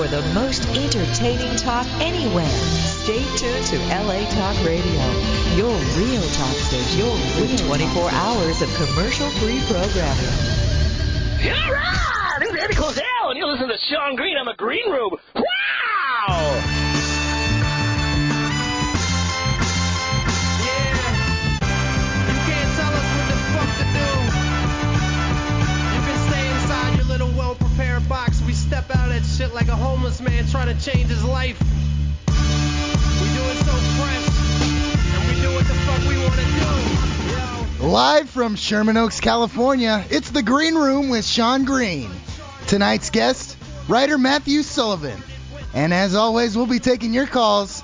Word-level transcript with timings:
for 0.00 0.08
the 0.08 0.22
most 0.32 0.66
entertaining 0.68 1.54
talk 1.56 1.86
anywhere. 2.00 2.48
Stay 2.48 3.22
tuned 3.36 3.66
to 3.66 3.76
LA 4.00 4.24
Talk 4.30 4.56
Radio, 4.64 5.04
your 5.56 5.76
real 5.98 6.22
talk 6.22 6.56
station 6.56 7.00
Your 7.00 7.12
with 7.12 7.66
24 7.66 8.10
hours 8.10 8.62
of 8.62 8.74
commercial-free 8.76 9.60
programming. 9.68 10.34
All 11.52 11.72
right, 11.72 12.36
this 12.40 12.48
is 12.48 12.56
Eddie 12.56 12.74
Cozell, 12.76 13.28
and 13.28 13.36
you 13.36 13.46
listen 13.46 13.68
to 13.68 13.76
Sean 13.90 14.16
Green 14.16 14.38
on 14.38 14.46
the 14.46 14.54
Green 14.56 14.90
Room. 14.90 15.10
Wow! 15.34 16.69
Shit 29.40 29.54
like 29.54 29.68
a 29.68 29.76
homeless 29.76 30.20
man 30.20 30.46
trying 30.48 30.66
to 30.66 30.84
change 30.84 31.08
his 31.08 31.24
life. 31.24 31.58
We 32.28 32.34
do 32.34 33.42
it 33.48 33.56
so 33.56 33.72
fresh, 33.96 34.28
and 35.14 35.28
we 35.28 35.40
do 35.40 35.50
what 35.54 35.66
the 35.66 35.72
fuck 35.72 36.06
we 36.06 36.18
want 36.18 36.34
to 36.34 36.44
do. 37.78 37.86
Live 37.86 38.28
from 38.28 38.54
Sherman 38.54 38.98
Oaks, 38.98 39.20
California, 39.20 40.04
it's 40.10 40.30
the 40.30 40.42
Green 40.42 40.74
Room 40.74 41.08
with 41.08 41.24
Sean 41.24 41.64
Green. 41.64 42.10
Tonight's 42.66 43.08
guest, 43.08 43.56
writer 43.88 44.18
Matthew 44.18 44.62
Sullivan. 44.62 45.22
And 45.72 45.94
as 45.94 46.14
always, 46.14 46.54
we'll 46.54 46.66
be 46.66 46.78
taking 46.78 47.14
your 47.14 47.26
calls. 47.26 47.82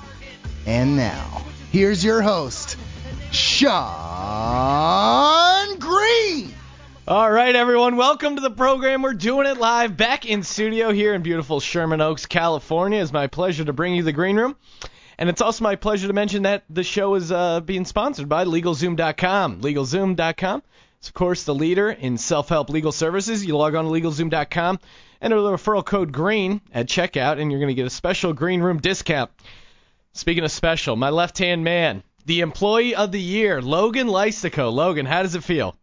And 0.67 0.95
now, 0.95 1.43
here's 1.71 2.05
your 2.05 2.21
host, 2.21 2.77
Sean 3.31 4.19
Green. 5.79 6.53
All 7.09 7.31
right, 7.31 7.55
everyone, 7.55 7.95
welcome 7.95 8.35
to 8.35 8.41
the 8.41 8.51
program. 8.51 9.01
We're 9.01 9.13
doing 9.13 9.47
it 9.47 9.57
live 9.57 9.95
back 9.95 10.25
in 10.25 10.43
studio 10.43 10.91
here 10.91 11.13
in 11.13 11.21
beautiful 11.21 11.61
Sherman 11.61 12.01
Oaks, 12.01 12.25
California. 12.25 13.01
It's 13.01 13.13
my 13.13 13.27
pleasure 13.27 13.63
to 13.63 13.71
bring 13.71 13.95
you 13.95 14.03
the 14.03 14.11
Green 14.11 14.35
Room. 14.35 14.57
And 15.17 15.29
it's 15.29 15.39
also 15.39 15.63
my 15.63 15.77
pleasure 15.77 16.07
to 16.07 16.13
mention 16.13 16.43
that 16.43 16.65
the 16.69 16.83
show 16.83 17.15
is 17.15 17.31
uh, 17.31 17.61
being 17.61 17.85
sponsored 17.85 18.27
by 18.27 18.43
LegalZoom.com. 18.43 19.61
LegalZoom.com 19.61 20.63
is, 21.01 21.07
of 21.07 21.13
course, 21.13 21.45
the 21.45 21.55
leader 21.55 21.89
in 21.89 22.17
self-help 22.17 22.69
legal 22.69 22.91
services. 22.91 23.45
You 23.45 23.55
log 23.55 23.75
on 23.75 23.85
to 23.85 23.89
LegalZoom.com, 23.89 24.77
enter 25.21 25.39
the 25.39 25.51
referral 25.51 25.85
code 25.85 26.11
GREEN 26.11 26.59
at 26.73 26.87
checkout, 26.87 27.39
and 27.39 27.49
you're 27.49 27.61
going 27.61 27.73
to 27.73 27.81
get 27.81 27.87
a 27.87 27.89
special 27.89 28.33
Green 28.33 28.59
Room 28.59 28.79
discount. 28.79 29.31
Speaking 30.11 30.43
of 30.43 30.51
special, 30.51 30.97
my 30.97 31.11
left-hand 31.11 31.63
man, 31.63 32.03
the 32.25 32.41
Employee 32.41 32.95
of 32.95 33.13
the 33.13 33.21
Year, 33.21 33.61
Logan 33.61 34.09
Lysico. 34.09 34.69
Logan, 34.69 35.05
how 35.05 35.23
does 35.23 35.35
it 35.35 35.45
feel? 35.45 35.77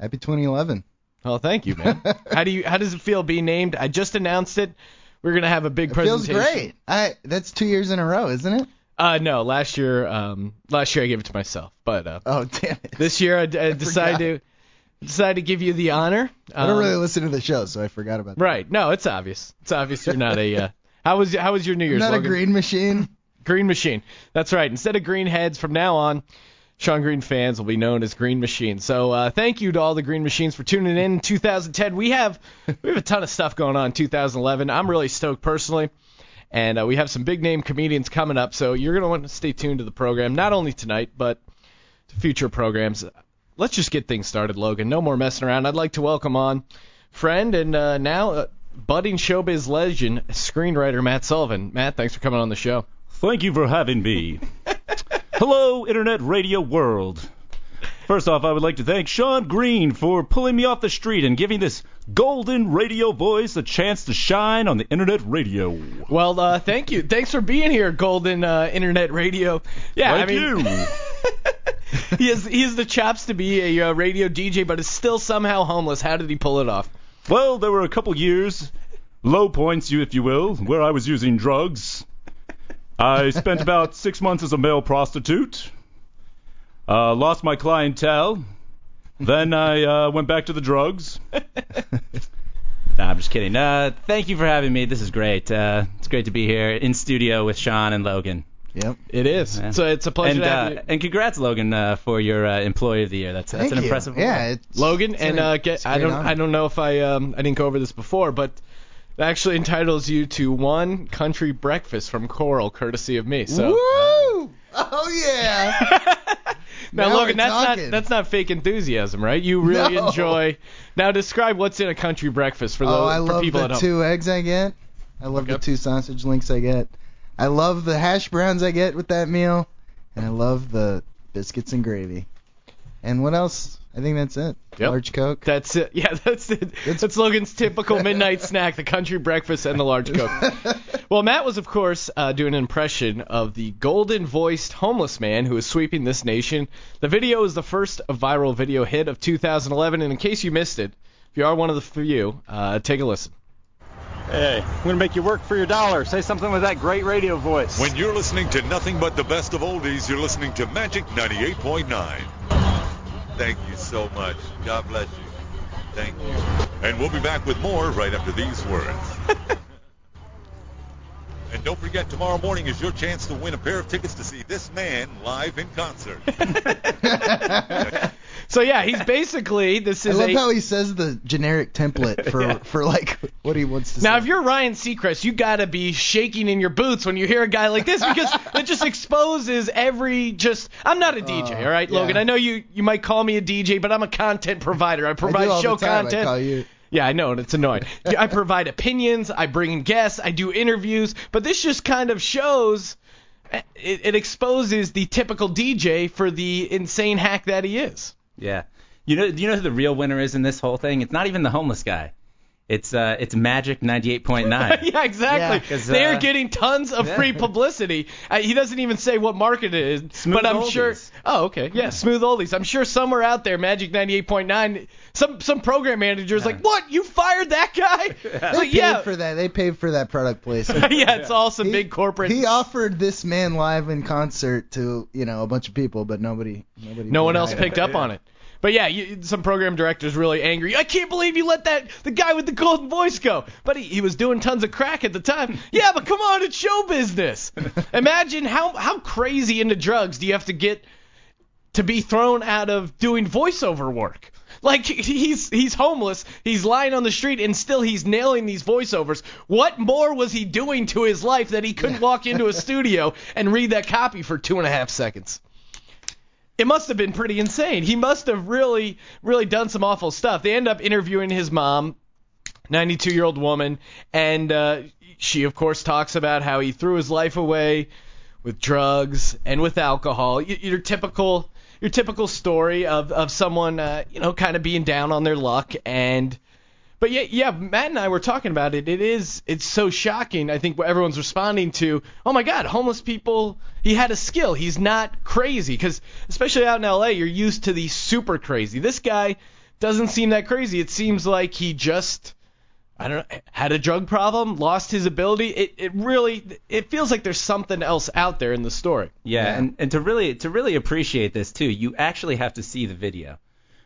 Happy 0.00 0.16
2011. 0.16 0.82
Oh, 1.24 1.38
thank 1.38 1.66
you, 1.66 1.76
man. 1.76 2.00
how 2.32 2.44
do 2.44 2.50
you? 2.50 2.64
How 2.64 2.78
does 2.78 2.94
it 2.94 3.00
feel 3.00 3.22
being 3.22 3.44
named? 3.44 3.76
I 3.76 3.88
just 3.88 4.14
announced 4.14 4.56
it. 4.58 4.72
We're 5.22 5.34
gonna 5.34 5.48
have 5.48 5.66
a 5.66 5.70
big 5.70 5.92
presentation. 5.92 6.34
It 6.36 6.42
feels 6.42 6.54
great. 6.54 6.74
I 6.88 7.14
that's 7.24 7.50
two 7.52 7.66
years 7.66 7.90
in 7.90 7.98
a 7.98 8.06
row, 8.06 8.28
isn't 8.28 8.52
it? 8.62 8.68
Uh, 8.98 9.18
no, 9.18 9.42
last 9.42 9.76
year, 9.78 10.06
um, 10.06 10.54
last 10.70 10.94
year 10.94 11.04
I 11.04 11.08
gave 11.08 11.20
it 11.20 11.26
to 11.26 11.34
myself, 11.34 11.72
but 11.84 12.06
uh, 12.06 12.20
Oh, 12.26 12.44
damn 12.44 12.76
it. 12.82 12.96
this 12.98 13.20
year 13.20 13.38
I, 13.38 13.42
I 13.44 13.72
decided 13.72 14.18
to 15.00 15.06
decided 15.06 15.36
to 15.36 15.42
give 15.42 15.62
you 15.62 15.72
the 15.72 15.90
honor. 15.92 16.30
I 16.54 16.66
don't 16.66 16.76
Um, 16.76 16.78
really 16.78 16.96
listen 16.96 17.22
to 17.24 17.28
the 17.30 17.40
show, 17.40 17.64
so 17.66 17.82
I 17.82 17.88
forgot 17.88 18.20
about 18.20 18.36
that. 18.36 18.42
Right? 18.44 18.70
No, 18.70 18.90
it's 18.90 19.06
obvious. 19.06 19.54
It's 19.62 19.72
obvious 19.72 20.06
you're 20.06 20.16
not 20.16 20.38
a. 20.38 20.56
Uh, 20.56 20.68
how 21.04 21.18
was 21.18 21.34
how 21.34 21.52
was 21.52 21.66
your 21.66 21.76
New 21.76 21.84
I'm 21.84 21.90
Year's? 21.90 22.00
not 22.00 22.14
a 22.14 22.20
green 22.20 22.52
machine. 22.52 23.08
Green 23.42 23.66
Machine. 23.66 24.02
That's 24.34 24.52
right. 24.52 24.70
Instead 24.70 24.96
of 24.96 25.02
Green 25.02 25.26
Heads, 25.26 25.58
from 25.58 25.72
now 25.72 25.96
on, 25.96 26.22
Sean 26.80 27.02
Green 27.02 27.20
fans 27.20 27.58
will 27.58 27.66
be 27.66 27.76
known 27.76 28.02
as 28.02 28.14
Green 28.14 28.40
Machines. 28.40 28.86
So 28.86 29.12
uh, 29.12 29.28
thank 29.28 29.60
you 29.60 29.70
to 29.72 29.80
all 29.80 29.94
the 29.94 30.00
Green 30.00 30.22
Machines 30.22 30.54
for 30.54 30.62
tuning 30.62 30.96
in. 30.96 31.12
in 31.12 31.20
2010, 31.20 31.94
we 31.94 32.12
have 32.12 32.40
we 32.82 32.88
have 32.88 32.96
a 32.96 33.02
ton 33.02 33.22
of 33.22 33.28
stuff 33.28 33.54
going 33.54 33.76
on 33.76 33.92
2011. 33.92 34.70
I'm 34.70 34.88
really 34.88 35.08
stoked 35.08 35.42
personally, 35.42 35.90
and 36.50 36.78
uh, 36.78 36.86
we 36.86 36.96
have 36.96 37.10
some 37.10 37.24
big 37.24 37.42
name 37.42 37.60
comedians 37.60 38.08
coming 38.08 38.38
up. 38.38 38.54
So 38.54 38.72
you're 38.72 38.94
gonna 38.94 39.08
want 39.08 39.24
to 39.24 39.28
stay 39.28 39.52
tuned 39.52 39.80
to 39.80 39.84
the 39.84 39.90
program, 39.90 40.34
not 40.34 40.54
only 40.54 40.72
tonight 40.72 41.10
but 41.18 41.38
to 42.08 42.16
future 42.16 42.48
programs. 42.48 43.04
Let's 43.58 43.74
just 43.74 43.90
get 43.90 44.08
things 44.08 44.26
started, 44.26 44.56
Logan. 44.56 44.88
No 44.88 45.02
more 45.02 45.18
messing 45.18 45.46
around. 45.46 45.66
I'd 45.66 45.74
like 45.74 45.92
to 45.92 46.02
welcome 46.02 46.34
on 46.34 46.64
friend 47.10 47.54
and 47.54 47.74
uh, 47.74 47.98
now 47.98 48.30
uh, 48.30 48.46
budding 48.74 49.18
showbiz 49.18 49.68
legend, 49.68 50.26
screenwriter 50.28 51.02
Matt 51.02 51.26
Sullivan. 51.26 51.72
Matt, 51.74 51.98
thanks 51.98 52.14
for 52.14 52.20
coming 52.20 52.40
on 52.40 52.48
the 52.48 52.56
show. 52.56 52.86
Thank 53.10 53.42
you 53.42 53.52
for 53.52 53.68
having 53.68 54.02
me. 54.02 54.40
Hello, 55.34 55.86
Internet 55.86 56.20
Radio 56.20 56.60
World. 56.60 57.20
First 58.06 58.28
off, 58.28 58.44
I 58.44 58.52
would 58.52 58.62
like 58.62 58.76
to 58.76 58.82
thank 58.82 59.06
Sean 59.06 59.46
Green 59.46 59.92
for 59.92 60.24
pulling 60.24 60.56
me 60.56 60.64
off 60.64 60.80
the 60.80 60.90
street 60.90 61.24
and 61.24 61.36
giving 61.36 61.60
this 61.60 61.84
golden 62.12 62.72
radio 62.72 63.12
voice 63.12 63.56
a 63.56 63.62
chance 63.62 64.06
to 64.06 64.12
shine 64.12 64.66
on 64.66 64.78
the 64.78 64.86
Internet 64.88 65.20
Radio. 65.24 65.80
Well, 66.08 66.40
uh, 66.40 66.58
thank 66.58 66.90
you. 66.90 67.02
Thanks 67.02 67.30
for 67.30 67.40
being 67.40 67.70
here, 67.70 67.92
Golden 67.92 68.42
uh, 68.42 68.68
Internet 68.72 69.12
Radio. 69.12 69.62
Yeah, 69.94 70.12
Thank 70.14 70.28
I 70.28 70.32
mean, 70.32 70.66
you. 70.66 70.86
he 72.18 72.28
has 72.30 72.44
he 72.44 72.62
has 72.62 72.74
the 72.74 72.84
chops 72.84 73.26
to 73.26 73.34
be 73.34 73.78
a 73.78 73.90
uh, 73.90 73.92
radio 73.92 74.28
DJ, 74.28 74.66
but 74.66 74.80
is 74.80 74.88
still 74.88 75.20
somehow 75.20 75.62
homeless. 75.62 76.00
How 76.02 76.16
did 76.16 76.28
he 76.28 76.36
pull 76.36 76.58
it 76.58 76.68
off? 76.68 76.88
Well, 77.28 77.58
there 77.58 77.70
were 77.70 77.82
a 77.82 77.88
couple 77.88 78.16
years, 78.16 78.72
low 79.22 79.48
points, 79.48 79.90
you 79.90 80.02
if 80.02 80.14
you 80.14 80.24
will, 80.24 80.56
where 80.56 80.82
I 80.82 80.90
was 80.90 81.06
using 81.06 81.36
drugs. 81.36 82.04
I 83.00 83.30
spent 83.30 83.60
about 83.60 83.94
six 83.94 84.20
months 84.20 84.42
as 84.42 84.52
a 84.52 84.58
male 84.58 84.82
prostitute. 84.82 85.70
Uh, 86.88 87.14
lost 87.14 87.42
my 87.44 87.56
clientele. 87.56 88.44
Then 89.18 89.52
I 89.54 89.84
uh, 89.84 90.10
went 90.10 90.28
back 90.28 90.46
to 90.46 90.52
the 90.52 90.60
drugs. 90.60 91.18
Nah, 92.98 93.08
I'm 93.12 93.16
just 93.16 93.30
kidding. 93.30 93.56
Uh, 93.56 93.92
thank 94.06 94.28
you 94.28 94.36
for 94.36 94.44
having 94.44 94.70
me. 94.74 94.84
This 94.84 95.00
is 95.00 95.10
great. 95.10 95.50
Uh, 95.50 95.84
it's 95.98 96.08
great 96.08 96.26
to 96.26 96.30
be 96.30 96.46
here 96.46 96.70
in 96.72 96.92
studio 96.92 97.46
with 97.46 97.56
Sean 97.56 97.94
and 97.94 98.04
Logan. 98.04 98.44
Yep. 98.74 98.96
It 99.08 99.26
is. 99.26 99.58
Yeah. 99.58 99.70
So 99.70 99.86
it's 99.86 100.06
a 100.06 100.12
pleasure 100.12 100.32
And 100.34 100.42
to 100.42 100.48
have 100.50 100.66
uh, 100.66 100.70
you. 100.74 100.80
and 100.88 101.00
congrats, 101.00 101.38
Logan, 101.38 101.72
uh, 101.72 101.96
for 101.96 102.20
your 102.20 102.46
uh, 102.46 102.60
Employee 102.60 103.04
of 103.04 103.10
the 103.10 103.16
Year. 103.16 103.32
That's 103.32 103.52
that's 103.52 103.62
Thank 103.62 103.72
an 103.72 103.78
you. 103.78 103.84
impressive. 103.84 104.18
Yeah, 104.18 104.42
award. 104.44 104.60
it's, 104.68 104.78
Logan, 104.78 105.14
it's 105.14 105.22
and 105.22 105.38
a- 105.38 105.42
uh, 105.42 105.56
get, 105.56 105.84
a 105.86 105.88
I 105.88 105.94
great 105.94 106.02
don't 106.02 106.12
honor. 106.12 106.28
I 106.28 106.34
don't 106.34 106.52
know 106.52 106.66
if 106.66 106.78
I 106.78 107.00
um 107.00 107.34
I 107.38 107.42
didn't 107.42 107.56
go 107.56 107.66
over 107.66 107.78
this 107.78 107.92
before, 107.92 108.32
but 108.32 108.50
it 109.20 109.24
actually 109.24 109.56
entitles 109.56 110.08
you 110.08 110.24
to 110.24 110.50
one 110.50 111.06
country 111.06 111.52
breakfast 111.52 112.10
from 112.10 112.26
Coral, 112.26 112.70
courtesy 112.70 113.18
of 113.18 113.26
me. 113.26 113.44
So 113.44 113.68
Woo! 113.68 114.50
Oh 114.72 115.22
yeah. 115.26 116.14
now, 116.92 117.08
Now 117.08 117.16
Logan, 117.16 117.36
that's 117.36 117.52
talking. 117.52 117.84
not 117.84 117.90
that's 117.90 118.08
not 118.08 118.26
fake 118.28 118.50
enthusiasm, 118.50 119.22
right? 119.22 119.42
You 119.42 119.60
really 119.60 119.96
No. 119.96 120.06
enjoy. 120.08 120.56
Now 120.96 121.12
describe 121.12 121.58
what's 121.58 121.80
in 121.80 121.88
a 121.88 121.94
country 121.94 122.30
breakfast 122.30 122.78
for 122.78 122.84
oh, 122.84 122.86
the 122.86 122.96
oh, 122.96 123.06
I 123.06 123.16
for 123.16 123.22
love 123.24 123.42
people 123.42 123.60
the 123.60 123.64
at 123.64 123.70
home. 123.72 123.80
two 123.80 124.04
eggs 124.04 124.28
I 124.28 124.40
get. 124.40 124.72
I 125.20 125.26
love 125.26 125.46
the 125.46 125.58
two 125.58 125.76
sausage 125.76 126.24
links 126.24 126.50
I 126.50 126.60
get. 126.60 126.88
I 127.38 127.48
love 127.48 127.84
the 127.84 127.98
hash 127.98 128.28
browns 128.30 128.62
I 128.62 128.70
get 128.70 128.94
with 128.94 129.08
that 129.08 129.28
meal, 129.28 129.68
and 130.16 130.24
I 130.24 130.28
love 130.28 130.72
the 130.72 131.02
biscuits 131.34 131.74
and 131.74 131.84
gravy. 131.84 132.26
And 133.02 133.22
what 133.22 133.34
else? 133.34 133.79
I 133.94 134.00
think 134.00 134.16
that's 134.16 134.36
it. 134.36 134.56
Yep. 134.78 134.88
Large 134.88 135.12
Coke. 135.12 135.44
That's 135.44 135.74
it. 135.74 135.90
Yeah, 135.94 136.14
that's 136.24 136.50
it. 136.50 136.72
That's 136.86 137.16
Logan's 137.16 137.52
typical 137.52 138.02
midnight 138.02 138.40
snack: 138.40 138.76
the 138.76 138.84
country 138.84 139.18
breakfast 139.18 139.66
and 139.66 139.78
the 139.78 139.84
large 139.84 140.12
coke. 140.14 140.76
Well, 141.08 141.24
Matt 141.24 141.44
was, 141.44 141.58
of 141.58 141.66
course, 141.66 142.08
uh, 142.16 142.32
doing 142.32 142.54
an 142.54 142.60
impression 142.60 143.22
of 143.22 143.54
the 143.54 143.72
golden-voiced 143.72 144.72
homeless 144.72 145.18
man 145.18 145.44
who 145.44 145.56
is 145.56 145.66
sweeping 145.66 146.04
this 146.04 146.24
nation. 146.24 146.68
The 147.00 147.08
video 147.08 147.42
is 147.42 147.54
the 147.54 147.64
first 147.64 148.00
viral 148.08 148.54
video 148.54 148.84
hit 148.84 149.08
of 149.08 149.18
2011, 149.18 150.02
and 150.02 150.12
in 150.12 150.18
case 150.18 150.44
you 150.44 150.52
missed 150.52 150.78
it, 150.78 150.92
if 151.32 151.36
you 151.36 151.44
are 151.44 151.54
one 151.54 151.68
of 151.68 151.74
the 151.74 151.82
few, 151.82 152.40
uh, 152.48 152.78
take 152.78 153.00
a 153.00 153.04
listen. 153.04 153.32
Hey, 154.30 154.62
I'm 154.64 154.84
gonna 154.84 154.96
make 154.96 155.16
you 155.16 155.22
work 155.24 155.42
for 155.42 155.56
your 155.56 155.66
dollar. 155.66 156.04
Say 156.04 156.20
something 156.20 156.52
with 156.52 156.62
that 156.62 156.78
great 156.78 157.04
radio 157.04 157.36
voice. 157.36 157.80
When 157.80 157.96
you're 157.96 158.14
listening 158.14 158.48
to 158.50 158.62
nothing 158.62 159.00
but 159.00 159.16
the 159.16 159.24
best 159.24 159.54
of 159.54 159.62
oldies, 159.62 160.08
you're 160.08 160.20
listening 160.20 160.52
to 160.54 160.66
Magic 160.68 161.04
98.9. 161.06 162.89
Thank 163.40 163.56
you 163.70 163.76
so 163.76 164.10
much. 164.10 164.36
God 164.66 164.86
bless 164.86 165.08
you. 165.16 165.24
Thank 165.94 166.14
you. 166.14 166.86
And 166.86 166.98
we'll 166.98 167.08
be 167.08 167.20
back 167.20 167.46
with 167.46 167.58
more 167.62 167.90
right 167.90 168.12
after 168.12 168.32
these 168.32 168.66
words. 168.66 169.16
and 171.54 171.64
don't 171.64 171.78
forget, 171.78 172.10
tomorrow 172.10 172.36
morning 172.36 172.66
is 172.66 172.82
your 172.82 172.92
chance 172.92 173.26
to 173.28 173.34
win 173.34 173.54
a 173.54 173.58
pair 173.58 173.78
of 173.80 173.88
tickets 173.88 174.12
to 174.16 174.24
see 174.24 174.42
this 174.42 174.70
man 174.74 175.08
live 175.24 175.56
in 175.56 175.66
concert. 175.74 176.20
So 178.50 178.62
yeah, 178.62 178.82
he's 178.82 179.00
basically 179.04 179.78
this 179.78 180.04
is. 180.04 180.18
I 180.18 180.24
love 180.24 180.30
a. 180.30 180.34
how 180.34 180.50
he 180.50 180.58
says 180.58 180.92
the 180.96 181.14
generic 181.24 181.72
template 181.72 182.28
for 182.30 182.58
for 182.64 182.84
like 182.84 183.16
what 183.42 183.54
he 183.54 183.64
wants 183.64 183.94
to 183.94 184.00
say. 184.00 184.08
Now, 184.08 184.14
say. 184.14 184.18
if 184.18 184.26
you're 184.26 184.42
Ryan 184.42 184.72
Seacrest, 184.72 185.22
you 185.22 185.30
gotta 185.30 185.68
be 185.68 185.92
shaking 185.92 186.48
in 186.48 186.60
your 186.60 186.70
boots 186.70 187.06
when 187.06 187.16
you 187.16 187.28
hear 187.28 187.44
a 187.44 187.48
guy 187.48 187.68
like 187.68 187.86
this 187.86 188.04
because 188.04 188.28
it 188.56 188.66
just 188.66 188.84
exposes 188.84 189.68
every 189.72 190.32
just. 190.32 190.68
I'm 190.84 190.98
not 190.98 191.16
a 191.16 191.20
DJ, 191.20 191.64
all 191.64 191.70
right, 191.70 191.88
Uh, 191.88 191.92
yeah. 191.92 192.00
Logan. 192.00 192.16
I 192.16 192.24
know 192.24 192.34
you 192.34 192.64
you 192.74 192.82
might 192.82 193.04
call 193.04 193.22
me 193.22 193.36
a 193.36 193.42
DJ, 193.42 193.80
but 193.80 193.92
I'm 193.92 194.02
a 194.02 194.08
content 194.08 194.60
provider. 194.60 195.06
I 195.06 195.10
I 195.10 195.14
provide 195.14 195.46
all 195.46 195.62
show 195.62 195.76
content. 195.76 196.26
I. 196.28 196.66
Yeah, 196.92 197.06
I 197.06 197.12
know, 197.12 197.30
and 197.30 197.38
it's 197.38 197.54
annoying. 197.54 197.84
I 198.18 198.26
provide 198.26 198.66
opinions, 198.66 199.30
I 199.30 199.46
bring 199.46 199.70
in 199.70 199.82
guests, 199.82 200.18
I 200.18 200.32
do 200.32 200.52
interviews, 200.52 201.14
but 201.30 201.44
this 201.44 201.62
just 201.62 201.84
kind 201.84 202.10
of 202.10 202.20
shows. 202.20 202.96
It, 203.76 204.00
it 204.06 204.14
exposes 204.16 204.90
the 204.90 205.06
typical 205.06 205.48
DJ 205.48 206.10
for 206.10 206.32
the 206.32 206.72
insane 206.72 207.16
hack 207.16 207.46
that 207.46 207.62
he 207.62 207.78
is. 207.78 208.14
Yeah. 208.40 208.64
You 209.04 209.16
know, 209.16 209.30
do 209.30 209.42
you 209.42 209.48
know 209.48 209.56
who 209.56 209.60
the 209.60 209.70
real 209.70 209.94
winner 209.94 210.18
is 210.18 210.34
in 210.34 210.42
this 210.42 210.60
whole 210.60 210.76
thing? 210.76 211.02
It's 211.02 211.12
not 211.12 211.26
even 211.26 211.42
the 211.42 211.50
homeless 211.50 211.82
guy. 211.82 212.12
It's 212.70 212.94
uh, 212.94 213.16
it's 213.18 213.34
Magic 213.34 213.80
98.9. 213.80 214.48
yeah, 214.92 215.02
exactly. 215.02 215.56
Yeah, 215.56 215.58
'cause, 215.58 215.88
They're 215.88 216.14
uh, 216.14 216.18
getting 216.20 216.50
tons 216.50 216.92
of 216.92 217.08
yeah. 217.08 217.16
free 217.16 217.32
publicity. 217.32 218.06
Uh, 218.30 218.38
he 218.38 218.54
doesn't 218.54 218.78
even 218.78 218.96
say 218.96 219.18
what 219.18 219.34
market 219.34 219.74
it 219.74 219.84
is, 219.84 220.02
Smooth 220.12 220.34
but 220.36 220.46
I'm 220.46 220.56
oldies. 220.58 220.70
sure. 220.70 220.94
Oh, 221.26 221.44
okay. 221.46 221.72
Yeah, 221.74 221.90
smooth 221.90 222.22
oldies. 222.22 222.54
I'm 222.54 222.62
sure 222.62 222.84
somewhere 222.84 223.24
out 223.24 223.42
there, 223.42 223.58
Magic 223.58 223.90
98.9, 223.90 224.86
some 225.14 225.40
some 225.40 225.62
program 225.62 225.98
manager's 225.98 226.46
like, 226.46 226.60
"What? 226.60 226.92
You 226.92 227.02
fired 227.02 227.50
that 227.50 227.72
guy?" 227.74 228.14
They 228.22 228.38
Like, 228.56 228.70
paid 228.70 228.74
yeah, 228.74 229.00
for 229.02 229.16
that. 229.16 229.34
They 229.34 229.48
paid 229.48 229.76
for 229.76 229.90
that 229.90 230.10
product 230.10 230.42
placement. 230.42 230.92
yeah. 230.92 231.16
It's 231.16 231.30
all 231.32 231.50
some 231.50 231.66
He- 231.66 231.72
big 231.72 231.90
corporate. 231.90 232.30
He 232.30 232.46
offered 232.46 233.00
this 233.00 233.24
man 233.24 233.54
live 233.54 233.88
in 233.88 234.04
concert 234.04 234.70
to 234.72 235.08
you 235.12 235.24
know 235.24 235.42
a 235.42 235.48
bunch 235.48 235.66
of 235.66 235.74
people, 235.74 236.04
but 236.04 236.20
nobody 236.20 236.64
nobody. 236.80 237.10
no 237.10 237.24
one 237.24 237.34
else 237.34 237.52
picked 237.52 237.78
up 237.78 237.96
on 237.96 238.12
it. 238.12 238.20
But 238.60 238.72
yeah, 238.72 238.88
you, 238.88 239.22
some 239.22 239.42
program 239.42 239.76
director's 239.76 240.16
really 240.16 240.42
angry. 240.42 240.76
I 240.76 240.84
can't 240.84 241.08
believe 241.08 241.36
you 241.36 241.46
let 241.46 241.64
that 241.64 241.88
the 242.02 242.10
guy 242.10 242.34
with 242.34 242.46
the 242.46 242.52
golden 242.52 242.88
voice 242.88 243.18
go. 243.18 243.44
But 243.64 243.76
he, 243.76 243.84
he 243.84 244.00
was 244.00 244.16
doing 244.16 244.40
tons 244.40 244.64
of 244.64 244.70
crack 244.70 245.04
at 245.04 245.12
the 245.12 245.20
time. 245.20 245.58
Yeah, 245.72 245.92
but 245.94 246.04
come 246.04 246.20
on, 246.20 246.42
it's 246.42 246.56
show 246.56 246.84
business. 246.88 247.52
Imagine 247.94 248.44
how 248.44 248.76
how 248.76 248.98
crazy 248.98 249.60
into 249.60 249.76
drugs 249.76 250.18
do 250.18 250.26
you 250.26 250.32
have 250.32 250.46
to 250.46 250.52
get 250.52 250.84
to 251.74 251.84
be 251.84 252.00
thrown 252.00 252.42
out 252.42 252.70
of 252.70 252.98
doing 252.98 253.26
voiceover 253.26 253.92
work? 253.92 254.32
Like 254.62 254.84
he's 254.86 255.48
he's 255.48 255.74
homeless, 255.74 256.24
he's 256.44 256.64
lying 256.64 256.92
on 256.92 257.02
the 257.02 257.12
street, 257.12 257.40
and 257.40 257.56
still 257.56 257.80
he's 257.80 258.04
nailing 258.04 258.46
these 258.46 258.62
voiceovers. 258.62 259.22
What 259.46 259.78
more 259.78 260.14
was 260.14 260.32
he 260.32 260.44
doing 260.44 260.86
to 260.86 261.04
his 261.04 261.22
life 261.22 261.50
that 261.50 261.64
he 261.64 261.72
couldn't 261.72 262.00
walk 262.00 262.26
into 262.26 262.46
a 262.46 262.52
studio 262.52 263.14
and 263.34 263.52
read 263.52 263.70
that 263.70 263.86
copy 263.86 264.22
for 264.22 264.38
two 264.38 264.58
and 264.58 264.66
a 264.66 264.70
half 264.70 264.90
seconds? 264.90 265.40
It 266.60 266.66
must 266.66 266.88
have 266.88 266.96
been 266.98 267.14
pretty 267.14 267.40
insane. 267.40 267.82
He 267.82 267.96
must 267.96 268.26
have 268.26 268.48
really, 268.48 268.98
really 269.22 269.46
done 269.46 269.70
some 269.70 269.82
awful 269.82 270.10
stuff. 270.10 270.42
They 270.42 270.54
end 270.54 270.68
up 270.68 270.82
interviewing 270.82 271.30
his 271.30 271.50
mom, 271.50 271.96
92 272.68 273.14
year 273.14 273.24
old 273.24 273.38
woman, 273.38 273.78
and 274.12 274.52
uh, 274.52 274.82
she, 275.16 275.44
of 275.44 275.54
course, 275.54 275.82
talks 275.82 276.16
about 276.16 276.42
how 276.42 276.60
he 276.60 276.72
threw 276.72 276.96
his 276.96 277.10
life 277.10 277.38
away 277.38 277.88
with 278.42 278.60
drugs 278.60 279.38
and 279.46 279.62
with 279.62 279.78
alcohol. 279.78 280.42
Your 280.42 280.80
typical, 280.80 281.50
your 281.80 281.90
typical 281.90 282.26
story 282.26 282.86
of 282.86 283.10
of 283.10 283.30
someone, 283.30 283.80
uh, 283.80 284.04
you 284.12 284.20
know, 284.20 284.34
kind 284.34 284.54
of 284.54 284.62
being 284.62 284.84
down 284.84 285.12
on 285.12 285.24
their 285.24 285.36
luck 285.36 285.72
and. 285.86 286.38
But 287.00 287.10
yeah, 287.10 287.22
yeah, 287.30 287.50
Matt 287.50 287.88
and 287.88 287.98
I 287.98 288.08
were 288.08 288.20
talking 288.20 288.50
about 288.50 288.74
it. 288.74 288.86
It 288.86 289.00
is, 289.00 289.42
it's 289.46 289.64
so 289.64 289.88
shocking. 289.88 290.50
I 290.50 290.58
think 290.58 290.76
what 290.76 290.86
everyone's 290.86 291.16
responding 291.16 291.70
to, 291.72 292.02
oh 292.26 292.34
my 292.34 292.42
God, 292.42 292.66
homeless 292.66 293.00
people. 293.00 293.58
He 293.82 293.94
had 293.94 294.10
a 294.10 294.16
skill. 294.16 294.52
He's 294.52 294.78
not 294.78 295.24
crazy 295.24 295.72
because, 295.72 296.02
especially 296.28 296.66
out 296.66 296.76
in 296.76 296.82
LA, 296.82 297.06
you're 297.06 297.26
used 297.26 297.64
to 297.64 297.72
the 297.72 297.88
super 297.88 298.36
crazy. 298.36 298.80
This 298.80 298.98
guy 298.98 299.36
doesn't 299.80 300.08
seem 300.08 300.30
that 300.30 300.46
crazy. 300.46 300.78
It 300.78 300.90
seems 300.90 301.26
like 301.26 301.54
he 301.54 301.72
just, 301.72 302.34
I 302.98 303.08
don't 303.08 303.30
know, 303.30 303.38
had 303.50 303.72
a 303.72 303.78
drug 303.78 304.06
problem, 304.06 304.56
lost 304.56 304.90
his 304.90 305.06
ability. 305.06 305.48
It, 305.48 305.74
it 305.78 305.94
really, 305.94 306.60
it 306.68 306.90
feels 306.90 307.10
like 307.10 307.22
there's 307.22 307.40
something 307.40 307.82
else 307.82 308.10
out 308.14 308.38
there 308.38 308.52
in 308.52 308.60
the 308.60 308.70
story. 308.70 309.10
Yeah, 309.24 309.56
and 309.56 309.74
and 309.78 309.90
to 309.92 310.00
really 310.00 310.34
to 310.34 310.50
really 310.50 310.74
appreciate 310.74 311.32
this 311.32 311.50
too, 311.50 311.64
you 311.64 311.96
actually 311.96 312.36
have 312.36 312.52
to 312.54 312.62
see 312.62 312.84
the 312.84 312.94
video. 312.94 313.38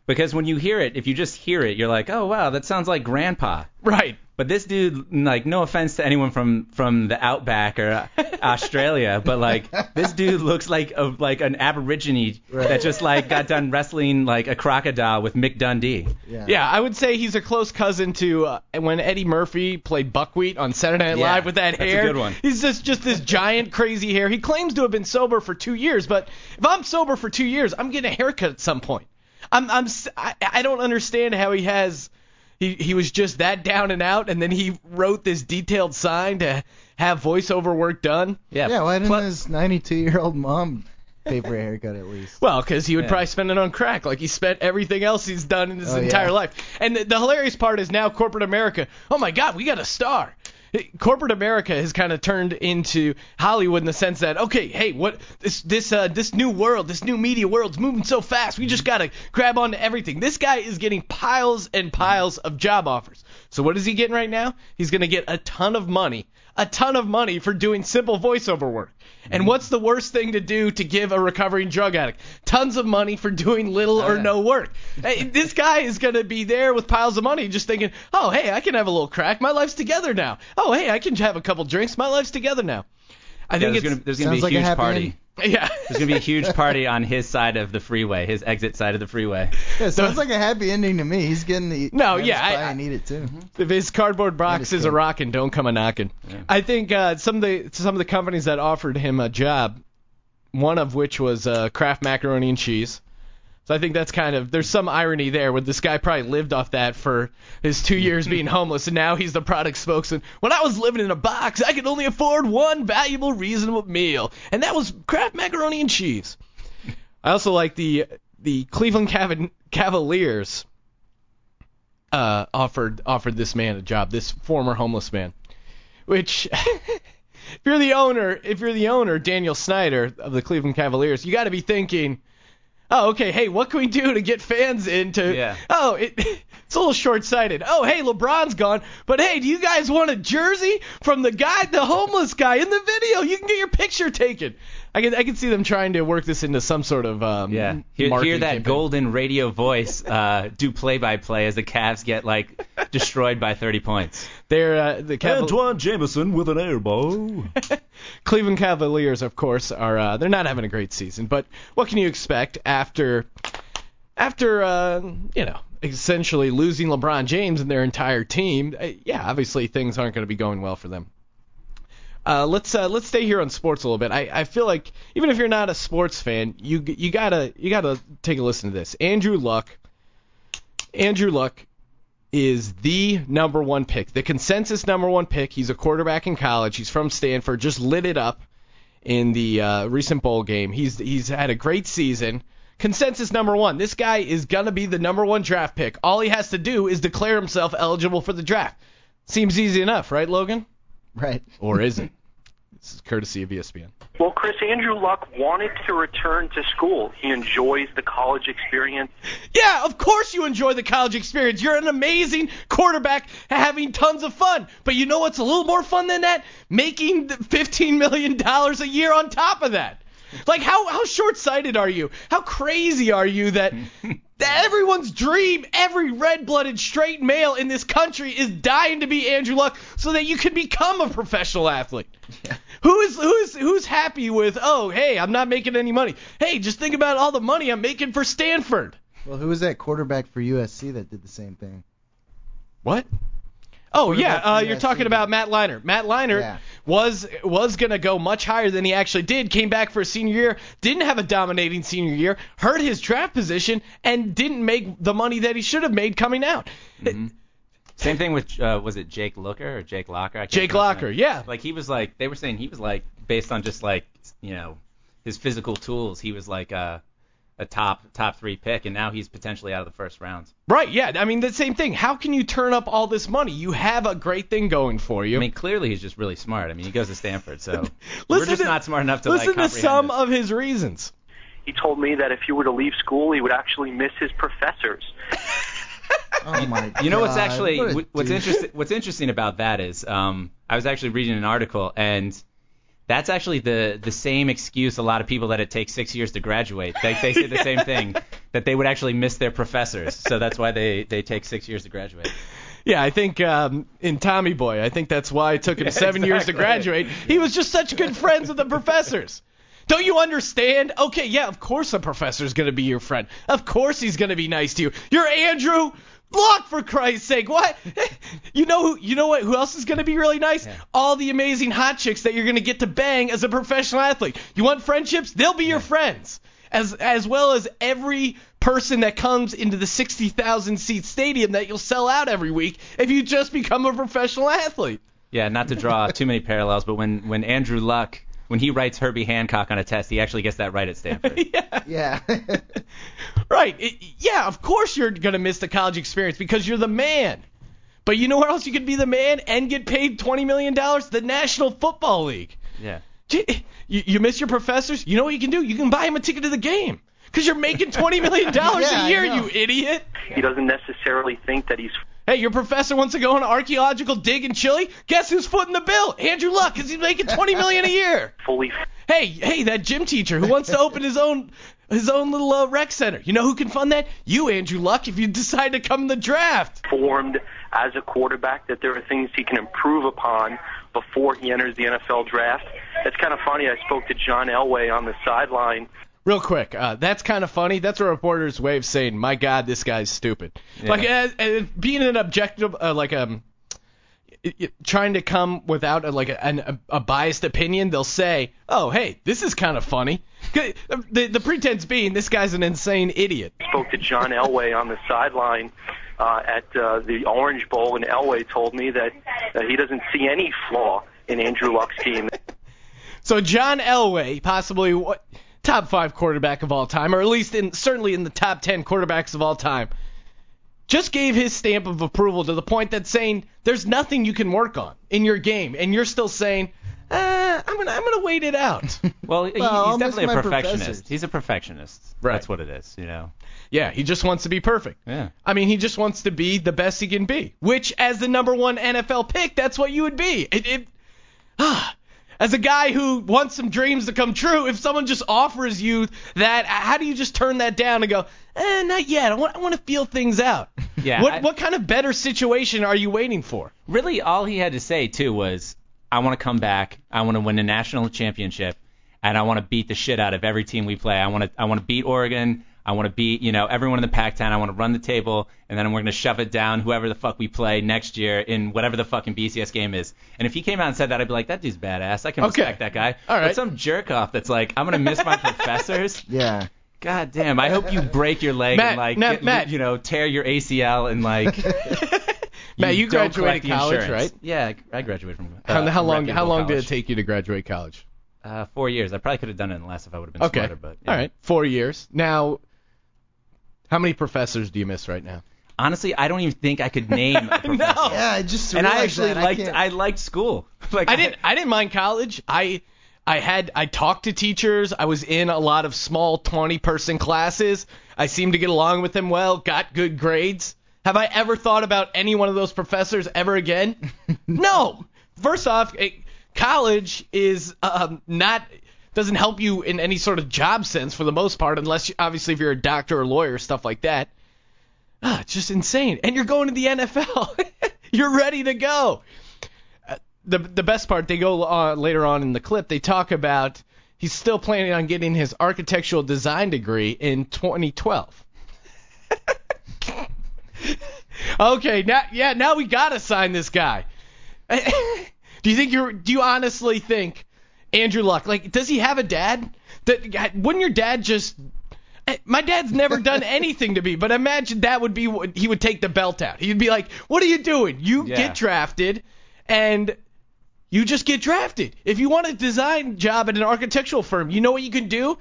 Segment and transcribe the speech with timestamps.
[0.06, 2.64] Because when you hear it, if you just hear it, you're like, "Oh wow, that
[2.64, 4.18] sounds like grandpa." Right.
[4.36, 9.22] But this dude, like, no offense to anyone from from the outback or uh, Australia,
[9.24, 13.70] but like, this dude looks like a like an aborigine that just like got done
[13.70, 16.08] wrestling like a crocodile with Mick Dundee.
[16.26, 16.46] Yeah.
[16.48, 20.58] Yeah, I would say he's a close cousin to uh, when Eddie Murphy played Buckwheat
[20.58, 22.34] on Saturday Night Yeah, Live with that that's a good one.
[22.42, 24.28] He's just just this giant crazy hair.
[24.28, 26.28] He claims to have been sober for two years, but
[26.58, 29.06] if I'm sober for two years, I'm getting a haircut at some point.
[29.52, 29.87] I'm I'm
[30.17, 32.11] I, I don't understand how he has.
[32.61, 36.38] He he was just that down and out, and then he wrote this detailed sign
[36.38, 36.62] to
[36.96, 38.38] have voiceover work done.
[38.50, 38.69] Yeah.
[38.69, 40.85] Yeah, why didn't Plus- his 92 year old mom
[41.25, 42.41] pay for a haircut at least?
[42.41, 43.08] Well, because he would Yeah.
[43.11, 45.96] probably spend it on crack, like he spent everything else he's done in his Oh,
[45.96, 46.02] yeah.
[46.05, 46.52] entire life.
[46.81, 48.87] And the, the hilarious part is now corporate America.
[49.11, 50.37] Oh my God, we got a star.
[50.98, 55.20] Corporate America has kind of turned into Hollywood in the sense that okay, hey, what
[55.40, 58.58] this this uh, this new world, this new media world's moving so fast.
[58.58, 60.20] We just gotta grab onto everything.
[60.20, 63.24] This guy is getting piles and piles of job offers.
[63.50, 64.54] So what is he getting right now?
[64.76, 66.26] He's gonna get a ton of money,
[66.56, 68.92] a ton of money for doing simple voiceover work.
[69.30, 69.48] And mm-hmm.
[69.48, 72.20] what's the worst thing to do to give a recovering drug addict?
[72.44, 74.22] Tons of money for doing little or uh.
[74.22, 74.72] no work.
[75.00, 78.30] Hey, this guy is going to be there with piles of money just thinking, oh,
[78.30, 79.40] hey, I can have a little crack.
[79.40, 80.38] My life's together now.
[80.56, 81.96] Oh, hey, I can have a couple drinks.
[81.98, 82.84] My life's together now.
[83.48, 83.84] I Yeah, think there's it's.
[83.84, 85.04] gonna there's gonna be a like a huge happy party.
[85.06, 85.69] end- yeah.
[85.88, 88.94] There's gonna be a huge party on his side of the freeway, his exit side
[88.94, 89.50] of the freeway.
[89.81, 91.26] Yeah, sounds like a happy ending to me.
[91.26, 93.26] He's getting the No, his yeah, I- pie I- and eat it too.
[93.58, 94.96] If his cardboard box That is is a cool.
[94.96, 96.10] rockin', don't come a knocking.
[96.48, 99.81] I think uh, some of the some of the companies that offered him a job,
[100.52, 103.00] one of which was uh, Kraft Macaroni and Cheese.
[103.66, 106.53] So I think that's kind of there's some irony there where this guy probably lived
[106.53, 107.31] off that for
[107.62, 110.22] his two years being homeless and now he's the product spokesman.
[110.41, 114.32] When I was living in a box, I could only afford one valuable, reasonable meal,
[114.53, 116.36] and that was Kraft Macaroni and Cheese.
[117.22, 118.06] I also like the
[118.38, 120.67] the Cleveland Cav- Cavaliers
[122.12, 125.32] uh, offered offered this man a job, this former homeless man.
[126.06, 131.24] Which, if you're the owner, if you're the owner, Daniel Snyder of the Cleveland Cavaliers,
[131.24, 132.20] you got to be thinking,
[132.94, 135.34] oh, okay, hey, what can we do to get fans into?
[135.34, 135.56] Yeah.
[135.69, 137.63] Oh, it, it's a little short-sighted.
[137.67, 141.65] Oh, hey, LeBron's gone, but hey, do you guys want a jersey from the guy,
[141.65, 143.20] the homeless guy in the video?
[143.22, 144.55] You can get your picture taken.
[144.96, 147.53] I can I can see them trying to work this into some sort of um,
[147.53, 148.63] Yeah, hear, hear that campaign.
[148.63, 154.29] golden radio voice uh, do play-by-play as the Cavs get like destroyed by 30 points.
[154.48, 157.44] They're uh, the Caval- Antawn Jamison with an air ball.
[158.24, 161.27] Cleveland Cavaliers, of course, are uh, they're not having a great season.
[161.27, 163.27] But what can you expect after
[164.17, 165.01] after uh,
[165.34, 168.77] you know essentially losing LeBron James and their entire team?
[168.81, 171.06] Uh, yeah, obviously things aren't going to be going well for them.
[172.26, 174.10] Uh, let's uh, let's stay here on sports a little bit.
[174.10, 177.70] I, I feel like even if you're not a sports fan, you you gotta you
[177.70, 178.94] gotta take a listen to this.
[178.94, 179.69] Andrew Luck.
[180.94, 181.66] Andrew Luck
[182.32, 185.52] is the number one pick, the consensus number one pick.
[185.52, 186.76] He's a quarterback in college.
[186.76, 187.60] He's from Stanford.
[187.60, 188.40] Just lit it up
[189.02, 190.72] in the uh, recent bowl game.
[190.72, 192.43] He's he's had a great season.
[192.78, 193.76] consensus number one.
[193.78, 195.98] This guy is gonna be the number one draft pick.
[196.02, 198.81] All he has to do is declare himself eligible for the draft.
[199.26, 200.66] Seems easy enough, right, Logan?
[201.14, 201.42] Right.
[201.60, 202.10] Or is it?
[202.84, 203.88] this is courtesy of ESPN.
[204.20, 207.12] Well, Chris, Andrew Luck wanted to return to school.
[207.18, 209.10] He enjoys the college experience.
[209.54, 211.62] Yeah, of course you enjoy the college experience.
[211.62, 214.68] You're an amazing quarterback having tons of fun.
[214.84, 216.44] But you know what's a little more fun than that?
[216.68, 220.02] Making $15 million a year on top of that.
[220.46, 222.10] Like, how, how short sighted are you?
[222.30, 227.84] How crazy are you that, that everyone's dream, every red blooded straight male in this
[227.84, 232.08] country is dying to be Andrew Luck so that you can become a professional athlete?
[232.82, 234.58] Who is who's who's happy with?
[234.60, 236.17] Oh, hey, I'm not making any money.
[236.38, 238.96] Hey, just think about all the money I'm making for Stanford.
[239.24, 241.82] Well, who was that quarterback for USC that did the same thing?
[242.82, 243.06] What?
[243.94, 245.84] Oh yeah, uh, you're talking about Matt Leinart.
[245.84, 246.58] Matt Leinart Yeah.
[246.86, 249.50] Was was gonna go much higher than he actually did.
[249.50, 253.34] Came back for a senior year, didn't have a dominating senior year, hurt his draft
[253.34, 256.69] position, and didn't make the money that he should have made coming out.
[257.96, 260.46] Same thing with uh, was it Jake Looker or Jake Locker?
[260.46, 261.43] Jake Locker, yeah.
[261.46, 264.05] Like he was like they were saying he was like based on just like
[264.41, 264.79] you know
[265.24, 267.03] his physical tools, he was like a
[267.58, 270.46] a top top three pick, and now he's potentially out of the first round.
[270.69, 270.89] Right?
[270.89, 271.13] Yeah.
[271.15, 271.93] I mean the same thing.
[271.93, 273.53] How can you turn up all this money?
[273.53, 275.37] You have a great thing going for you.
[275.37, 276.70] I mean, clearly he's just really smart.
[276.70, 277.73] I mean, he goes to Stanford, so
[278.29, 280.17] Listen we're just to- not smart enough to listen like to some this.
[280.17, 281.13] of his reasons.
[281.65, 284.31] He told me that if he were to leave school, he would actually miss his
[284.32, 285.05] professors.
[286.46, 290.51] Oh my You know what's actually what what's interesting what's interesting about that is um
[290.69, 292.37] I was actually reading an article and
[293.06, 296.32] that's actually the the same excuse a lot of people that it takes six years
[296.32, 296.96] to graduate.
[297.03, 298.15] They they say the same thing
[298.53, 301.82] that they would actually miss their professors, so that's why they they take six years
[301.84, 302.32] to graduate.
[302.84, 305.91] Yeah, I think um, in Tommy Boy, I think that's why it took him Yeah,
[305.91, 306.53] seven years to exactly.
[306.65, 307.06] graduate.
[307.27, 309.41] He was just such good friends with the professors.
[309.87, 310.93] Don't you understand?
[310.99, 313.27] Okay, yeah, of course the professor's gonna be your friend.
[313.49, 314.93] Of course he's gonna be nice to you.
[315.11, 315.93] You're Andrew
[316.34, 317.48] Luck, for Christ's sake.
[317.48, 317.76] What?
[318.53, 318.98] You know who?
[319.00, 319.43] You know what?
[319.43, 320.67] Who else is gonna be really nice?
[320.93, 324.36] All the amazing hot chicks that you're gonna get to bang as a professional athlete.
[324.55, 325.32] You want friendships?
[325.32, 326.41] They'll be your friends.
[326.70, 331.79] As as well as every person that comes into the 60,000 seat stadium that you'll
[331.79, 335.00] sell out every week if you just become a professional athlete.
[335.31, 338.98] Yeah, not to draw too many parallels, but when when Andrew Luck when he writes
[338.98, 341.41] Herbie Hancock on a test, he actually gets that right at Stanford.
[341.86, 342.20] Yeah.
[343.51, 343.77] Right.
[343.79, 347.43] It, yeah, of course you're going to miss the college experience because you're the man.
[348.05, 350.74] But you know where else you could be the man and get paid $20 million?
[350.74, 352.56] The National Football League.
[352.81, 353.01] yeah.
[353.31, 355.06] You, you miss your professors?
[355.06, 355.63] You know what you can do?
[355.63, 358.70] You can buy him a ticket to the game because you're making $20 million Yeah,
[358.70, 360.05] I a year, you idiot.
[360.34, 361.93] He doesn't necessarily think that he's
[362.26, 364.88] Hey, your professor wants to go on an archaeological dig in Chile?
[365.06, 366.14] Guess who's footing the bill?
[366.19, 368.32] Andrew Luck, because he's making 20 million a year.
[368.46, 368.72] fully
[369.06, 371.50] Hey, hey, that gym teacher who wants to open his own
[371.90, 373.20] his own little uh, rec center.
[373.22, 374.06] You know who can fund that?
[374.24, 376.86] You, Andrew Luck, if you decide to come in the draft.
[376.88, 377.40] formed
[377.72, 380.58] as a quarterback, that there are things he can improve upon
[380.94, 382.64] before he enters the NFL draft.
[383.04, 383.69] It's kind of funny.
[383.69, 385.88] I spoke to John Elway on the sideline
[386.24, 387.81] Real quick, uh, that's kind of funny.
[387.81, 390.52] That's a reporter's way of saying, "My God, this guy's stupid."
[390.82, 393.43] Like uh, uh, being an objective, uh, like um,
[394.43, 397.90] it- it- trying to come without a, like a, an, a, a biased opinion.
[397.90, 402.54] They'll say, "Oh, hey, this is kind of funny." The the pretense being, this guy's
[402.54, 403.52] an insane idiot.
[403.69, 405.72] spoke to John Elway on the sideline
[406.19, 409.12] uh, at uh, the Orange Bowl, and Elway told me that
[409.54, 412.28] uh, he doesn't see any flaw in Andrew Luck's game.
[413.22, 415.24] So John Elway, possibly what
[415.64, 418.84] top five quarterback of all time, or at least in certainly in the top ten
[418.84, 419.88] quarterbacks of all time,
[420.86, 424.52] just gave his stamp of approval to the point that saying there's nothing you can
[424.52, 426.70] work on in your game, and you're still saying,
[427.10, 428.98] uh, I'm gonna I'm gonna wait it out.
[429.26, 430.84] Well, he, Well, I'll he's definitely a perfectionist.
[430.84, 431.08] professors.
[431.08, 432.16] He's a perfectionist.
[432.20, 432.32] Right.
[432.34, 433.32] That's what it is, you know.
[433.70, 435.00] yeah, he just wants to be perfect.
[435.06, 435.30] Yeah.
[435.46, 437.54] I mean, he just wants to be the best he can be.
[437.60, 440.46] Which, as the number one NFL pick, that's what you would be.
[440.52, 440.88] It, it,
[441.58, 441.96] ah,
[442.41, 446.08] as a guy who wants some dreams to come true, if someone just offers you
[446.34, 448.26] that, how do you just turn that down and go,
[448.56, 449.32] eh, not yet.
[449.32, 450.69] I want, I want to feel things out.
[450.96, 453.72] Yeah, What, I- what kind of better situation are you waiting for?
[453.86, 455.76] Really, all he had to say too was,
[456.10, 456.98] "I want to come back.
[457.10, 458.76] I want to win a national championship,
[459.22, 461.17] and I want to beat the shit out of every team we play.
[461.17, 462.64] I want to, I want to beat Oregon.
[462.86, 464.43] I want to beat, you know, everyone in the Pac-10.
[464.53, 467.14] I want to run the table, and then we're gonna shove it down whoever the
[467.14, 470.12] fuck we play next year in whatever the fucking BCS game is.
[470.38, 472.26] And if he came out and said that, I'd be like, that dude's badass.
[472.26, 472.60] I can Okay.
[472.62, 473.17] respect that guy.
[473.29, 473.46] All right.
[473.48, 476.22] But some jerk off that's like, I'm gonna miss my professors.
[476.29, 476.67] yeah.
[477.00, 477.60] God damn!
[477.60, 479.69] I hope you break your leg Matt, and like, Matt, get- Matt.
[479.69, 481.55] you know, tear your ACL and like.
[482.79, 484.32] Matt, you don't graduated the college, insurance.
[484.32, 484.41] right?
[484.43, 485.48] Yeah, I graduated from.
[485.64, 488.06] How, uh, how long how long did it take you to graduate college?
[488.43, 489.12] Uh, four years.
[489.12, 490.60] I probably could have done it in less if I would have been Okay.
[490.60, 490.76] smarter.
[490.76, 492.08] But All right, four years.
[492.12, 492.60] Now,
[493.94, 495.44] how many professors do you miss right now?
[495.79, 498.15] honestly, I don't even think I could name a professor.
[498.15, 499.43] Yeah, I just And I actually that.
[499.44, 500.67] liked can't- I, liked school.
[500.93, 502.43] Like I didn't I didn't mind college.
[502.48, 502.82] I
[503.27, 504.93] I had I talked to teachers.
[504.93, 507.86] I was in a lot of small 20 person classes.
[508.19, 510.74] I seemed to get along with them well, got good grades.
[511.05, 513.94] Have I ever thought about any one of those professors ever again?
[514.48, 515.05] no.
[515.40, 515.94] First off,
[516.55, 518.62] college is um, not
[519.14, 522.14] doesn't help you in any sort of job sense for the most part, unless you,
[522.18, 524.28] obviously if you're a doctor or lawyer, stuff like that.
[525.22, 526.20] Ah, it's just insane.
[526.22, 527.70] And you're going to the NFL.
[528.12, 529.22] you're ready to go.
[530.06, 532.88] Uh, the the best part, they go uh, later on in the clip.
[532.88, 533.83] They talk about
[534.18, 538.44] he's still planning on getting his architectural design degree in 2012.
[541.61, 544.04] okay, now yeah, now we gotta sign this guy.
[544.68, 546.12] do you think you're?
[546.12, 547.43] Do you honestly think
[547.94, 548.46] Andrew Luck?
[548.46, 549.74] Like, does he have a dad?
[550.07, 551.57] That wouldn't your dad just?
[552.27, 555.68] eh, My dad's never done anything to me, but imagine that would be what he
[555.68, 556.61] would take the belt out.
[556.61, 557.98] He'd be like, "What are you doing?
[558.01, 558.37] You Yeah.
[558.37, 559.22] get drafted,
[559.68, 560.16] and
[560.90, 561.96] you just get drafted.
[562.05, 565.09] If you want a design job at an architectural firm, you know what you can
[565.09, 565.38] do?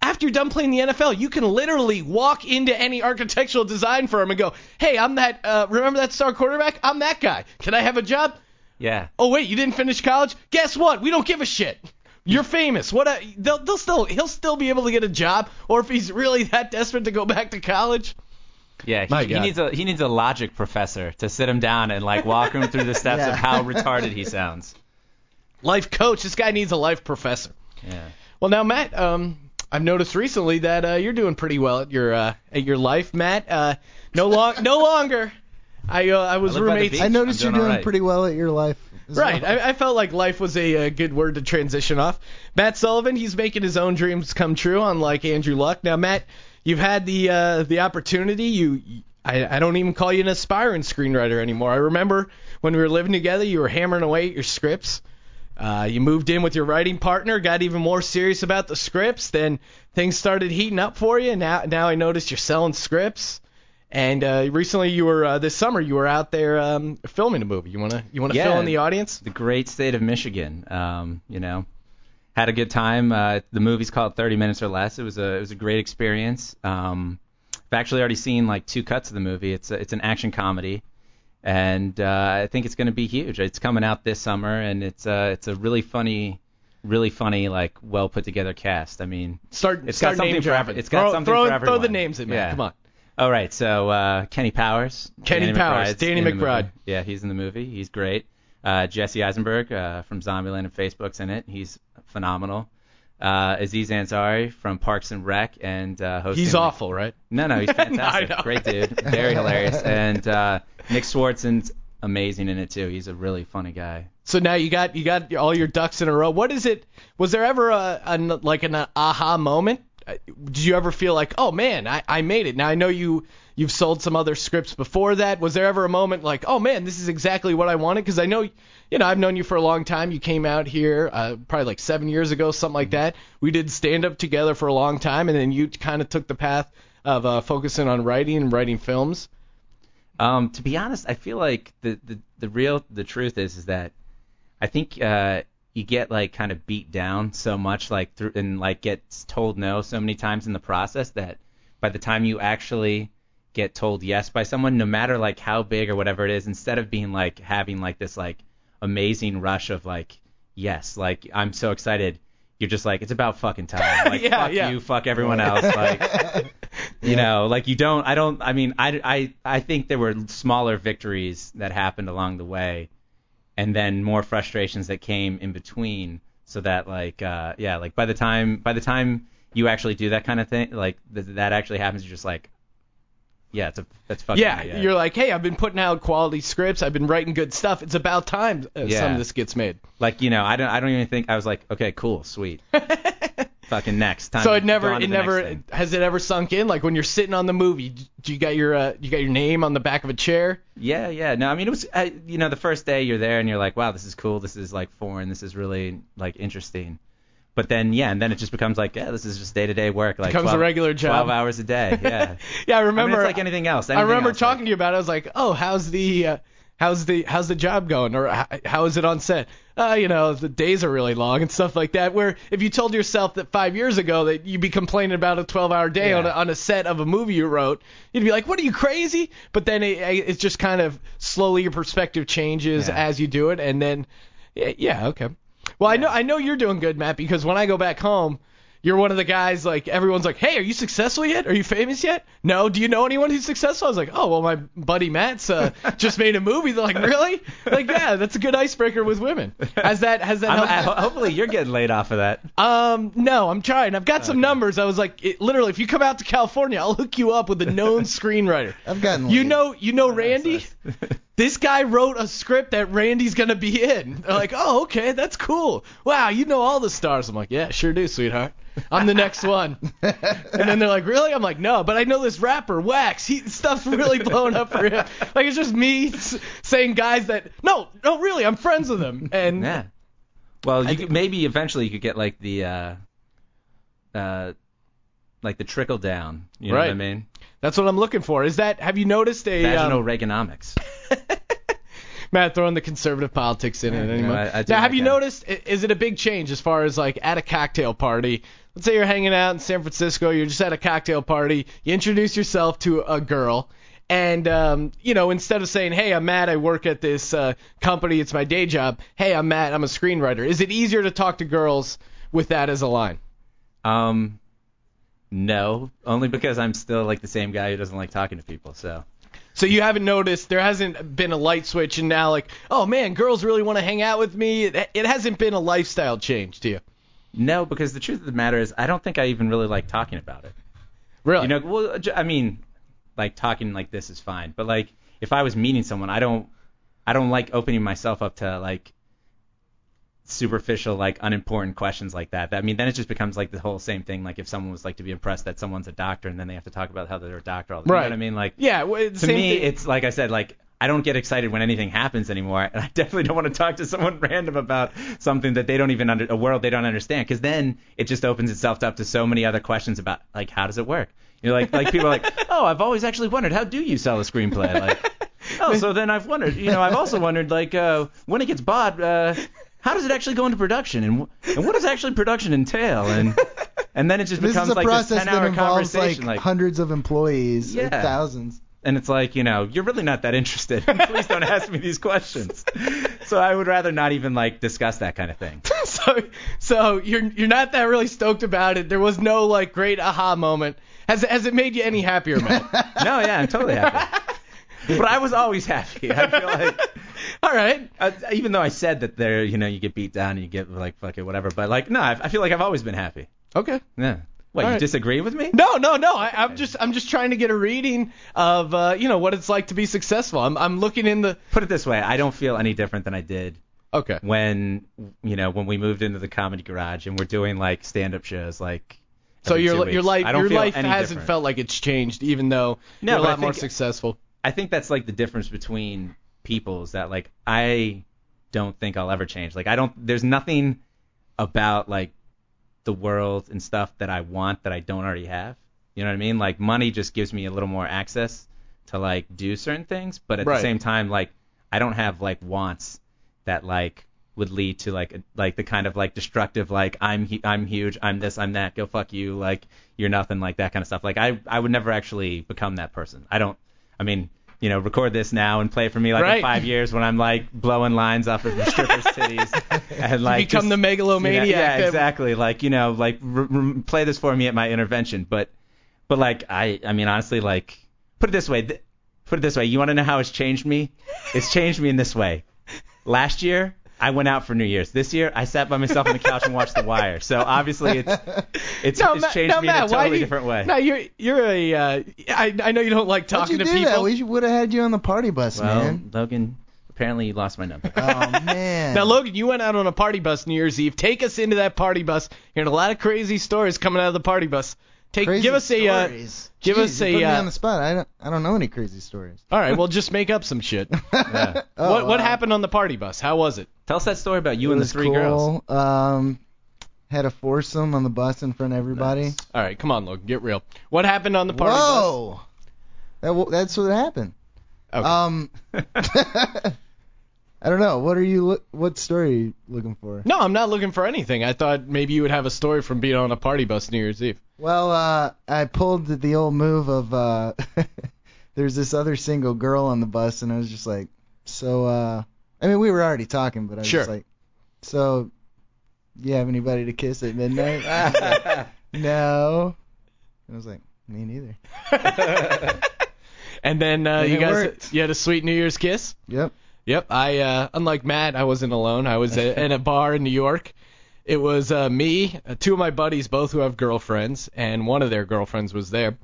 [0.00, 4.30] After you're done playing the NFL, you can literally walk into any architectural design firm
[4.30, 5.40] and go, "Hey, I'm that.
[5.44, 6.78] Uh, remember that star quarterback?
[6.82, 7.44] I'm that guy.
[7.60, 8.36] Can I have a job?
[8.78, 9.08] Yeah.
[9.18, 10.34] Oh wait, you didn't finish college?
[10.50, 11.00] Guess what?
[11.00, 11.78] We don't give a shit.
[12.26, 12.92] You're famous.
[12.92, 13.06] What?
[13.06, 16.10] A, they'll, they'll still he'll still be able to get a job, or if he's
[16.10, 18.16] really that desperate to go back to college,
[18.86, 22.02] Yeah, he, he needs a he needs a logic professor to sit him down and
[22.04, 23.30] like walk him through the steps Yeah.
[23.30, 24.74] of how retarded he sounds.
[25.62, 26.22] life coach.
[26.22, 27.50] This guy needs a life professor.
[27.86, 28.08] Yeah.
[28.40, 29.38] Well, now Matt, um,
[29.70, 33.12] I've noticed recently that uh, you're doing pretty well at your uh, at your life,
[33.12, 33.50] Matt.
[33.50, 33.74] Uh,
[34.14, 35.30] no long, no longer.
[35.88, 37.00] I uh, I was I live by roommates.
[37.00, 37.82] I noticed I'm you're doing doing all right.
[37.82, 38.76] pretty well at your life.
[39.08, 39.42] Right.
[39.42, 39.60] well.
[39.60, 42.18] I, I felt like life was a, uh good word to transition off.
[42.56, 45.84] Matt Sullivan, he's making his own dreams come true, unlike Andrew Luck.
[45.84, 46.24] Now, Matt,
[46.62, 48.44] you've had the uh, the opportunity.
[48.44, 48.82] You,
[49.24, 51.70] I, I don't even call you an aspiring screenwriter anymore.
[51.70, 52.30] I remember
[52.60, 55.02] when we were living together, you were hammering away at your scripts.
[55.56, 59.30] Uh, you moved in with your writing partner, got even more serious about the scripts.
[59.30, 59.60] Then
[59.94, 61.36] things started heating up for you.
[61.36, 63.40] Now, now I noticed you're selling scripts.
[63.94, 67.44] And uh, recently, you were uh, this summer, you were out there um, filming a
[67.44, 67.70] movie.
[67.70, 68.44] You wanna you wanna Yeah.
[68.50, 69.20] fill in the audience?
[69.20, 70.64] The great state of Michigan.
[70.68, 71.64] Um, you know,
[72.34, 73.12] had a good time.
[73.12, 74.98] Uh, the movie's called 30 Minutes or Less.
[74.98, 76.56] It was a it was a great experience.
[76.64, 77.20] Um,
[77.70, 79.52] I've actually already seen like two cuts of the movie.
[79.52, 80.82] It's a, it's an action comedy,
[81.44, 83.38] and uh, I think it's going to be huge.
[83.38, 86.40] It's coming out this summer, and it's uh, it's a really funny,
[86.82, 89.00] really funny like well put together cast.
[89.00, 91.64] I mean, Start It's start got something for every- it's got throw, something throw, for
[91.64, 92.38] Throw the names in, man.
[92.38, 92.50] Yeah.
[92.50, 92.72] Come on.
[93.16, 95.12] All right, so uh, Kenny Powers.
[95.24, 96.62] Kenny Danny Powers, McBride's Danny in the McBride.
[96.64, 96.72] movie.
[96.86, 97.64] Yeah, he's in the movie.
[97.66, 98.26] He's great.
[98.64, 101.44] Uh, Jesse Eisenberg uh, from Zombieland and Facebook's in it.
[101.46, 102.68] He's phenomenal.
[103.20, 106.44] Uh, Aziz Ansari from Parks and Rec and uh, hosting.
[106.44, 107.14] He's awful, right?
[107.30, 108.30] No, no, he's fantastic.
[108.30, 108.38] know.
[108.42, 109.00] Great dude.
[109.02, 109.80] Very hilarious.
[109.82, 111.70] And uh, Nick Swardson's
[112.02, 112.88] amazing in it too.
[112.88, 114.08] He's a really funny guy.
[114.24, 116.30] So now you got you got all your ducks in a row.
[116.30, 116.86] What is it?
[117.18, 119.82] Was there ever a, a like an aha moment?
[120.06, 122.56] Did you ever feel like, oh man, I, I made it?
[122.56, 125.40] Now I know you you've sold some other scripts before that.
[125.40, 128.04] Was there ever a moment like, oh man, this is exactly what I wanted?
[128.04, 128.48] Because I know,
[128.90, 130.10] you know, I've known you for a long time.
[130.10, 133.16] You came out here uh, probably like seven years ago, something like that.
[133.40, 136.26] We did stand up together for a long time, and then you kind of took
[136.26, 136.70] the path
[137.04, 139.28] of uh, focusing on writing and writing films.
[140.18, 143.66] Um, to be honest, I feel like the, the the real the truth is is
[143.66, 143.92] that
[144.60, 145.42] I think uh,
[145.74, 149.58] you get like kind of beat down so much like through and like gets told
[149.58, 151.38] no so many times in the process that
[151.80, 153.10] by the time you actually
[153.52, 156.78] get told yes by someone, no matter like how big or whatever it is, instead
[156.78, 158.38] of being like having like this like
[158.82, 160.20] amazing rush of like
[160.54, 162.18] yes, like I'm so excited.
[162.58, 164.06] You're just like it's about fucking time.
[164.10, 164.70] Like Yeah, fuck yeah.
[164.70, 165.64] you, fuck everyone else.
[165.76, 166.54] Like
[167.02, 168.06] you know, like you don't.
[168.06, 168.40] I don't.
[168.42, 172.88] I mean, I, I, I think there were smaller victories that happened along the way,
[173.56, 176.20] and then more frustrations that came in between.
[176.46, 180.10] So that like, uh, yeah, like by the time by the time you actually do
[180.10, 182.50] that kind of thing, like th- that actually happens, you're just like,
[183.52, 184.80] yeah, it's a that's fucking Yeah, yeah.
[184.80, 186.82] you're like, hey, I've been putting out quality scripts.
[186.82, 187.82] I've been writing good stuff.
[187.82, 189.00] It's about time uh, Yeah.
[189.00, 189.78] some of this gets made.
[190.00, 192.60] like you know, I don't I don't even think I was like, okay, cool, sweet,
[193.64, 194.42] fucking next time.
[194.44, 196.66] so it never, go on to it never has it ever sunk in.
[196.66, 199.30] Like when you're sitting on the movie, do you got your, uh, you got your
[199.30, 200.60] name on the back of a chair?
[200.76, 201.34] Yeah, yeah.
[201.34, 203.58] No, I mean it was, I, you know, the first day you're there and you're
[203.58, 204.40] like, wow, this is cool.
[204.40, 205.28] This is like foreign.
[205.28, 206.98] This is really like interesting.
[207.56, 209.74] But then, yeah, and then it just becomes like, yeah, this is just day to
[209.74, 210.18] day work.
[210.18, 211.26] Like Becomes a regular job.
[211.26, 211.98] 12 hours a day.
[212.02, 212.36] Yeah.
[212.66, 213.20] Yeah, I I mean, remember.
[213.20, 213.90] it's like anything else.
[213.90, 214.96] I remember else, talking like- to you about it.
[214.96, 216.36] I was like, oh, how's the, uh,
[216.76, 219.48] how's the how's the job going or how, how is it on set?
[219.76, 222.14] Uh, you know, the days are really long and stuff like that.
[222.14, 225.44] Where if you told yourself that five years ago that you'd be complaining about a
[225.44, 227.82] 12-hour day on, a, on a set of a movie you wrote,
[228.12, 231.62] you'd be like, "What are you crazy?" But then it, it's just kind of slowly
[231.62, 232.94] your perspective changes Yeah.
[232.96, 234.06] as you do it, and then
[234.54, 235.28] yeah, yeah okay.
[235.78, 238.38] Well, I know I know you're doing good, Matt, because when I go back home,
[238.84, 241.46] you're one of the guys like everyone's like, "Hey, are you successful yet?
[241.48, 242.68] Are you famous yet?" No.
[242.68, 243.86] Do you know anyone who's successful?
[243.86, 246.98] I was like, "Oh, well, my buddy Matt's uh, just made a movie." They're like,
[246.98, 249.54] "Really?" Like, yeah, that's a good icebreaker with women.
[249.76, 250.98] Has that has that I'm, helped?
[250.98, 252.40] I, hopefully you're getting laid off of that.
[252.58, 253.94] Um, no, I'm trying.
[253.94, 254.78] I've got some numbers.
[254.78, 257.48] I was like, it, literally, if you come out to California, I'll hook you up
[257.48, 258.74] with a known screenwriter.
[258.86, 259.48] I've gotten You laid.
[259.48, 260.64] know, you know Randy.
[261.36, 264.14] This guy wrote a script that Randy's gonna be in.
[264.26, 265.84] They're like, oh, okay, that's cool.
[266.04, 267.28] Wow, you know all the stars.
[267.28, 268.52] I'm like, yeah, sure do, sweetheart.
[268.90, 269.76] I'm the next one.
[270.02, 270.14] and
[270.52, 271.32] then they're like, really?
[271.32, 273.24] I'm like, no, but I know this rapper, Wax.
[273.24, 275.06] He stuff's really blowing up for him.
[275.34, 276.12] Like it's just me
[276.62, 279.28] saying guys that, no, no, really, I'm friends with him.
[279.32, 279.84] And Yeah.
[280.64, 282.94] Well, you could, maybe eventually you could get like the uh,
[284.14, 284.52] uh,
[285.42, 286.48] like the trickle down.
[286.58, 287.26] You know what I mean?
[287.60, 288.44] that's what I'm looking for.
[288.44, 288.80] Is that?
[288.80, 289.62] Have you noticed a?
[289.62, 290.74] Vaginal um, Reaganomics.
[292.34, 294.34] Matt throwing the conservative politics in it anymore.
[294.34, 295.08] no, I- I now, have like you that.
[295.10, 295.44] noticed?
[295.48, 298.42] Is it a big change as far as like at a cocktail party?
[298.74, 300.30] Let's say you're hanging out in San Francisco.
[300.30, 301.66] You're just at a cocktail party.
[301.84, 303.70] You introduce yourself to a girl,
[304.10, 306.48] and um, you know instead of saying, "Hey, I'm Matt.
[306.50, 308.18] I work at this uh, company.
[308.20, 309.72] It's my day job." Hey, I'm Matt.
[309.72, 310.44] I'm a screenwriter.
[310.46, 311.98] Is it easier to talk to girls
[312.32, 313.18] with that as a line?
[313.84, 314.40] Um,
[315.30, 318.74] no, only because I'm still like the same guy who doesn't like talking to people.
[318.74, 319.04] So
[319.54, 323.14] So you haven't noticed there hasn't been a light switch, and now like, oh man,
[323.14, 324.64] girls really want to hang out with me.
[324.64, 326.80] It, it hasn't been a lifestyle change to you.
[327.32, 329.86] no, because the truth of the matter is, I don't think I even really like
[329.86, 330.52] talking about it.
[331.24, 331.42] Really?
[331.42, 332.58] You know, well, j- I mean,
[333.16, 334.88] like talking like this is fine, but like
[335.20, 336.48] if I was meeting someone, I don't,
[337.06, 338.92] I don't like opening myself up to like
[340.24, 342.52] superficial, like unimportant questions like that.
[342.54, 344.24] I mean, then it just becomes like the whole same thing.
[344.24, 346.54] Like if someone was like to be impressed that someone's a doctor, and then they
[346.54, 347.94] have to talk about how they're a doctor all the time.
[347.94, 348.10] You know Right.
[348.10, 348.34] what I mean?
[348.34, 348.82] Like yeah.
[348.84, 349.62] Well, to me, thing.
[349.62, 352.90] it's like I said, like I don't get excited when anything happens anymore, and I
[352.94, 356.26] definitely don't want to talk to someone random about something that they don't even under
[356.28, 359.44] a world they don't understand, because then it just opens itself up to so many
[359.44, 361.10] other questions about like how does it work?
[361.42, 363.98] You know, like like people are like, oh, I've always actually wondered how do you
[363.98, 364.80] sell a screenplay?
[364.80, 368.46] Like, oh, so then I've wondered, you know, I've also wondered like uh, when it
[368.46, 369.34] gets bought, uh,
[369.84, 373.38] how does it actually go into production, and and what does actually production entail, and
[373.94, 376.02] and then it just This becomes is a like this process that 10-hour involves like,
[376.02, 378.02] conversation, like hundreds of employees, like Yeah.
[378.02, 378.60] thousands.
[378.82, 380.82] and it's like, you know, you're really not that interested.
[381.08, 382.64] Please don't ask me these questions.
[383.26, 385.60] So I would rather not even like discuss that kind of thing.
[385.84, 386.16] so
[386.58, 388.88] so you're you're not that really stoked about it.
[388.88, 390.78] There was no like great aha moment.
[391.08, 392.62] Has it, has it made you any happier, Matt?
[393.04, 394.22] No, yeah, I'm totally happy.
[394.88, 396.10] But I was always happy.
[396.12, 396.80] I feel like,
[397.42, 397.90] All right.
[398.00, 400.48] uh, even though I said that there, you know, you get beat down and you
[400.48, 402.94] get like fuck it, whatever, but like, no, I, I feel like I've always been
[402.94, 403.28] happy.
[403.54, 403.80] Okay.
[403.96, 404.18] Yeah.
[404.52, 404.80] What, All you right.
[404.80, 405.50] disagree with me?
[405.52, 406.14] No, no, no.
[406.14, 409.34] I, I'm just I'm just trying to get a reading of uh, you know what
[409.34, 410.38] it's like to be successful.
[410.40, 413.14] I'm I'm looking in the Put it this way, I don't feel any different than
[413.14, 413.58] I did
[413.94, 414.18] okay.
[414.22, 414.84] when,
[415.22, 418.60] you know, when we moved into the comedy garage and we're doing like stand-up shows,
[418.60, 418.98] like.
[419.42, 421.26] So your your life your life hasn't different.
[421.26, 424.18] felt like it's changed, even though No, you're a lot more successful.
[424.42, 428.04] I think that's like the difference between people's that like I
[428.52, 429.56] don't think I'll ever change.
[429.56, 430.80] Like I don't there's nothing
[431.38, 432.12] about like
[432.84, 435.56] the world and stuff that I want that I don't already have.
[435.94, 436.38] You know what I mean?
[436.38, 438.46] Like money just gives me a little more access
[438.86, 440.56] to like do certain things, but at Right.
[440.56, 441.30] the same time like
[441.72, 443.00] I don't have like wants
[443.46, 447.26] that like would lead to like a, like the kind of like destructive like I'm
[447.26, 450.72] hu- I'm huge, I'm this, I'm that, go fuck you, like you're nothing, like that
[450.72, 451.04] kind of stuff.
[451.04, 453.26] Like I I would never actually become that person.
[453.30, 453.56] I don't.
[453.98, 454.28] I mean,
[454.60, 456.36] you know, record this now and play for me like Right.
[456.36, 460.48] in five years when I'm like blowing lines off of the strippers' titties and like
[460.48, 462.34] become just- the megalomaniac Yeah, yeah, exactly.
[462.34, 465.26] Like you know, like r- r- play this for me at my intervention.
[465.28, 465.50] But
[466.08, 467.78] but like I I mean honestly like
[468.18, 468.62] put it this way.
[468.62, 468.80] Th-
[469.26, 469.64] put it this way.
[469.64, 470.90] You want to know how it's changed me?
[471.34, 472.44] It's changed me in this way.
[473.04, 473.74] Last year.
[474.00, 474.90] I went out for New Year's.
[474.90, 477.20] This year, I sat by myself on the couch and watched The Wire.
[477.20, 478.12] So obviously, it's
[478.82, 480.64] it's, No, it's changed no, me Matt, in a totally you- different way.
[480.66, 483.64] No, you're you're a uh, I I know you don't like How'd talking you to
[483.64, 483.92] do people.
[483.92, 484.02] that?
[484.02, 486.10] We would have had you on the party bus, well, man.
[486.12, 486.56] Logan,
[486.90, 487.92] apparently you lost my number.
[487.96, 488.94] Oh man.
[488.94, 490.96] Now, Logan, you went out on a party bus New Year's Eve.
[490.96, 492.28] Take us into that party bus.
[492.54, 494.76] Hearing a lot of crazy stories coming out of the party bus.
[495.14, 495.88] Take, crazy give us a.
[495.88, 496.50] Uh, stories.
[496.60, 497.82] give Jeez, us you a, Put me uh, on the spot.
[497.82, 498.08] I don't.
[498.20, 499.38] I don't know any crazy stories.
[499.50, 500.88] all right, well, just make up some shit.
[501.12, 501.62] Yeah.
[501.76, 502.24] Oh, what what wow.
[502.26, 503.20] happened on the party bus?
[503.20, 503.68] How was it?
[503.86, 505.14] Tell us that story about you It and the was three cool.
[505.14, 505.70] girls.
[505.70, 506.38] Um,
[507.10, 509.32] had a foursome on the bus in front of everybody.
[509.54, 510.62] All right, come on, Logan, get real.
[510.90, 511.80] What happened on the party bus?
[511.80, 512.40] Whoa.
[513.20, 514.32] That, w- that's what happened.
[514.92, 515.06] Okay.
[515.08, 515.50] Um,
[517.64, 517.98] I don't know.
[518.00, 518.44] What are you?
[518.46, 520.20] Look, what story are you looking for?
[520.26, 521.42] no, I'm not looking for anything.
[521.42, 523.98] I thought maybe you would have a story from being on a party bus New
[523.98, 524.38] Year's Eve.
[524.58, 527.54] Well, uh, I pulled the old move of uh,
[528.54, 531.08] there's this other single girl on the bus, and I was just like,
[531.46, 531.86] so.
[531.86, 532.22] uh
[532.62, 534.00] I mean, we were already talking, but I was Sure.
[534.00, 534.24] just like,
[534.82, 535.30] so,
[536.22, 537.84] you have anybody to kiss at midnight?
[537.84, 539.74] Like, no.
[540.46, 541.56] And I was like, me neither.
[543.62, 544.92] And then uh, And you guys, worked.
[544.92, 546.14] you had a sweet New Year's kiss.
[546.28, 546.52] Yep.
[546.86, 547.06] Yep.
[547.10, 549.06] I, uh, unlike Matt, I wasn't alone.
[549.06, 550.72] I was at, at a bar in New York.
[551.24, 555.00] It was uh, me, uh, two of my buddies, both who have girlfriends, and one
[555.00, 556.18] of their girlfriends was there.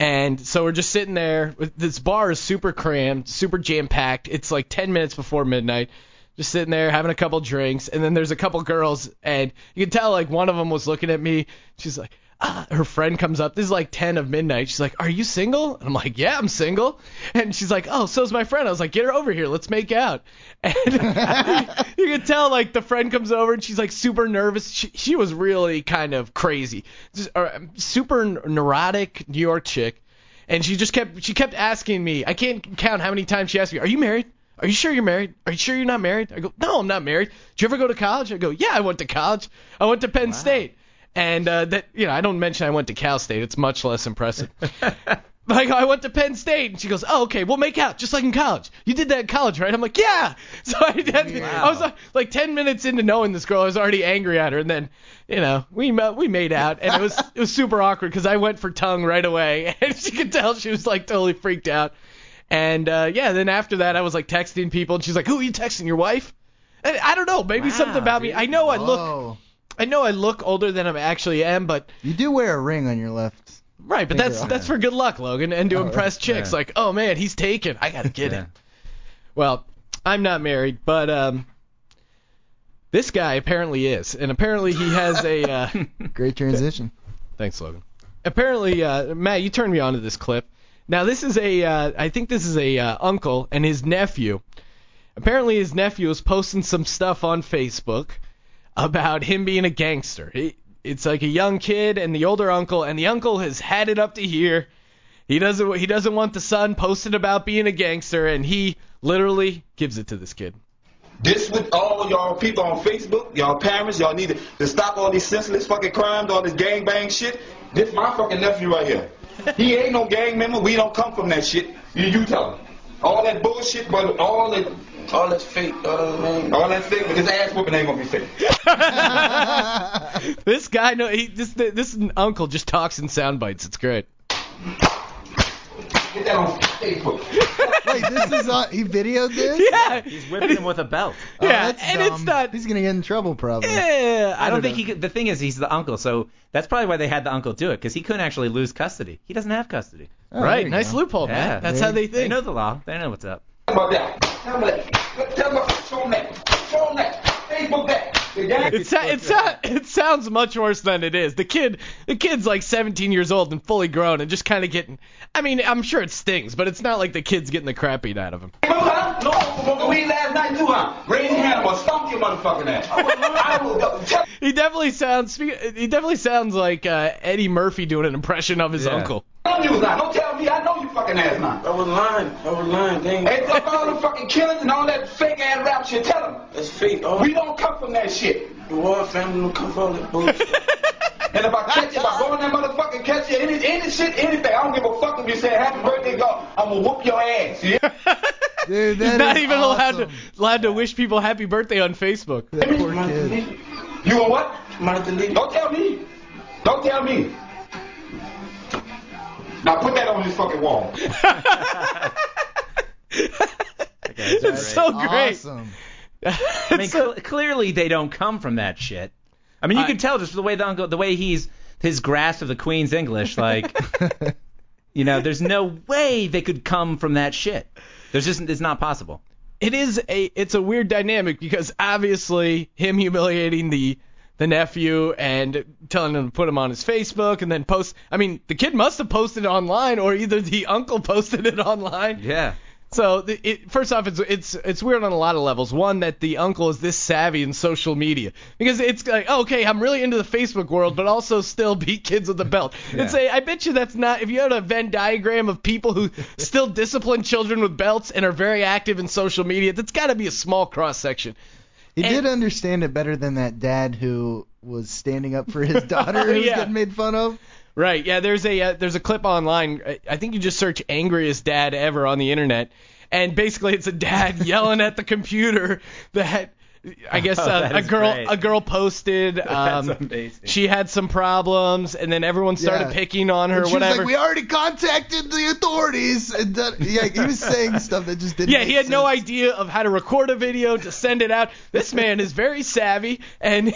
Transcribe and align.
And 0.00 0.40
so 0.40 0.64
we're 0.64 0.72
just 0.72 0.90
sitting 0.90 1.14
there. 1.14 1.54
This 1.76 2.00
bar 2.00 2.32
is 2.32 2.40
super 2.40 2.72
crammed, 2.72 3.28
super 3.28 3.58
jam 3.58 3.86
packed. 3.86 4.26
It's 4.28 4.50
like 4.50 4.68
10 4.68 4.92
minutes 4.92 5.14
before 5.14 5.44
midnight. 5.44 5.90
Just 6.36 6.50
sitting 6.50 6.70
there 6.70 6.90
having 6.90 7.10
a 7.10 7.14
couple 7.14 7.38
drinks, 7.40 7.88
and 7.88 8.02
then 8.02 8.14
there's 8.14 8.30
a 8.30 8.36
couple 8.36 8.60
girls, 8.62 9.10
and 9.22 9.52
you 9.74 9.84
can 9.84 9.90
tell 9.90 10.10
like 10.10 10.30
one 10.30 10.48
of 10.48 10.56
them 10.56 10.70
was 10.70 10.88
looking 10.88 11.10
at 11.10 11.20
me. 11.20 11.46
She's 11.78 11.98
like, 11.98 12.10
ah, 12.42 12.66
her 12.70 12.84
friend 12.84 13.18
comes 13.18 13.40
up. 13.40 13.54
This 13.54 13.64
is 13.64 13.70
like 13.70 13.90
10 13.90 14.18
of 14.18 14.28
midnight. 14.28 14.68
She's 14.68 14.80
like, 14.80 14.94
"Are 15.00 15.08
you 15.08 15.24
single?" 15.24 15.76
And 15.76 15.86
I'm 15.86 15.94
like, 15.94 16.18
"Yeah, 16.18 16.36
I'm 16.36 16.48
single." 16.48 17.00
And 17.34 17.54
she's 17.54 17.70
like, 17.70 17.86
"Oh, 17.90 18.06
so's 18.06 18.32
my 18.32 18.44
friend." 18.44 18.66
I 18.66 18.70
was 18.70 18.80
like, 18.80 18.92
"Get 18.92 19.04
her 19.04 19.12
over 19.12 19.32
here. 19.32 19.46
Let's 19.46 19.70
make 19.70 19.92
out." 19.92 20.22
And 20.64 20.94
you 21.98 22.06
can 22.06 22.22
tell 22.24 22.50
like 22.50 22.72
the 22.72 22.82
friend 22.82 23.10
comes 23.10 23.32
over 23.32 23.52
and 23.52 23.62
she's 23.64 23.78
like 23.78 23.92
super 23.92 24.28
nervous. 24.28 24.70
She 24.70 24.90
she 24.94 25.16
was 25.16 25.32
really 25.34 25.82
kind 25.82 26.14
of 26.14 26.34
crazy, 26.34 26.84
just, 27.14 27.30
uh, 27.34 27.58
super 27.76 28.24
neurotic 28.24 29.28
New 29.28 29.40
York 29.40 29.64
chick. 29.64 30.02
And 30.48 30.64
she 30.64 30.76
just 30.76 30.92
kept 30.92 31.22
she 31.22 31.34
kept 31.34 31.54
asking 31.54 32.02
me. 32.02 32.24
I 32.26 32.34
can't 32.34 32.76
count 32.76 33.00
how 33.02 33.10
many 33.10 33.24
times 33.24 33.50
she 33.50 33.60
asked 33.60 33.72
me, 33.72 33.78
"Are 33.78 33.86
you 33.86 33.98
married? 33.98 34.26
Are 34.58 34.66
you 34.66 34.72
sure 34.72 34.92
you're 34.92 35.02
married? 35.02 35.34
Are 35.46 35.52
you 35.52 35.58
sure 35.58 35.74
you're 35.74 35.84
not 35.84 36.00
married?" 36.00 36.32
I 36.32 36.40
go, 36.40 36.52
"No, 36.58 36.78
I'm 36.80 36.86
not 36.86 37.02
married." 37.02 37.30
Did 37.56 37.62
you 37.62 37.68
ever 37.68 37.78
go 37.78 37.88
to 37.88 37.94
college? 37.94 38.32
I 38.32 38.36
go, 38.36 38.50
"Yeah, 38.50 38.70
I 38.72 38.80
went 38.80 38.98
to 38.98 39.06
college. 39.06 39.48
I 39.80 39.86
went 39.86 40.00
to 40.02 40.08
Penn 40.08 40.32
State." 40.32 40.76
And 41.14 41.46
uh, 41.46 41.66
that 41.66 41.86
you 41.94 42.06
know, 42.06 42.12
I 42.12 42.20
don't 42.20 42.38
mention 42.38 42.66
I 42.66 42.70
went 42.70 42.88
to 42.88 42.94
Cal 42.94 43.18
State. 43.18 43.42
It's 43.42 43.58
much 43.58 43.84
less 43.84 44.06
impressive. 44.06 44.50
like 45.46 45.70
I 45.70 45.84
went 45.84 46.02
to 46.02 46.10
Penn 46.10 46.34
State, 46.34 46.70
and 46.70 46.80
she 46.80 46.88
goes, 46.88 47.04
"Oh, 47.06 47.24
okay, 47.24 47.44
we'll 47.44 47.56
make 47.56 47.76
out 47.76 47.98
just 47.98 48.12
like 48.12 48.24
in 48.24 48.32
college. 48.32 48.70
You 48.84 48.94
did 48.94 49.10
that 49.10 49.20
in 49.20 49.26
college, 49.26 49.60
right?" 49.60 49.72
I'm 49.72 49.80
like, 49.80 49.98
"Yeah." 49.98 50.34
So 50.64 50.78
I 50.80 50.92
did. 50.92 51.42
I 51.42 51.68
was 51.68 51.80
like, 51.80 51.96
like 52.14 52.30
10 52.30 52.54
minutes 52.54 52.84
into 52.84 53.02
knowing 53.02 53.32
this 53.32 53.44
girl, 53.46 53.62
I 53.62 53.64
was 53.64 53.76
already 53.76 54.04
angry 54.04 54.38
at 54.38 54.52
her, 54.52 54.60
and 54.60 54.70
then, 54.70 54.88
you 55.26 55.36
know, 55.36 55.66
we 55.70 55.90
we 55.90 56.28
made 56.28 56.52
out, 56.52 56.78
and 56.80 56.94
it 56.94 57.00
was 57.00 57.18
it 57.34 57.40
was 57.40 57.52
super 57.52 57.82
awkward 57.82 58.10
because 58.10 58.26
I 58.26 58.36
went 58.36 58.58
for 58.58 58.70
tongue 58.70 59.04
right 59.04 59.24
away, 59.24 59.74
and 59.80 59.96
she 59.96 60.12
could 60.12 60.32
tell 60.32 60.54
she 60.54 60.70
was 60.70 60.86
like 60.86 61.06
totally 61.06 61.32
freaked 61.32 61.68
out. 61.68 61.92
And 62.48 62.88
uh, 62.88 63.10
yeah, 63.12 63.32
then 63.32 63.48
after 63.48 63.78
that, 63.78 63.96
I 63.96 64.02
was 64.02 64.14
like 64.14 64.28
texting 64.28 64.70
people, 64.70 64.94
and 64.94 65.04
she's 65.04 65.16
like, 65.16 65.26
"Who 65.26 65.40
are 65.40 65.42
you 65.42 65.52
texting? 65.52 65.86
Your 65.86 65.96
wife?" 65.96 66.32
And 66.84 66.96
I 66.96 67.14
don't 67.14 67.26
know, 67.26 67.44
maybe 67.44 67.70
something 67.70 68.00
about 68.00 68.22
me. 68.22 68.32
I 68.32 68.46
know 68.46 68.68
I 68.68 68.76
look, 68.76 68.98
Whoa. 68.98 69.38
I 69.78 69.84
know 69.86 70.02
I 70.02 70.10
look 70.10 70.46
older 70.46 70.70
than 70.72 70.86
I 70.86 71.00
actually 71.00 71.44
am, 71.44 71.66
but 71.66 71.90
You 72.02 72.12
do 72.14 72.30
wear 72.30 72.54
a 72.54 72.60
ring 72.60 72.86
on 72.88 72.98
your 72.98 73.10
left. 73.10 73.52
Right, 73.84 74.06
but 74.08 74.16
that's 74.16 74.40
that's 74.44 74.66
for 74.68 74.78
good 74.78 74.92
luck, 74.92 75.18
Logan, 75.18 75.52
and 75.52 75.68
to 75.70 75.76
Oh, 75.76 75.82
impress 75.86 76.16
chicks. 76.16 76.52
yeah. 76.52 76.56
Like, 76.58 76.72
oh 76.76 76.92
man, 76.92 77.16
he's 77.16 77.34
taken. 77.34 77.76
I 77.80 77.90
gotta 77.90 78.08
get 78.10 78.32
Yeah. 78.32 78.42
it. 78.42 78.46
Well, 79.34 79.64
I'm 80.06 80.22
not 80.22 80.40
married, 80.40 80.78
but 80.84 81.10
um, 81.10 81.46
this 82.90 83.10
guy 83.10 83.34
apparently 83.34 83.86
is, 83.86 84.14
and 84.14 84.30
apparently 84.30 84.72
he 84.72 84.92
has 84.94 85.24
a. 85.24 85.44
Uh, 85.50 85.68
Great 86.14 86.36
transition. 86.36 86.92
thanks, 87.38 87.60
Logan. 87.60 87.82
Apparently, 88.24 88.84
uh, 88.84 89.14
Matt, 89.14 89.42
you 89.42 89.50
turned 89.50 89.72
me 89.72 89.80
on 89.80 89.94
to 89.94 90.00
this 90.00 90.16
clip. 90.16 90.46
Now, 90.86 91.04
this 91.04 91.22
is 91.24 91.36
a. 91.38 91.64
Uh, 91.64 91.92
I 91.98 92.08
think 92.10 92.28
this 92.28 92.46
is 92.46 92.56
a 92.56 92.78
uh, 92.78 92.98
uncle 93.00 93.48
and 93.50 93.64
his 93.64 93.84
nephew. 93.84 94.40
Apparently, 95.16 95.56
his 95.56 95.74
nephew 95.74 96.08
is 96.10 96.20
posting 96.20 96.62
some 96.62 96.84
stuff 96.84 97.24
on 97.24 97.42
Facebook 97.42 98.10
about 98.76 99.22
him 99.22 99.44
being 99.44 99.64
a 99.64 99.70
gangster. 99.70 100.30
He, 100.32 100.56
it's 100.84 101.06
like 101.06 101.22
a 101.22 101.28
young 101.28 101.58
kid 101.58 101.98
and 101.98 102.14
the 102.14 102.24
older 102.24 102.50
uncle, 102.50 102.82
and 102.82 102.98
the 102.98 103.06
uncle 103.06 103.38
has 103.38 103.60
had 103.60 103.88
it 103.88 103.98
up 103.98 104.16
to 104.16 104.22
here. 104.22 104.68
He 105.28 105.38
doesn't 105.38 105.76
he 105.76 105.86
doesn't 105.86 106.14
want 106.14 106.32
the 106.34 106.40
son 106.40 106.74
posting 106.74 107.14
about 107.14 107.46
being 107.46 107.66
a 107.66 107.72
gangster, 107.72 108.26
and 108.26 108.44
he 108.44 108.76
literally 109.00 109.64
gives 109.76 109.98
it 109.98 110.08
to 110.08 110.16
this 110.16 110.34
kid. 110.34 110.54
This 111.22 111.50
with 111.50 111.68
all 111.72 112.10
y'all 112.10 112.34
people 112.34 112.64
on 112.64 112.82
Facebook, 112.84 113.36
y'all 113.36 113.56
parents, 113.56 114.00
y'all 114.00 114.14
need 114.14 114.30
to, 114.30 114.38
to 114.58 114.66
stop 114.66 114.98
all 114.98 115.10
these 115.10 115.24
senseless 115.24 115.66
fucking 115.66 115.92
crimes, 115.92 116.30
all 116.32 116.42
this 116.42 116.52
gang 116.52 116.84
bang 116.84 117.08
shit. 117.08 117.40
This 117.74 117.92
my 117.92 118.10
fucking 118.16 118.40
nephew 118.40 118.72
right 118.72 118.86
here. 118.86 119.08
He 119.56 119.76
ain't 119.76 119.92
no 119.92 120.04
gang 120.06 120.36
member. 120.36 120.58
We 120.58 120.74
don't 120.74 120.92
come 120.92 121.14
from 121.14 121.28
that 121.28 121.44
shit. 121.44 121.70
You, 121.94 122.06
you 122.06 122.24
tell 122.24 122.56
him. 122.56 122.66
All 123.02 123.22
that 123.24 123.42
bullshit, 123.42 123.90
but 123.90 124.18
all 124.18 124.50
that, 124.50 124.70
all 125.12 125.28
that's 125.28 125.44
fake. 125.44 125.74
Uh, 125.84 126.16
man. 126.20 126.52
All 126.52 126.68
that's 126.68 126.86
fake, 126.86 127.04
but 127.06 127.16
this 127.16 127.28
ass 127.28 127.52
whooping 127.54 127.74
ain't 127.74 127.86
gonna 127.86 127.98
be 128.02 128.04
fake. 128.08 128.28
This 130.44 130.68
guy, 130.68 130.94
no, 130.94 131.08
he 131.08 131.26
this 131.26 131.52
this 131.52 131.98
uncle 132.16 132.46
just 132.46 132.68
talks 132.68 132.98
in 132.98 133.08
sound 133.08 133.40
bites. 133.40 133.64
It's 133.66 133.76
great. 133.76 134.06
Get 136.14 136.26
that 136.26 136.36
on 136.36 136.60
Facebook. 136.60 137.20
Wait, 137.86 138.02
this 138.10 138.32
is 138.32 138.48
on. 138.48 138.70
He 138.70 138.84
videoed 138.84 139.34
this? 139.34 139.60
Yeah, 139.70 140.02
He's 140.02 140.30
whipping 140.30 140.56
him 140.58 140.64
with 140.64 140.78
a 140.78 140.84
belt. 140.84 141.14
Oh, 141.40 141.46
yeah, 141.46 141.72
that's 141.72 141.82
and 141.82 141.98
dumb. 142.00 142.12
it's 142.14 142.22
not. 142.24 142.52
He's 142.52 142.66
gonna 142.66 142.82
get 142.82 142.90
in 142.94 143.00
trouble 143.02 143.34
probably. 143.34 143.70
Yeah, 143.70 144.36
I 144.38 144.50
don't 144.50 144.60
think 144.62 144.74
know. 144.74 144.76
he 144.78 144.84
could. 144.84 145.00
The 145.00 145.08
thing 145.08 145.28
is, 145.28 145.40
he's 145.40 145.56
the 145.56 145.72
uncle, 145.72 145.96
so 145.96 146.28
that's 146.52 146.66
probably 146.66 146.86
why 146.86 146.98
they 146.98 147.08
had 147.08 147.24
the 147.24 147.32
uncle 147.32 147.54
do 147.54 147.70
it, 147.70 147.76
because 147.76 147.94
he 147.94 148.02
couldn't 148.02 148.20
actually 148.20 148.50
lose 148.50 148.72
custody. 148.72 149.20
He 149.24 149.32
doesn't 149.34 149.50
have 149.50 149.68
custody. 149.68 150.08
Oh, 150.30 150.42
right, 150.42 150.68
nice 150.68 150.90
go. 150.92 150.98
loophole, 150.98 151.28
Yeah, 151.28 151.34
man. 151.34 151.62
That's 151.62 151.78
there- 151.80 151.88
how 151.88 151.92
they 151.92 152.02
think. 152.02 152.12
They 152.12 152.28
know 152.28 152.42
the 152.42 152.52
law. 152.52 152.80
They 152.84 152.98
know 152.98 153.08
what's 153.10 153.24
up. 153.24 153.42
Tell 153.68 153.76
him 153.76 153.82
about 153.82 153.90
that. 153.92 154.20
Tell 154.42 154.54
him 154.56 154.60
that. 154.62 154.92
Tell 155.36 155.50
him, 155.50 155.68
show 155.88 156.00
him 156.04 156.10
that. 156.10 156.68
Show 156.70 156.86
him 156.88 156.96
that. 156.96 157.22
Facebook 157.24 157.86
that. 157.88 158.18
The 158.34 158.46
gang- 158.46 158.72
It, 158.74 158.86
sa- 158.86 159.04
it, 159.04 159.20
sa- 159.20 159.54
it 159.62 159.86
sounds 159.86 160.30
much 160.30 160.56
worse 160.56 160.80
than 160.80 161.04
it 161.04 161.14
is. 161.14 161.34
The 161.34 161.44
kid, 161.44 161.78
the 162.06 162.16
kid's 162.16 162.46
like 162.46 162.62
17 162.62 163.12
years 163.12 163.30
old 163.30 163.52
and 163.52 163.62
fully 163.62 163.88
grown 163.88 164.20
and 164.22 164.30
just 164.30 164.44
kind 164.46 164.64
of 164.64 164.70
getting. 164.70 164.98
I 165.34 165.42
mean, 165.42 165.60
I'm 165.64 165.82
sure 165.82 166.00
it 166.02 166.10
stings, 166.10 166.54
but 166.54 166.66
it's 166.66 166.80
not 166.80 166.98
like 166.98 167.12
the 167.12 167.20
kid's 167.22 167.50
getting 167.50 167.66
the 167.66 167.74
crap 167.74 168.02
beat 168.02 168.16
out 168.16 168.32
of 168.32 168.40
him. 168.40 168.52
No, 168.64 168.72
huh? 168.80 169.20
No, 169.22 169.30
smoking 169.62 169.88
weed 169.90 170.06
last 170.08 170.34
night 170.34 170.56
too, 170.58 170.66
huh? 170.66 170.94
Raising 171.08 171.36
hand, 171.36 171.66
or 171.66 171.76
stomp 171.76 172.10
your 172.10 172.20
motherfucking 172.20 172.66
ass. 172.66 172.88
I 172.90 173.62
will 173.62 173.78
go. 173.78 174.00
Tell 174.06 174.24
He 174.40 174.52
definitely 174.52 174.92
sounds. 174.92 175.36
He 175.36 175.86
definitely 175.86 176.16
sounds 176.16 176.54
like 176.54 176.86
uh, 176.86 177.12
Eddie 177.20 177.48
Murphy 177.48 177.84
doing 177.86 178.06
an 178.06 178.14
impression 178.14 178.60
of 178.62 178.72
his 178.72 178.86
Yeah. 178.86 178.92
uncle. 178.92 179.24
Him 179.46 179.64
you 179.64 179.70
was 179.72 179.80
lying. 179.80 179.98
Don't 179.98 180.14
tell 180.14 180.36
me. 180.36 180.48
I 180.48 180.62
know 180.64 180.82
you 180.82 180.88
fucking 180.90 181.18
ass 181.18 181.40
now. 181.40 181.62
I 181.64 181.70
was 181.70 181.88
lying. 181.88 182.28
I 182.44 182.50
was 182.50 182.66
lying. 182.68 183.02
Dang. 183.02 183.26
Hey, 183.26 183.46
fuck 183.46 183.66
all 183.66 183.94
the 183.94 184.00
fucking 184.00 184.28
killings 184.28 184.62
and 184.62 184.70
all 184.70 184.86
that 184.86 185.08
fake 185.08 185.40
ass 185.40 185.64
rap 185.64 185.86
shit. 185.86 186.04
Tell 186.04 186.32
him. 186.32 186.40
That's 186.52 186.70
fake. 186.70 187.02
We 187.20 187.32
don't 187.34 187.58
come 187.58 187.78
from 187.78 187.92
that 187.92 188.10
shit. 188.10 188.68
The 188.68 188.76
war 188.76 189.04
family 189.06 189.40
don't 189.40 189.54
come 189.54 189.72
from 189.72 189.94
that 189.94 190.12
bullshit. 190.12 190.40
and 191.34 191.46
if 191.46 191.54
I 191.54 191.64
catch 191.68 191.94
you, 191.94 192.00
if 192.00 192.06
I 192.06 192.18
go 192.18 192.34
in 192.34 192.40
that 192.40 192.52
motherfucking 192.52 193.04
catch 193.04 193.30
you, 193.30 193.38
any, 193.38 193.54
any 193.66 193.90
shit, 193.90 194.16
anything, 194.18 194.46
I 194.46 194.62
don't 194.62 194.74
give 194.74 194.84
a 194.84 195.00
fuck 195.00 195.18
if 195.18 195.28
you 195.28 195.36
say 195.36 195.50
happy 195.50 195.82
birthday, 195.82 196.16
go. 196.16 196.46
I'm 196.56 196.68
gonna 196.68 196.80
whoop 196.80 197.04
your 197.04 197.20
ass. 197.20 197.62
Yeah? 197.72 197.90
Dude, 198.68 198.98
He's 198.98 199.18
not 199.18 199.36
is 199.36 199.42
even 199.42 199.58
allowed 199.58 199.92
to 199.92 200.08
allowed 200.38 200.62
to 200.62 200.72
wish 200.72 200.94
people 200.94 201.18
happy 201.18 201.46
birthday 201.46 201.80
on 201.80 201.94
Facebook. 201.94 202.48
That 202.52 202.68
poor 202.68 202.92
kid. 202.92 203.58
You 204.04 204.22
a 204.22 204.30
what? 204.30 204.54
Don't 204.80 205.52
tell 205.52 205.72
me. 205.72 206.06
Don't 206.64 206.84
tell 206.84 207.02
me. 207.02 207.34
Now 209.64 209.76
put 209.80 209.94
that 209.94 210.08
on 210.08 210.22
this 210.26 210.36
fucking 210.36 210.60
wall. 210.60 210.92
It's 214.14 214.66
so 214.68 214.92
great. 214.92 215.32
Awesome. 215.32 215.68
I 216.24 216.76
mean, 216.76 216.88
cl- 216.88 217.14
clearly 217.14 217.72
they 217.72 217.88
don't 217.88 218.10
come 218.10 218.38
from 218.40 218.56
that 218.56 218.78
shit. 218.78 219.12
I 219.60 219.66
mean, 219.66 219.78
you 219.78 219.84
I- 219.84 219.86
can 219.86 219.96
tell 219.98 220.18
just 220.18 220.34
the 220.34 220.42
way 220.42 220.54
the 220.54 220.66
uncle, 220.66 220.86
the 220.88 220.96
way 220.96 221.14
he's 221.16 221.48
his 221.80 222.00
grasp 222.00 222.42
of 222.42 222.48
the 222.48 222.56
Queen's 222.56 222.92
English, 222.92 223.38
like, 223.38 223.76
you 224.92 225.04
know, 225.04 225.20
there's 225.20 225.42
no 225.42 225.76
way 225.88 226.28
they 226.28 226.42
could 226.42 226.64
come 226.64 226.98
from 226.98 227.14
that 227.14 227.34
shit. 227.34 227.66
There's 228.12 228.24
just, 228.24 228.40
it's 228.40 228.60
not 228.60 228.78
possible. 228.80 229.22
it 229.60 229.74
is 229.74 230.00
a 230.08 230.24
it's 230.34 230.54
a 230.54 230.62
weird 230.62 230.88
dynamic 230.88 231.40
because 231.40 231.72
obviously 231.78 232.70
him 232.74 232.98
humiliating 232.98 233.70
the 233.70 233.98
the 234.42 234.48
nephew 234.48 235.12
and 235.12 235.64
telling 235.88 236.16
him 236.16 236.26
to 236.26 236.32
put 236.32 236.48
him 236.48 236.58
on 236.58 236.68
his 236.68 236.82
Facebook 236.82 237.42
and 237.42 237.52
then 237.52 237.62
post 237.62 237.94
I 238.10 238.16
mean 238.16 238.40
the 238.48 238.56
kid 238.56 238.74
must 238.74 238.98
have 238.98 239.08
posted 239.08 239.44
it 239.44 239.48
online 239.48 240.00
or 240.00 240.16
either 240.16 240.40
the 240.40 240.66
uncle 240.78 240.98
posted 240.98 241.46
it 241.46 241.60
online. 241.60 242.18
Yeah. 242.20 242.54
So 242.90 243.22
the, 243.22 243.38
it, 243.48 243.70
first 243.70 243.92
off, 243.92 244.08
it's 244.08 244.18
it's 244.18 244.54
it's 244.56 244.82
weird 244.82 245.04
on 245.04 245.12
a 245.12 245.16
lot 245.16 245.36
of 245.36 245.42
levels. 245.42 245.72
One 245.72 246.00
that 246.00 246.18
the 246.18 246.38
uncle 246.38 246.70
is 246.70 246.80
this 246.80 246.96
savvy 246.96 247.44
in 247.44 247.52
social 247.52 247.94
media 247.94 248.32
because 248.58 248.80
it's 248.80 249.06
like, 249.06 249.26
oh, 249.28 249.42
okay, 249.42 249.64
I'm 249.64 249.80
really 249.80 250.02
into 250.02 250.16
the 250.18 250.24
Facebook 250.24 250.68
world, 250.68 250.96
but 250.96 251.06
also 251.06 251.40
still 251.40 251.76
beat 251.76 252.02
kids 252.02 252.28
with 252.28 252.40
a 252.40 252.44
belt. 252.44 252.74
Yeah. 252.92 253.02
And 253.02 253.10
say, 253.10 253.28
I 253.28 253.40
bet 253.40 253.64
you 253.64 253.72
that's 253.72 253.94
not. 253.94 254.22
If 254.22 254.28
you 254.28 254.40
had 254.40 254.52
a 254.52 254.60
Venn 254.60 254.90
diagram 254.90 255.48
of 255.48 255.62
people 255.62 255.94
who 255.94 256.10
still 256.36 256.66
discipline 256.66 257.22
children 257.22 257.60
with 257.60 257.76
belts 257.76 258.10
and 258.10 258.24
are 258.24 258.32
very 258.32 258.64
active 258.64 258.98
in 258.98 259.08
social 259.08 259.44
media, 259.44 259.72
that's 259.72 259.92
got 259.92 260.08
to 260.08 260.14
be 260.16 260.26
a 260.26 260.32
small 260.32 260.66
cross 260.66 260.98
section. 260.98 261.36
He 261.96 262.04
And- 262.04 262.14
did 262.14 262.26
understand 262.26 262.84
it 262.84 262.94
better 262.94 263.16
than 263.16 263.34
that 263.34 263.58
dad 263.58 263.94
who 263.94 264.46
was 264.62 264.88
standing 264.90 265.34
up 265.34 265.50
for 265.50 265.62
his 265.64 265.82
daughter 265.88 266.24
who 266.24 266.34
was 266.38 266.46
Yeah. 266.46 266.56
getting 266.56 266.72
made 266.74 266.94
fun 266.94 267.14
of. 267.14 267.38
Right. 267.74 268.04
Yeah. 268.04 268.20
There's 268.20 268.44
a 268.46 268.60
uh, 268.60 268.72
there's 268.74 268.94
a 268.94 269.00
clip 269.00 269.24
online. 269.24 269.82
I- 269.86 270.00
I 270.10 270.16
think 270.16 270.34
you 270.34 270.40
just 270.40 270.58
search 270.58 270.82
"angriest 270.88 271.44
dad 271.44 271.74
ever" 271.74 272.06
on 272.06 272.18
the 272.18 272.30
internet, 272.30 272.70
and 273.10 273.34
basically 273.34 273.74
it's 273.74 273.86
a 273.86 273.92
dad 273.92 274.38
yelling 274.46 274.80
at 274.80 274.96
the 274.96 275.04
computer 275.04 275.80
that 276.12 276.52
I 277.10 277.20
guess 277.20 277.38
Oh, 277.42 277.44
uh, 277.48 277.70
a 277.74 277.82
girl 277.82 278.12
great. 278.12 278.26
a 278.28 278.36
girl 278.36 278.60
posted 278.60 279.38
um, 279.38 280.10
she 280.44 280.66
had 280.66 280.90
some 280.90 281.08
problems, 281.08 281.94
and 281.94 282.12
then 282.12 282.24
everyone 282.24 282.56
started 282.56 282.88
Yeah. 282.88 282.92
picking 282.92 283.30
on 283.30 283.50
her. 283.50 283.58
And 283.60 283.68
she 283.68 283.74
was 283.74 283.98
like, 283.98 284.06
we 284.06 284.16
already 284.16 284.46
contacted 284.46 285.30
the 285.30 285.50
authorities. 285.52 286.34
And 286.34 286.54
that, 286.56 286.80
yeah, 286.80 287.06
he 287.06 287.20
was 287.20 287.38
saying 287.38 287.78
stuff 287.78 288.06
that 288.06 288.18
just 288.18 288.36
didn't. 288.36 288.50
yeah, 288.50 288.64
he 288.64 288.72
had 288.74 288.88
no 288.88 289.06
idea 289.06 289.52
of 289.52 289.68
how 289.68 289.82
to 289.84 289.90
record 289.90 290.30
a 290.30 290.34
video 290.36 290.76
to 290.76 290.90
send 290.90 291.22
it 291.22 291.30
out. 291.30 291.50
This 291.70 291.94
man 291.94 292.18
is 292.20 292.32
very 292.32 292.62
savvy, 292.62 293.20
and 293.40 293.72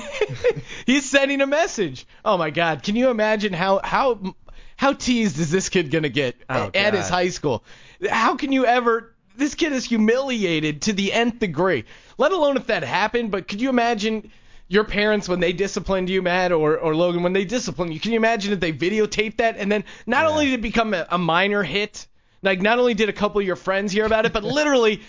he's 0.87 1.09
sending 1.09 1.40
a 1.40 1.47
message. 1.47 2.07
Oh 2.25 2.37
my 2.37 2.51
God! 2.51 2.83
Can 2.83 2.97
you 2.97 3.11
imagine 3.11 3.53
how 3.53 3.81
how 3.85 4.35
how 4.77 4.92
teased 4.92 5.38
is 5.38 5.51
this 5.51 5.69
kid 5.69 5.90
gonna 5.90 6.09
get 6.09 6.37
Oh, 6.51 6.71
at 6.75 6.95
his 6.95 7.09
high 7.09 7.29
school? 7.29 7.62
How 8.11 8.35
can 8.37 8.53
you 8.53 8.66
ever? 8.66 9.12
This 9.37 9.55
kid 9.55 9.73
is 9.73 9.85
humiliated 9.85 10.83
to 10.83 10.92
the 10.95 11.12
nth 11.12 11.38
degree. 11.40 11.85
Let 12.18 12.33
alone 12.33 12.57
if 12.57 12.66
that 12.66 12.83
happened. 12.83 13.31
But 13.31 13.48
could 13.48 13.61
you 13.61 13.68
imagine? 13.68 14.31
Your 14.68 14.83
parents, 14.83 15.29
when 15.29 15.38
they 15.38 15.52
disciplined 15.52 16.11
you, 16.11 16.22
Matt, 16.22 16.50
or, 16.50 16.76
or 16.76 16.96
Logan, 16.96 17.22
when 17.22 17.33
they 17.33 17.44
disciplined 17.44 17.94
you, 17.94 18.00
can 18.00 18.11
you 18.11 18.16
imagine 18.16 18.52
if 18.52 18.59
they 18.59 18.72
videotaped 18.72 19.37
that 19.37 19.57
and 19.59 19.70
then 19.70 19.85
not 20.09 20.26
only 20.26 20.46
did 20.46 20.55
it 20.55 20.62
become 20.62 20.92
a, 20.92 21.07
a 21.09 21.18
minor 21.18 21.62
hit, 21.62 22.09
like 22.42 22.61
not 22.61 22.81
only 22.81 22.92
did 22.92 23.09
a 23.09 23.12
couple 23.12 23.40
of 23.40 23.46
your 23.46 23.55
friends 23.55 23.92
hear 23.92 24.07
about 24.07 24.26
it, 24.26 24.33
but 24.33 24.42
literally 24.42 25.02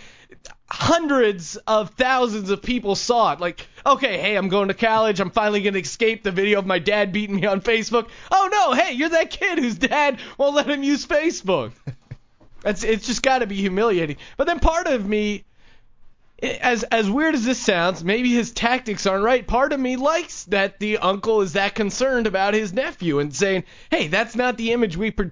hundreds 0.70 1.56
of 1.68 1.92
thousands 1.92 2.50
of 2.50 2.62
people 2.62 2.96
saw 2.96 3.34
it. 3.34 3.40
Like, 3.40 3.68
okay, 3.86 4.18
hey, 4.18 4.36
I'm 4.36 4.50
going 4.50 4.68
to 4.68 4.74
college. 4.74 5.20
I'm 5.20 5.32
finally 5.32 5.62
going 5.62 5.74
to 5.74 5.80
escape 5.80 6.24
the 6.24 6.32
video 6.32 6.60
of 6.60 6.66
my 6.66 6.80
dad 6.80 7.12
beating 7.12 7.38
me 7.38 7.46
on 7.46 7.62
Facebook. 7.62 8.10
Oh 8.32 8.50
no, 8.52 8.74
hey, 8.74 8.94
you're 8.94 9.10
that 9.10 9.30
kid 9.30 9.60
whose 9.60 9.78
dad 9.78 10.20
won't 10.38 10.56
let 10.56 10.70
him 10.70 10.84
use 10.84 11.06
Facebook. 11.06 11.72
It's 12.66 12.84
it's 12.84 13.06
just 13.06 13.22
got 13.22 13.40
to 13.40 13.48
be 13.48 13.56
humiliating. 13.56 14.18
But 14.36 14.48
then 14.48 14.60
part 14.60 14.88
of 14.88 15.08
me 15.08 15.46
as 16.42 16.84
as 16.84 17.10
weird 17.10 17.36
as 17.36 17.46
this 17.46 17.60
sounds, 17.60 18.04
maybe 18.04 18.32
his 18.32 18.52
tactics 18.52 19.06
aren't 19.06 19.24
right. 19.24 19.46
Part 19.46 19.74
of 19.74 19.80
me 19.80 19.96
likes 19.96 20.44
that 20.46 20.80
the 20.80 21.00
uncle 21.00 21.42
is 21.42 21.54
that 21.54 21.76
concerned 21.76 22.28
about 22.28 22.54
his 22.54 22.74
nephew 22.74 23.20
and 23.20 23.36
saying, 23.36 23.64
"Hey, 23.90 24.08
that's 24.08 24.36
not 24.36 24.58
the 24.58 24.72
image 24.72 24.98
we 24.98 25.12
pro- 25.12 25.32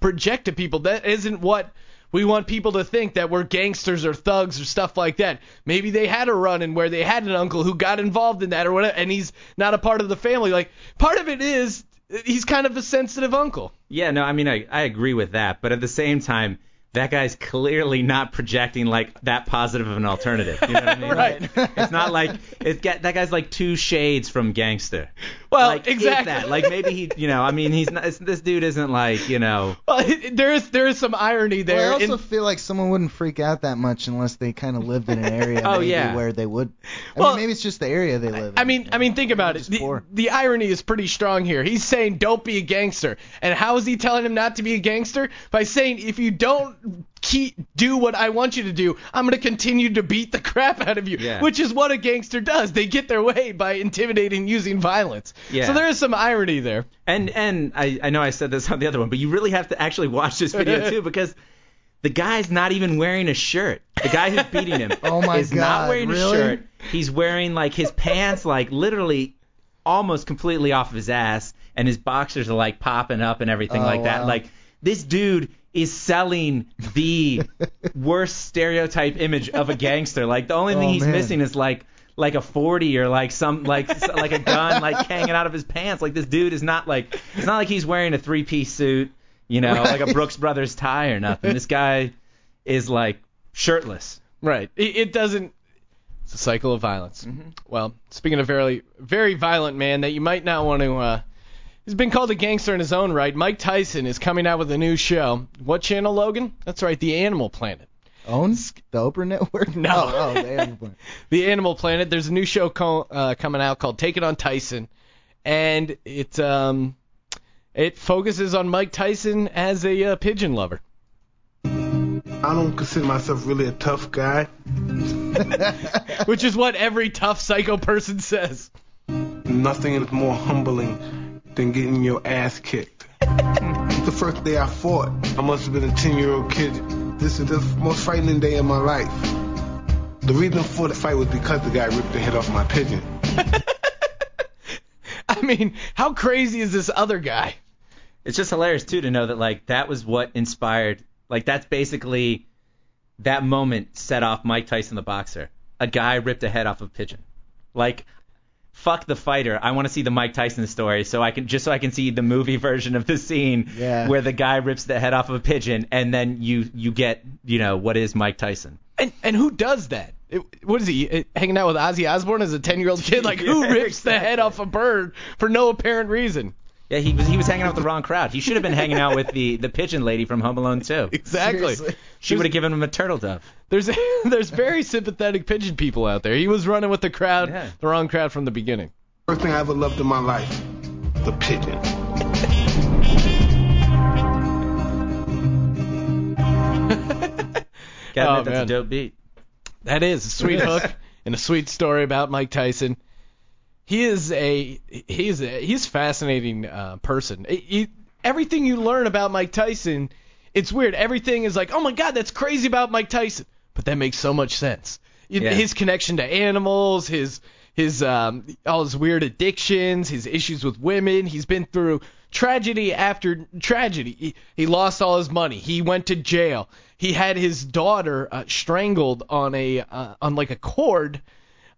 project 0.00 0.46
to 0.46 0.52
people. 0.52 0.80
That 0.80 1.06
isn't 1.06 1.40
what 1.40 1.72
we 2.12 2.24
want 2.24 2.46
people 2.46 2.72
to 2.72 2.84
think 2.84 3.14
that 3.14 3.30
we're 3.30 3.44
gangsters 3.44 4.04
or 4.04 4.14
thugs 4.14 4.60
or 4.60 4.64
stuff 4.64 4.96
like 4.96 5.18
that. 5.18 5.40
Maybe 5.64 5.90
they 5.90 6.06
had 6.06 6.28
a 6.28 6.34
run 6.34 6.62
in 6.62 6.74
where 6.74 6.88
they 6.88 7.04
had 7.04 7.22
an 7.22 7.32
uncle 7.32 7.62
who 7.62 7.74
got 7.74 8.00
involved 8.00 8.42
in 8.42 8.50
that 8.50 8.66
or 8.66 8.72
whatever, 8.72 8.96
and 8.96 9.10
he's 9.10 9.32
not 9.56 9.74
a 9.74 9.78
part 9.78 10.00
of 10.00 10.08
the 10.08 10.16
family. 10.16 10.50
Like 10.50 10.70
part 10.98 11.18
of 11.18 11.28
it 11.28 11.40
is 11.40 11.84
he's 12.24 12.44
kind 12.44 12.66
of 12.66 12.76
a 12.76 12.82
sensitive 12.82 13.34
uncle. 13.34 13.72
Yeah, 13.88 14.10
no, 14.10 14.24
I 14.24 14.32
mean, 14.32 14.48
I, 14.48 14.66
I 14.70 14.82
agree 14.82 15.14
with 15.14 15.32
that, 15.32 15.60
but 15.60 15.70
at 15.72 15.80
the 15.80 15.88
same 15.88 16.20
time, 16.20 16.58
that 16.92 17.10
guy's 17.10 17.36
clearly 17.36 18.02
not 18.02 18.32
projecting 18.32 18.86
like 18.86 19.20
that 19.22 19.46
positive 19.46 19.86
of 19.88 19.96
an 19.96 20.04
alternative. 20.06 20.58
You 20.62 20.68
know 20.74 20.80
what 20.80 20.88
I 20.88 20.94
mean? 20.96 21.10
Right. 21.20 21.50
It's 21.76 21.92
not 21.92 22.12
like 22.12 22.32
it's 22.60 22.80
get 22.80 23.02
that 23.02 23.14
guy's 23.14 23.30
like 23.32 23.50
two 23.50 23.76
shades 23.76 24.28
from 24.28 24.52
gangster. 24.52 25.10
Well, 25.50 25.68
like, 25.68 25.86
exactly. 25.88 26.26
that. 26.26 26.48
Like 26.48 26.68
maybe 26.68 26.92
he, 26.92 27.10
you 27.16 27.26
know, 27.28 27.42
I 27.42 27.50
mean, 27.50 27.72
he's 27.72 27.90
not. 27.90 28.04
This 28.04 28.40
dude 28.40 28.62
isn't 28.62 28.90
like, 28.90 29.28
you 29.28 29.38
know. 29.38 29.76
Well, 29.86 30.04
there 30.32 30.52
is 30.52 30.70
there 30.70 30.86
is 30.86 30.98
some 30.98 31.14
irony 31.14 31.62
there. 31.62 31.76
Well, 31.78 31.90
I 31.90 31.94
also 31.94 32.12
in- 32.14 32.18
feel 32.18 32.44
like 32.44 32.58
someone 32.60 32.90
wouldn't 32.90 33.10
freak 33.12 33.40
out 33.40 33.62
that 33.62 33.76
much 33.76 34.06
unless 34.08 34.36
they 34.36 34.52
kind 34.52 34.76
of 34.76 34.84
lived 34.86 35.08
in 35.08 35.18
an 35.24 35.32
area 35.32 35.62
Oh, 35.64 35.74
maybe 35.80 35.86
yeah. 35.88 36.14
where 36.14 36.32
they 36.32 36.46
would. 36.46 36.72
I 37.16 37.20
Well, 37.20 37.30
mean, 37.30 37.42
maybe 37.42 37.52
it's 37.52 37.62
just 37.62 37.80
the 37.80 37.88
area 37.88 38.18
they 38.18 38.30
live 38.30 38.54
in. 38.54 38.58
I 38.58 38.64
mean, 38.64 38.88
I 38.92 38.98
mean, 38.98 39.14
think 39.14 39.30
about 39.32 39.56
it. 39.56 39.64
The, 39.64 40.02
the 40.12 40.30
irony 40.30 40.66
is 40.66 40.82
pretty 40.82 41.06
strong 41.08 41.44
here. 41.44 41.62
He's 41.64 41.84
saying, 41.84 42.18
"Don't 42.18 42.42
be 42.44 42.56
a 42.58 42.62
gangster," 42.62 43.16
and 43.42 43.54
how 43.54 43.76
is 43.76 43.84
he 43.86 43.96
telling 43.96 44.24
him 44.24 44.34
not 44.34 44.56
to 44.56 44.62
be 44.62 44.74
a 44.74 44.78
gangster? 44.78 45.30
By 45.50 45.64
saying, 45.64 45.98
"If 45.98 46.18
you 46.18 46.30
don't 46.30 46.76
keep 47.20 47.54
do 47.76 47.96
what 47.96 48.14
I 48.14 48.30
want 48.30 48.56
you 48.56 48.64
to 48.64 48.72
do, 48.72 48.96
I'm 49.12 49.24
going 49.26 49.34
to 49.40 49.40
continue 49.48 49.94
to 49.94 50.02
beat 50.02 50.32
the 50.32 50.40
crap 50.50 50.80
out 50.86 50.98
of 50.98 51.08
you," 51.08 51.18
Yeah. 51.18 51.40
which 51.42 51.60
is 51.60 51.72
what 51.72 51.90
a 51.90 51.96
gangster 51.96 52.40
does. 52.40 52.72
They 52.72 52.86
get 52.86 53.08
their 53.08 53.22
way 53.22 53.52
by 53.52 53.72
intimidating, 53.74 54.48
using 54.48 54.80
violence. 54.80 55.34
Yeah. 55.50 55.66
So 55.66 55.72
there 55.74 55.88
is 55.88 55.98
some 55.98 56.14
irony 56.14 56.60
there. 56.60 56.86
And 57.06 57.30
and 57.30 57.72
I 57.76 57.98
I 58.02 58.10
know 58.10 58.22
I 58.22 58.30
said 58.30 58.50
this 58.50 58.70
on 58.70 58.78
the 58.78 58.86
other 58.86 58.98
one, 58.98 59.08
but 59.10 59.18
you 59.18 59.28
really 59.30 59.50
have 59.50 59.68
to 59.68 59.80
actually 59.80 60.08
watch 60.08 60.38
this 60.38 60.52
video 60.54 60.88
too 60.90 61.02
because 61.02 61.34
the 62.02 62.08
guy's 62.10 62.50
not 62.50 62.72
even 62.72 62.96
wearing 62.96 63.28
a 63.28 63.34
shirt. 63.34 63.82
The 64.02 64.08
guy 64.08 64.30
who's 64.30 64.44
beating 64.44 64.80
him 64.80 64.92
Oh 65.02 65.20
my 65.20 65.36
is 65.38 65.52
not 65.52 65.82
God, 65.82 65.88
wearing 65.90 66.08
really? 66.08 66.38
a 66.38 66.42
shirt. 66.42 66.66
He's 66.90 67.10
wearing 67.10 67.52
like 67.54 67.74
his 67.74 67.90
pants 67.92 68.44
like 68.46 68.70
literally 68.70 69.36
almost 69.84 70.26
completely 70.26 70.72
off 70.72 70.90
of 70.90 70.96
his 70.96 71.10
ass 71.10 71.52
and 71.76 71.86
his 71.86 71.98
boxers 71.98 72.48
are 72.48 72.54
like 72.54 72.78
popping 72.80 73.20
up 73.20 73.40
and 73.40 73.50
everything 73.50 73.82
Oh, 73.82 73.86
like 73.86 74.04
that. 74.04 74.22
wow. 74.22 74.26
Like 74.28 74.46
this 74.82 75.02
dude 75.02 75.50
is 75.72 75.92
selling 75.92 76.66
the 76.94 77.42
worst 77.94 78.36
stereotype 78.46 79.16
image 79.20 79.50
of 79.50 79.70
a 79.70 79.74
gangster. 79.76 80.26
Like 80.26 80.48
the 80.48 80.54
only 80.54 80.74
thing 80.74 80.88
Oh, 80.88 80.92
he's 80.92 81.02
man. 81.02 81.12
missing 81.12 81.40
is 81.40 81.54
like 81.54 81.86
like 82.16 82.34
a 82.34 82.40
40 82.42 82.98
or 82.98 83.08
like 83.08 83.30
some 83.30 83.64
like 83.64 83.88
like 84.14 84.32
a 84.32 84.38
gun 84.38 84.82
like 84.82 85.06
hanging 85.08 85.30
out 85.30 85.46
of 85.46 85.52
his 85.52 85.64
pants. 85.64 86.02
Like 86.02 86.12
this 86.14 86.26
dude 86.26 86.52
is 86.52 86.62
not 86.62 86.88
like 86.88 87.14
it's 87.36 87.46
not 87.46 87.56
like 87.56 87.68
he's 87.68 87.86
wearing 87.86 88.12
a 88.14 88.18
three-piece 88.18 88.72
suit, 88.72 89.12
you 89.48 89.60
know, 89.60 89.74
like 89.82 90.00
a 90.00 90.12
Brooks 90.12 90.36
Brothers 90.36 90.74
tie 90.74 91.10
or 91.10 91.20
nothing. 91.20 91.54
This 91.54 91.66
guy 91.66 92.12
is 92.64 92.90
like 92.90 93.18
shirtless. 93.52 94.20
Right. 94.42 94.70
It, 94.76 94.96
it 94.96 95.12
doesn't. 95.12 95.52
It's 96.24 96.34
a 96.34 96.38
cycle 96.38 96.72
of 96.72 96.80
violence. 96.80 97.24
Mm-hmm. 97.24 97.50
Well, 97.68 97.94
speaking 98.10 98.38
of 98.38 98.46
very, 98.46 98.82
very 98.98 99.34
violent 99.34 99.76
man 99.76 100.02
that 100.02 100.10
you 100.10 100.20
might 100.20 100.44
not 100.44 100.64
want 100.64 100.82
to. 100.82 100.96
Uh, 100.96 101.20
he's 101.84 101.94
been 101.94 102.10
called 102.10 102.30
a 102.30 102.34
gangster 102.34 102.74
in 102.74 102.80
his 102.80 102.92
own 102.92 103.12
right. 103.12 103.34
Mike 103.34 103.58
Tyson 103.58 104.06
is 104.06 104.18
coming 104.18 104.46
out 104.46 104.58
with 104.58 104.70
a 104.70 104.78
new 104.78 104.96
show. 104.96 105.46
What 105.62 105.82
channel, 105.82 106.12
Logan? 106.12 106.52
That's 106.64 106.82
right, 106.82 106.98
The 106.98 107.16
Animal 107.16 107.50
Planet. 107.50 107.88
owns 108.26 108.72
the 108.90 108.98
Oprah 108.98 109.26
Network. 109.26 109.74
No. 109.76 109.90
Oh, 109.92 110.34
oh 110.36 110.42
they 110.42 110.54
have 110.54 110.82
a. 110.82 110.90
The 111.30 111.50
Animal 111.50 111.74
Planet. 111.74 112.10
There's 112.10 112.28
a 112.28 112.32
new 112.32 112.44
show 112.44 112.68
call, 112.68 113.06
uh, 113.10 113.34
coming 113.38 113.60
out 113.60 113.78
called 113.78 113.98
Taking 113.98 114.24
On 114.24 114.36
Tyson, 114.36 114.88
and 115.44 115.96
it 116.04 116.38
um, 116.38 116.96
it 117.74 117.98
focuses 117.98 118.54
on 118.54 118.68
Mike 118.68 118.92
Tyson 118.92 119.48
as 119.48 119.84
a 119.84 120.04
uh, 120.04 120.16
pigeon 120.16 120.54
lover. 120.54 120.80
I 122.42 122.54
don't 122.54 122.74
consider 122.74 123.04
myself 123.04 123.46
really 123.46 123.66
a 123.66 123.72
tough 123.72 124.10
guy. 124.10 124.44
Which 126.24 126.42
is 126.42 126.56
what 126.56 126.74
every 126.74 127.10
tough 127.10 127.38
psycho 127.40 127.76
person 127.76 128.18
says. 128.18 128.70
Nothing 129.08 129.94
is 129.94 130.10
more 130.10 130.34
humbling 130.34 131.29
than 131.54 131.72
getting 131.72 132.02
your 132.02 132.20
ass 132.24 132.60
kicked. 132.60 133.06
the 133.20 134.14
first 134.16 134.44
day 134.44 134.58
I 134.58 134.66
fought, 134.66 135.10
I 135.38 135.42
must 135.42 135.64
have 135.64 135.72
been 135.72 135.84
a 135.84 135.94
10 135.94 136.18
year 136.18 136.32
old 136.32 136.50
kid. 136.50 136.72
This 137.18 137.38
is 137.38 137.46
the 137.46 137.60
most 137.78 138.04
frightening 138.04 138.40
day 138.40 138.56
of 138.56 138.64
my 138.64 138.78
life. 138.78 139.10
The 140.22 140.34
reason 140.34 140.62
for 140.62 140.88
the 140.88 140.94
fight 140.94 141.14
was 141.14 141.28
because 141.28 141.62
the 141.62 141.70
guy 141.70 141.86
ripped 141.86 142.12
the 142.12 142.20
head 142.20 142.34
off 142.34 142.50
my 142.52 142.64
pigeon. 142.64 143.02
I 145.28 145.42
mean, 145.42 145.76
how 145.94 146.12
crazy 146.14 146.60
is 146.60 146.72
this 146.72 146.90
other 146.94 147.18
guy? 147.18 147.54
It's 148.24 148.36
just 148.36 148.50
hilarious 148.50 148.84
too 148.84 149.00
to 149.00 149.10
know 149.10 149.26
that 149.26 149.38
like 149.38 149.66
that 149.66 149.88
was 149.88 150.04
what 150.04 150.32
inspired 150.34 151.02
like 151.28 151.44
that's 151.44 151.66
basically 151.66 152.46
that 153.20 153.42
moment 153.44 153.96
set 153.96 154.22
off 154.22 154.44
Mike 154.44 154.66
Tyson 154.66 154.96
the 154.96 155.02
boxer. 155.02 155.50
A 155.78 155.86
guy 155.86 156.16
ripped 156.16 156.42
a 156.42 156.50
head 156.50 156.66
off 156.66 156.82
a 156.82 156.88
pigeon. 156.88 157.22
Like 157.72 158.04
fuck 158.80 159.06
the 159.06 159.16
fighter. 159.16 159.58
I 159.60 159.72
want 159.72 159.86
to 159.88 159.92
see 159.92 160.02
the 160.02 160.10
Mike 160.10 160.32
Tyson 160.32 160.66
story 160.66 161.04
so 161.04 161.22
I 161.22 161.30
can 161.30 161.46
just 161.46 161.64
so 161.64 161.72
I 161.72 161.78
can 161.78 161.92
see 161.92 162.10
the 162.10 162.22
movie 162.22 162.56
version 162.68 162.96
of 162.96 163.04
the 163.06 163.18
scene 163.18 163.70
Yeah. 163.76 164.08
where 164.08 164.20
the 164.22 164.32
guy 164.32 164.56
rips 164.56 164.84
the 164.84 164.98
head 164.98 165.12
off 165.14 165.28
of 165.28 165.34
a 165.36 165.40
pigeon 165.40 165.86
and 165.90 166.12
then 166.14 166.38
you 166.42 166.70
you 166.74 166.90
get, 166.92 167.22
you 167.44 167.58
know, 167.58 167.76
what 167.76 167.96
is 167.96 168.14
Mike 168.14 168.38
Tyson. 168.38 168.78
And 168.98 169.12
and 169.22 169.36
who 169.36 169.50
does 169.50 169.88
that? 169.88 170.14
It, 170.28 170.42
what 170.64 170.80
is 170.80 170.86
he 170.86 171.10
uh, 171.10 171.24
hanging 171.34 171.58
out 171.58 171.66
with 171.66 171.76
Ozzy 171.76 172.08
Osbourne 172.08 172.40
as 172.42 172.52
a 172.52 172.58
10 172.60 172.78
year 172.80 172.90
old 172.90 173.02
kid? 173.02 173.24
Like 173.24 173.38
who 173.50 173.62
Yeah, 173.64 173.72
rips 173.72 174.00
the 174.00 174.18
head 174.18 174.38
off 174.38 174.58
a 174.58 174.66
bird 174.66 175.14
for 175.38 175.48
no 175.48 175.68
apparent 175.70 176.08
reason? 176.08 176.54
Yeah, 176.90 176.98
he 176.98 177.12
was 177.12 177.26
he 177.28 177.36
was 177.36 177.46
hanging 177.46 177.62
out 177.62 177.68
with 177.74 177.82
the 177.84 177.86
wrong 177.88 178.02
crowd. 178.02 178.32
He 178.32 178.40
should 178.40 178.54
have 178.54 178.64
been 178.64 178.72
hanging 178.72 178.98
out 178.98 179.14
with 179.14 179.28
the 179.28 179.56
the 179.56 179.68
pigeon 179.68 180.04
lady 180.04 180.24
from 180.24 180.40
Home 180.40 180.58
Alone 180.58 180.80
too. 180.80 181.08
Exactly. 181.12 181.76
Seriously. 181.76 181.94
She 182.18 182.34
would 182.36 182.44
have 182.46 182.52
given 182.52 182.72
him 182.72 182.82
a 182.82 182.88
turtle 182.88 183.16
dove. 183.18 183.44
There's 183.68 183.88
there's 184.24 184.50
very 184.50 184.82
sympathetic 184.82 185.46
pigeon 185.46 185.76
people 185.76 186.04
out 186.06 186.24
there. 186.24 186.34
He 186.34 186.48
was 186.48 186.66
running 186.66 186.90
with 186.90 187.00
the 187.00 187.10
crowd, 187.10 187.48
Yeah. 187.50 187.70
the 187.78 187.86
wrong 187.86 188.08
crowd 188.08 188.32
from 188.32 188.44
the 188.44 188.50
beginning. 188.50 188.90
First 189.28 189.40
thing 189.42 189.52
I 189.52 189.60
ever 189.60 189.72
loved 189.72 190.00
in 190.00 190.06
my 190.06 190.18
life, 190.18 190.50
the 191.24 191.32
pigeon. 191.38 191.78
Gotta 198.12 198.28
Oh, 198.30 198.40
admit, 198.40 198.44
that's 198.44 198.46
man. 198.54 198.62
a 198.62 198.66
dope 198.66 198.88
beat. 198.88 199.14
That 199.84 200.02
is 200.02 200.26
a 200.26 200.30
sweet 200.30 200.60
hook 200.60 200.92
and 201.24 201.34
a 201.34 201.38
sweet 201.38 201.68
story 201.68 202.02
about 202.02 202.30
Mike 202.30 202.50
Tyson. 202.50 202.96
He 203.90 204.04
is 204.04 204.30
a 204.30 204.80
he's 205.08 205.42
a 205.42 205.66
he's 205.66 205.84
a 205.84 205.90
fascinating 205.90 206.64
uh, 206.64 206.98
person. 207.02 207.44
He- 207.48 207.56
he- 207.56 207.88
everything 208.22 208.64
you 208.64 208.76
learn 208.76 209.08
about 209.08 209.32
Mike 209.32 209.50
Tyson, 209.50 210.10
it's 210.54 210.72
weird. 210.72 210.94
Everything 210.94 211.42
is 211.42 211.56
like, 211.56 211.72
oh 211.72 211.80
my 211.80 211.90
god, 211.90 212.12
that's 212.14 212.30
crazy 212.30 212.68
about 212.68 212.92
Mike 212.92 213.08
Tyson, 213.08 213.46
but 213.74 213.86
that 213.86 213.96
makes 213.96 214.16
so 214.16 214.32
much 214.32 214.54
sense. 214.54 215.00
Yeah. 215.28 215.52
His 215.54 215.74
connection 215.74 216.18
to 216.18 216.22
animals, 216.22 217.08
his 217.08 217.40
his 217.74 218.00
um, 218.00 218.44
all 218.64 218.84
his 218.84 218.96
weird 218.96 219.24
addictions, 219.24 220.08
his 220.08 220.24
issues 220.26 220.62
with 220.64 220.78
women. 220.78 221.26
He's 221.26 221.46
been 221.46 221.64
through 221.66 222.00
tragedy 222.30 222.94
after 222.94 223.48
tragedy. 223.58 224.12
He, 224.16 224.34
he 224.54 224.66
lost 224.66 225.02
all 225.02 225.18
his 225.18 225.30
money. 225.32 225.56
He 225.58 225.82
went 225.82 226.06
to 226.06 226.14
jail. 226.14 226.68
He 226.96 227.12
had 227.12 227.36
his 227.36 227.64
daughter 227.64 228.28
uh, 228.30 228.44
strangled 228.46 229.24
on 229.28 229.52
a 229.56 229.80
uh, 229.80 230.14
on 230.22 230.36
like 230.36 230.50
a 230.50 230.56
cord 230.56 231.20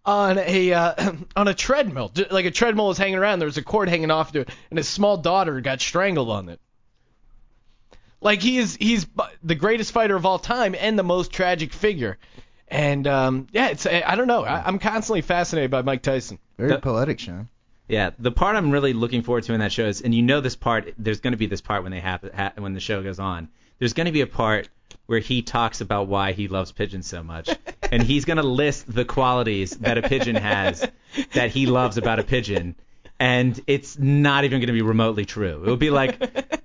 on 0.05 0.37
a 0.37 0.73
uh, 0.73 1.13
on 1.35 1.47
a 1.47 1.53
treadmill. 1.53 2.11
Like 2.31 2.45
a 2.45 2.51
treadmill 2.51 2.87
was 2.87 2.97
hanging 2.97 3.15
around. 3.15 3.39
There 3.39 3.47
was 3.47 3.57
a 3.57 3.63
cord 3.63 3.89
hanging 3.89 4.11
off 4.11 4.31
to 4.33 4.41
it, 4.41 4.49
and 4.69 4.77
his 4.77 4.87
small 4.87 5.17
daughter 5.17 5.61
got 5.61 5.81
strangled 5.81 6.29
on 6.29 6.49
it. 6.49 6.59
Like 8.21 8.41
he 8.41 8.57
is 8.57 8.75
he's 8.75 9.05
the 9.43 9.55
greatest 9.55 9.91
fighter 9.91 10.15
of 10.15 10.25
all 10.25 10.39
time 10.39 10.75
and 10.77 10.97
the 10.97 11.03
most 11.03 11.31
tragic 11.31 11.73
figure. 11.73 12.17
And 12.69 13.05
um, 13.05 13.47
yeah, 13.51 13.67
it's 13.69 13.85
I 13.85 14.15
don't 14.15 14.27
know. 14.27 14.43
I, 14.45 14.65
I'm 14.65 14.79
constantly 14.79 15.21
fascinated 15.21 15.71
by 15.71 15.81
Mike 15.81 16.01
Tyson. 16.01 16.39
Very 16.57 16.69
The- 16.71 16.79
poetic, 16.79 17.19
Sean. 17.19 17.49
Yeah, 17.89 18.11
the 18.17 18.31
part 18.31 18.55
I'm 18.55 18.71
really 18.71 18.93
looking 18.93 19.23
forward 19.23 19.43
to 19.43 19.53
in 19.53 19.59
that 19.59 19.73
show 19.73 19.85
is, 19.85 20.01
and 20.01 20.15
you 20.15 20.21
know 20.21 20.39
this 20.39 20.55
part, 20.55 20.93
there's 20.97 21.19
going 21.19 21.33
to 21.33 21.37
be 21.37 21.47
this 21.47 21.59
part 21.59 21.83
when 21.83 21.91
they 21.91 21.99
have 21.99 22.27
ha, 22.33 22.53
when 22.57 22.73
the 22.73 22.79
show 22.79 23.03
goes 23.03 23.19
on. 23.19 23.49
There's 23.77 23.91
going 23.91 24.05
to 24.05 24.13
be 24.13 24.21
a 24.21 24.27
part 24.27 24.69
where 25.05 25.19
he 25.19 25.41
talks 25.41 25.81
about 25.81 26.07
why 26.07 26.31
he 26.31 26.47
loves 26.47 26.71
pigeons 26.71 27.07
so 27.07 27.21
much, 27.23 27.49
and 27.93 28.03
he's 28.03 28.25
going 28.25 28.37
to 28.37 28.43
list 28.43 28.91
the 28.93 29.05
qualities 29.05 29.71
that 29.77 29.97
a 29.97 30.01
pigeon 30.01 30.35
has 30.35 30.87
that 31.33 31.51
he 31.51 31.65
loves 31.65 31.97
about 31.97 32.19
a 32.19 32.23
pigeon, 32.23 32.75
and 33.19 33.59
it's 33.67 33.97
not 33.97 34.43
even 34.45 34.59
going 34.59 34.67
to 34.67 34.73
be 34.73 34.81
remotely 34.81 35.25
true. 35.25 35.63
It 35.63 35.67
will 35.69 35.77
be 35.77 35.89
like 35.91 36.21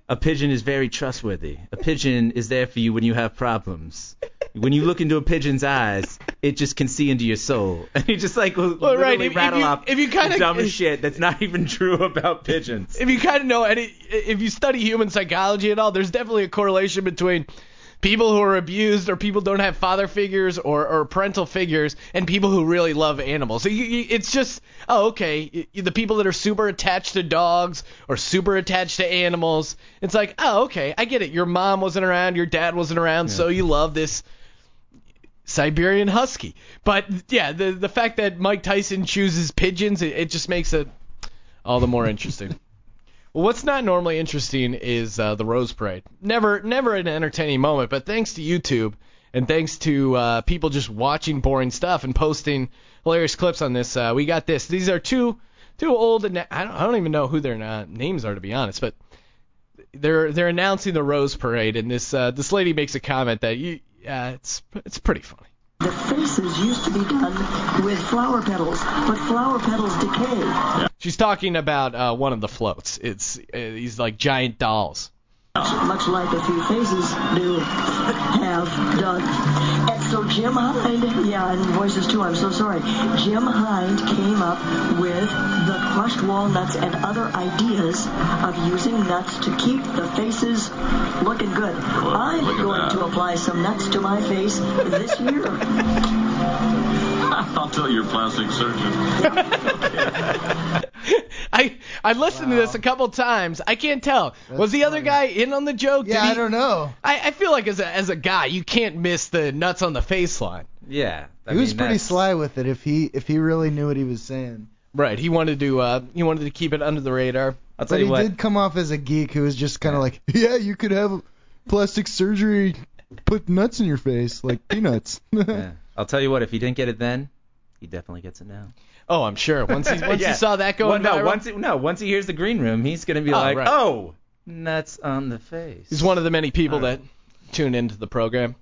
a 0.08 0.16
pigeon 0.16 0.50
is 0.50 0.62
very 0.62 0.88
trustworthy. 0.88 1.58
A 1.70 1.76
pigeon 1.76 2.32
is 2.32 2.48
there 2.48 2.66
for 2.66 2.78
you 2.80 2.92
when 2.92 3.04
you 3.04 3.14
have 3.14 3.36
problems. 3.36 4.16
When 4.54 4.72
you 4.72 4.84
look 4.86 5.00
into 5.02 5.16
a 5.18 5.22
pigeon's 5.22 5.62
eyes, 5.62 6.18
it 6.40 6.56
just 6.56 6.74
can 6.74 6.88
see 6.88 7.10
into 7.10 7.26
your 7.26 7.36
soul. 7.36 7.86
And 7.94 8.04
he 8.04 8.16
just 8.16 8.36
like 8.36 8.56
Well, 8.56 8.70
right, 8.70 9.18
literally 9.18 9.26
if- 9.26 9.32
if 9.32 9.36
rattle 9.36 9.58
you- 9.60 9.64
off 9.66 9.84
if 9.86 9.98
you 9.98 10.08
kinda- 10.08 10.38
dumb 10.38 10.66
shit 10.66 11.02
that's 11.02 11.18
not 11.18 11.42
even 11.42 11.66
true 11.66 11.96
about 12.02 12.44
pigeons. 12.44 12.96
if 12.98 13.08
you 13.10 13.18
kind 13.18 13.42
of 13.42 13.46
know 13.46 13.64
any, 13.64 13.92
if 14.10 14.40
you 14.40 14.48
study 14.48 14.80
human 14.80 15.10
psychology 15.10 15.70
at 15.70 15.78
all, 15.78 15.92
there's 15.92 16.10
definitely 16.10 16.44
a 16.44 16.48
correlation 16.48 17.04
between 17.04 17.46
people 18.00 18.32
who 18.32 18.40
are 18.40 18.56
abused 18.56 19.08
or 19.08 19.16
people 19.16 19.40
don't 19.40 19.60
have 19.60 19.76
father 19.76 20.06
figures 20.06 20.58
or, 20.58 20.86
or 20.86 21.04
parental 21.04 21.46
figures 21.46 21.96
and 22.14 22.26
people 22.26 22.50
who 22.50 22.64
really 22.64 22.94
love 22.94 23.20
animals. 23.20 23.62
So 23.62 23.68
you, 23.68 23.84
you, 23.84 24.06
it's 24.10 24.30
just, 24.30 24.62
oh, 24.88 25.08
okay, 25.08 25.66
the 25.74 25.92
people 25.92 26.16
that 26.16 26.26
are 26.26 26.32
super 26.32 26.68
attached 26.68 27.14
to 27.14 27.22
dogs 27.22 27.84
or 28.06 28.16
super 28.16 28.56
attached 28.56 28.98
to 28.98 29.06
animals, 29.06 29.76
it's 30.00 30.14
like, 30.14 30.34
oh, 30.38 30.64
okay, 30.64 30.94
I 30.96 31.04
get 31.06 31.22
it. 31.22 31.30
Your 31.30 31.46
mom 31.46 31.80
wasn't 31.80 32.04
around, 32.04 32.36
your 32.36 32.46
dad 32.46 32.74
wasn't 32.74 32.98
around, 32.98 33.28
so 33.28 33.48
you 33.48 33.66
love 33.66 33.94
this 33.94 34.22
Siberian 35.44 36.08
Husky. 36.08 36.54
But 36.84 37.06
yeah, 37.28 37.52
the 37.52 37.72
the 37.72 37.88
fact 37.88 38.18
that 38.18 38.38
Mike 38.38 38.62
Tyson 38.62 39.06
chooses 39.06 39.50
pigeons, 39.50 40.02
it, 40.02 40.12
it 40.12 40.30
just 40.30 40.48
makes 40.48 40.72
it 40.72 40.88
all 41.64 41.80
the 41.80 41.86
more 41.86 42.06
interesting. 42.06 42.58
what's 43.38 43.64
not 43.64 43.84
normally 43.84 44.18
interesting 44.18 44.74
is 44.74 45.18
uh, 45.18 45.34
the 45.34 45.44
Rose 45.44 45.72
Parade. 45.72 46.02
Never 46.20 46.60
never 46.60 46.94
an 46.94 47.06
entertaining 47.06 47.60
moment, 47.60 47.90
but 47.90 48.06
thanks 48.06 48.34
to 48.34 48.42
YouTube 48.42 48.94
and 49.32 49.46
thanks 49.46 49.78
to 49.78 50.16
uh, 50.16 50.40
people 50.42 50.70
just 50.70 50.88
watching 50.90 51.40
boring 51.40 51.70
stuff 51.70 52.04
and 52.04 52.14
posting 52.14 52.70
hilarious 53.04 53.36
clips 53.36 53.62
on 53.62 53.72
this, 53.72 53.96
uh, 53.96 54.12
we 54.14 54.24
got 54.26 54.46
this. 54.46 54.66
These 54.66 54.88
are 54.88 54.98
two 54.98 55.38
two 55.78 55.94
old 55.94 56.24
and 56.24 56.38
I 56.50 56.64
don't, 56.64 56.74
I 56.74 56.84
don't 56.84 56.96
even 56.96 57.12
know 57.12 57.28
who 57.28 57.40
their 57.40 57.60
uh, 57.62 57.84
names 57.88 58.24
are 58.24 58.34
to 58.34 58.40
be 58.40 58.54
honest, 58.54 58.80
but 58.80 58.94
they're 59.92 60.32
they're 60.32 60.48
announcing 60.48 60.94
the 60.94 61.02
Rose 61.02 61.36
Parade, 61.36 61.76
and 61.76 61.90
this 61.90 62.12
uh, 62.12 62.30
this 62.30 62.52
lady 62.52 62.72
makes 62.72 62.94
a 62.94 63.00
comment 63.00 63.42
that 63.42 63.56
you 63.56 63.80
uh, 64.06 64.32
it's 64.34 64.62
it's 64.74 64.98
pretty 64.98 65.22
funny. 65.22 65.47
The 65.80 65.92
faces 65.92 66.58
used 66.58 66.84
to 66.86 66.90
be 66.90 67.04
done 67.04 67.84
with 67.84 68.00
flower 68.08 68.42
petals, 68.42 68.82
but 68.82 69.16
flower 69.16 69.60
petals 69.60 69.96
decay. 69.98 70.88
She's 70.98 71.16
talking 71.16 71.54
about 71.54 71.94
uh, 71.94 72.16
one 72.16 72.32
of 72.32 72.40
the 72.40 72.48
floats. 72.48 72.98
It's 72.98 73.38
uh, 73.38 73.42
these 73.52 73.96
like 73.96 74.16
giant 74.16 74.58
dolls. 74.58 75.12
Much 75.54 76.08
like 76.08 76.32
a 76.32 76.44
few 76.44 76.62
faces 76.64 77.10
do 77.36 77.58
have 77.60 78.66
done. 78.98 79.57
And 80.38 80.44
so 80.44 80.52
Jim 80.52 80.54
Hind, 80.54 81.26
yeah, 81.26 81.52
and 81.52 81.60
voices 81.70 82.06
too, 82.06 82.22
I'm 82.22 82.36
so 82.36 82.50
sorry. 82.50 82.80
Jim 83.16 83.42
Hind 83.42 83.98
came 83.98 84.40
up 84.40 84.58
with 84.98 85.28
the 85.66 85.76
crushed 85.92 86.22
walnuts 86.22 86.76
and 86.76 86.94
other 87.04 87.24
ideas 87.34 88.06
of 88.44 88.56
using 88.68 88.98
nuts 89.08 89.38
to 89.44 89.56
keep 89.56 89.82
the 89.94 90.06
faces 90.16 90.70
looking 91.22 91.52
good. 91.54 91.74
I'm 91.74 92.44
look 92.44 92.58
going 92.58 92.90
to 92.90 93.04
apply 93.06 93.34
some 93.34 93.62
nuts 93.62 93.88
to 93.88 94.00
my 94.00 94.20
face 94.22 94.58
this 94.58 95.18
year. 95.20 95.46
I'll 97.56 97.70
tell 97.70 97.90
your 97.90 98.04
plastic 98.04 98.50
surgeon. 98.50 98.92
I 101.52 101.76
I 102.04 102.12
listened 102.12 102.50
to 102.50 102.56
this 102.56 102.74
a 102.74 102.78
couple 102.78 103.08
times. 103.08 103.60
I 103.66 103.74
can't 103.76 104.02
tell. 104.02 104.34
was 104.50 104.72
the 104.72 104.84
other 104.84 105.00
guy 105.00 105.24
in 105.24 105.52
on 105.52 105.64
the 105.64 105.72
joke? 105.72 106.06
Yeah, 106.06 106.24
he- 106.24 106.30
I 106.30 106.34
don't 106.34 106.50
know. 106.50 106.92
I, 107.02 107.20
I 107.28 107.30
feel 107.32 107.50
like 107.52 107.66
as 107.68 107.80
a 107.80 107.86
as 107.86 108.08
a 108.10 108.16
guy, 108.16 108.46
you 108.46 108.64
can't 108.64 108.96
miss 108.96 109.28
the 109.28 109.52
nuts 109.52 109.82
on 109.82 109.92
the 109.92 110.02
face 110.02 110.40
line. 110.40 110.64
Yeah. 110.88 111.26
I 111.46 111.54
he 111.54 111.60
was 111.60 111.72
pretty 111.74 111.94
that's- 111.94 112.02
sly 112.02 112.34
with 112.34 112.58
it. 112.58 112.66
If 112.66 112.82
he 112.82 113.04
if 113.12 113.26
he 113.26 113.38
really 113.38 113.70
knew 113.70 113.86
what 113.88 113.96
he 113.96 114.04
was 114.04 114.22
saying. 114.22 114.68
Right. 114.94 115.18
He 115.18 115.28
wanted 115.28 115.60
to 115.60 115.80
uh 115.80 116.00
he 116.14 116.22
wanted 116.22 116.44
to 116.44 116.50
keep 116.50 116.72
it 116.72 116.82
under 116.82 117.00
the 117.00 117.12
radar. 117.12 117.54
I'll 117.78 117.86
tell 117.86 117.96
But 117.96 118.00
you 118.00 118.06
he 118.06 118.10
what. 118.10 118.22
did 118.22 118.38
come 118.38 118.56
off 118.56 118.76
as 118.76 118.90
a 118.90 118.96
geek 118.98 119.32
who 119.32 119.42
was 119.42 119.54
just 119.54 119.80
kind 119.80 119.94
of 119.94 120.02
like, 120.02 120.20
yeah, 120.32 120.56
you 120.56 120.74
could 120.76 120.90
have 120.90 121.22
plastic 121.68 122.08
surgery, 122.08 122.74
put 123.24 123.48
nuts 123.48 123.78
in 123.80 123.86
your 123.86 123.98
face 123.98 124.42
like 124.42 124.66
peanuts. 124.68 125.20
yeah. 125.32 125.72
I'll 125.96 126.06
tell 126.06 126.20
you 126.20 126.30
what. 126.30 126.42
If 126.42 126.50
he 126.50 126.58
didn't 126.58 126.76
get 126.76 126.88
it 126.88 126.98
then, 126.98 127.28
he 127.80 127.86
definitely 127.86 128.22
gets 128.22 128.40
it 128.40 128.46
now. 128.48 128.68
Oh, 129.08 129.22
I'm 129.24 129.36
sure. 129.36 129.64
Once 129.64 129.88
he 129.88 129.98
once 130.06 130.20
Yeah. 130.20 130.28
he 130.28 130.34
saw 130.34 130.56
that 130.56 130.76
going 130.76 131.02
Well, 131.02 131.16
no, 131.16 131.22
viral, 131.22 131.26
once 131.26 131.46
he, 131.46 131.52
no, 131.52 131.76
once 131.76 132.00
he 132.00 132.06
hears 132.08 132.26
the 132.26 132.32
green 132.32 132.58
room, 132.58 132.84
he's 132.84 133.04
gonna 133.04 133.22
be 133.22 133.32
Oh, 133.32 133.38
like, 133.38 133.56
right. 133.56 133.68
oh, 133.68 134.14
nuts 134.46 134.98
on 134.98 135.28
the 135.28 135.38
face. 135.38 135.86
he's 135.90 136.02
one 136.02 136.18
of 136.18 136.24
the 136.24 136.30
many 136.30 136.50
people 136.50 136.80
right. 136.80 137.00
that 137.00 137.52
tune 137.52 137.74
into 137.74 137.96
the 137.96 138.06
program. 138.06 138.54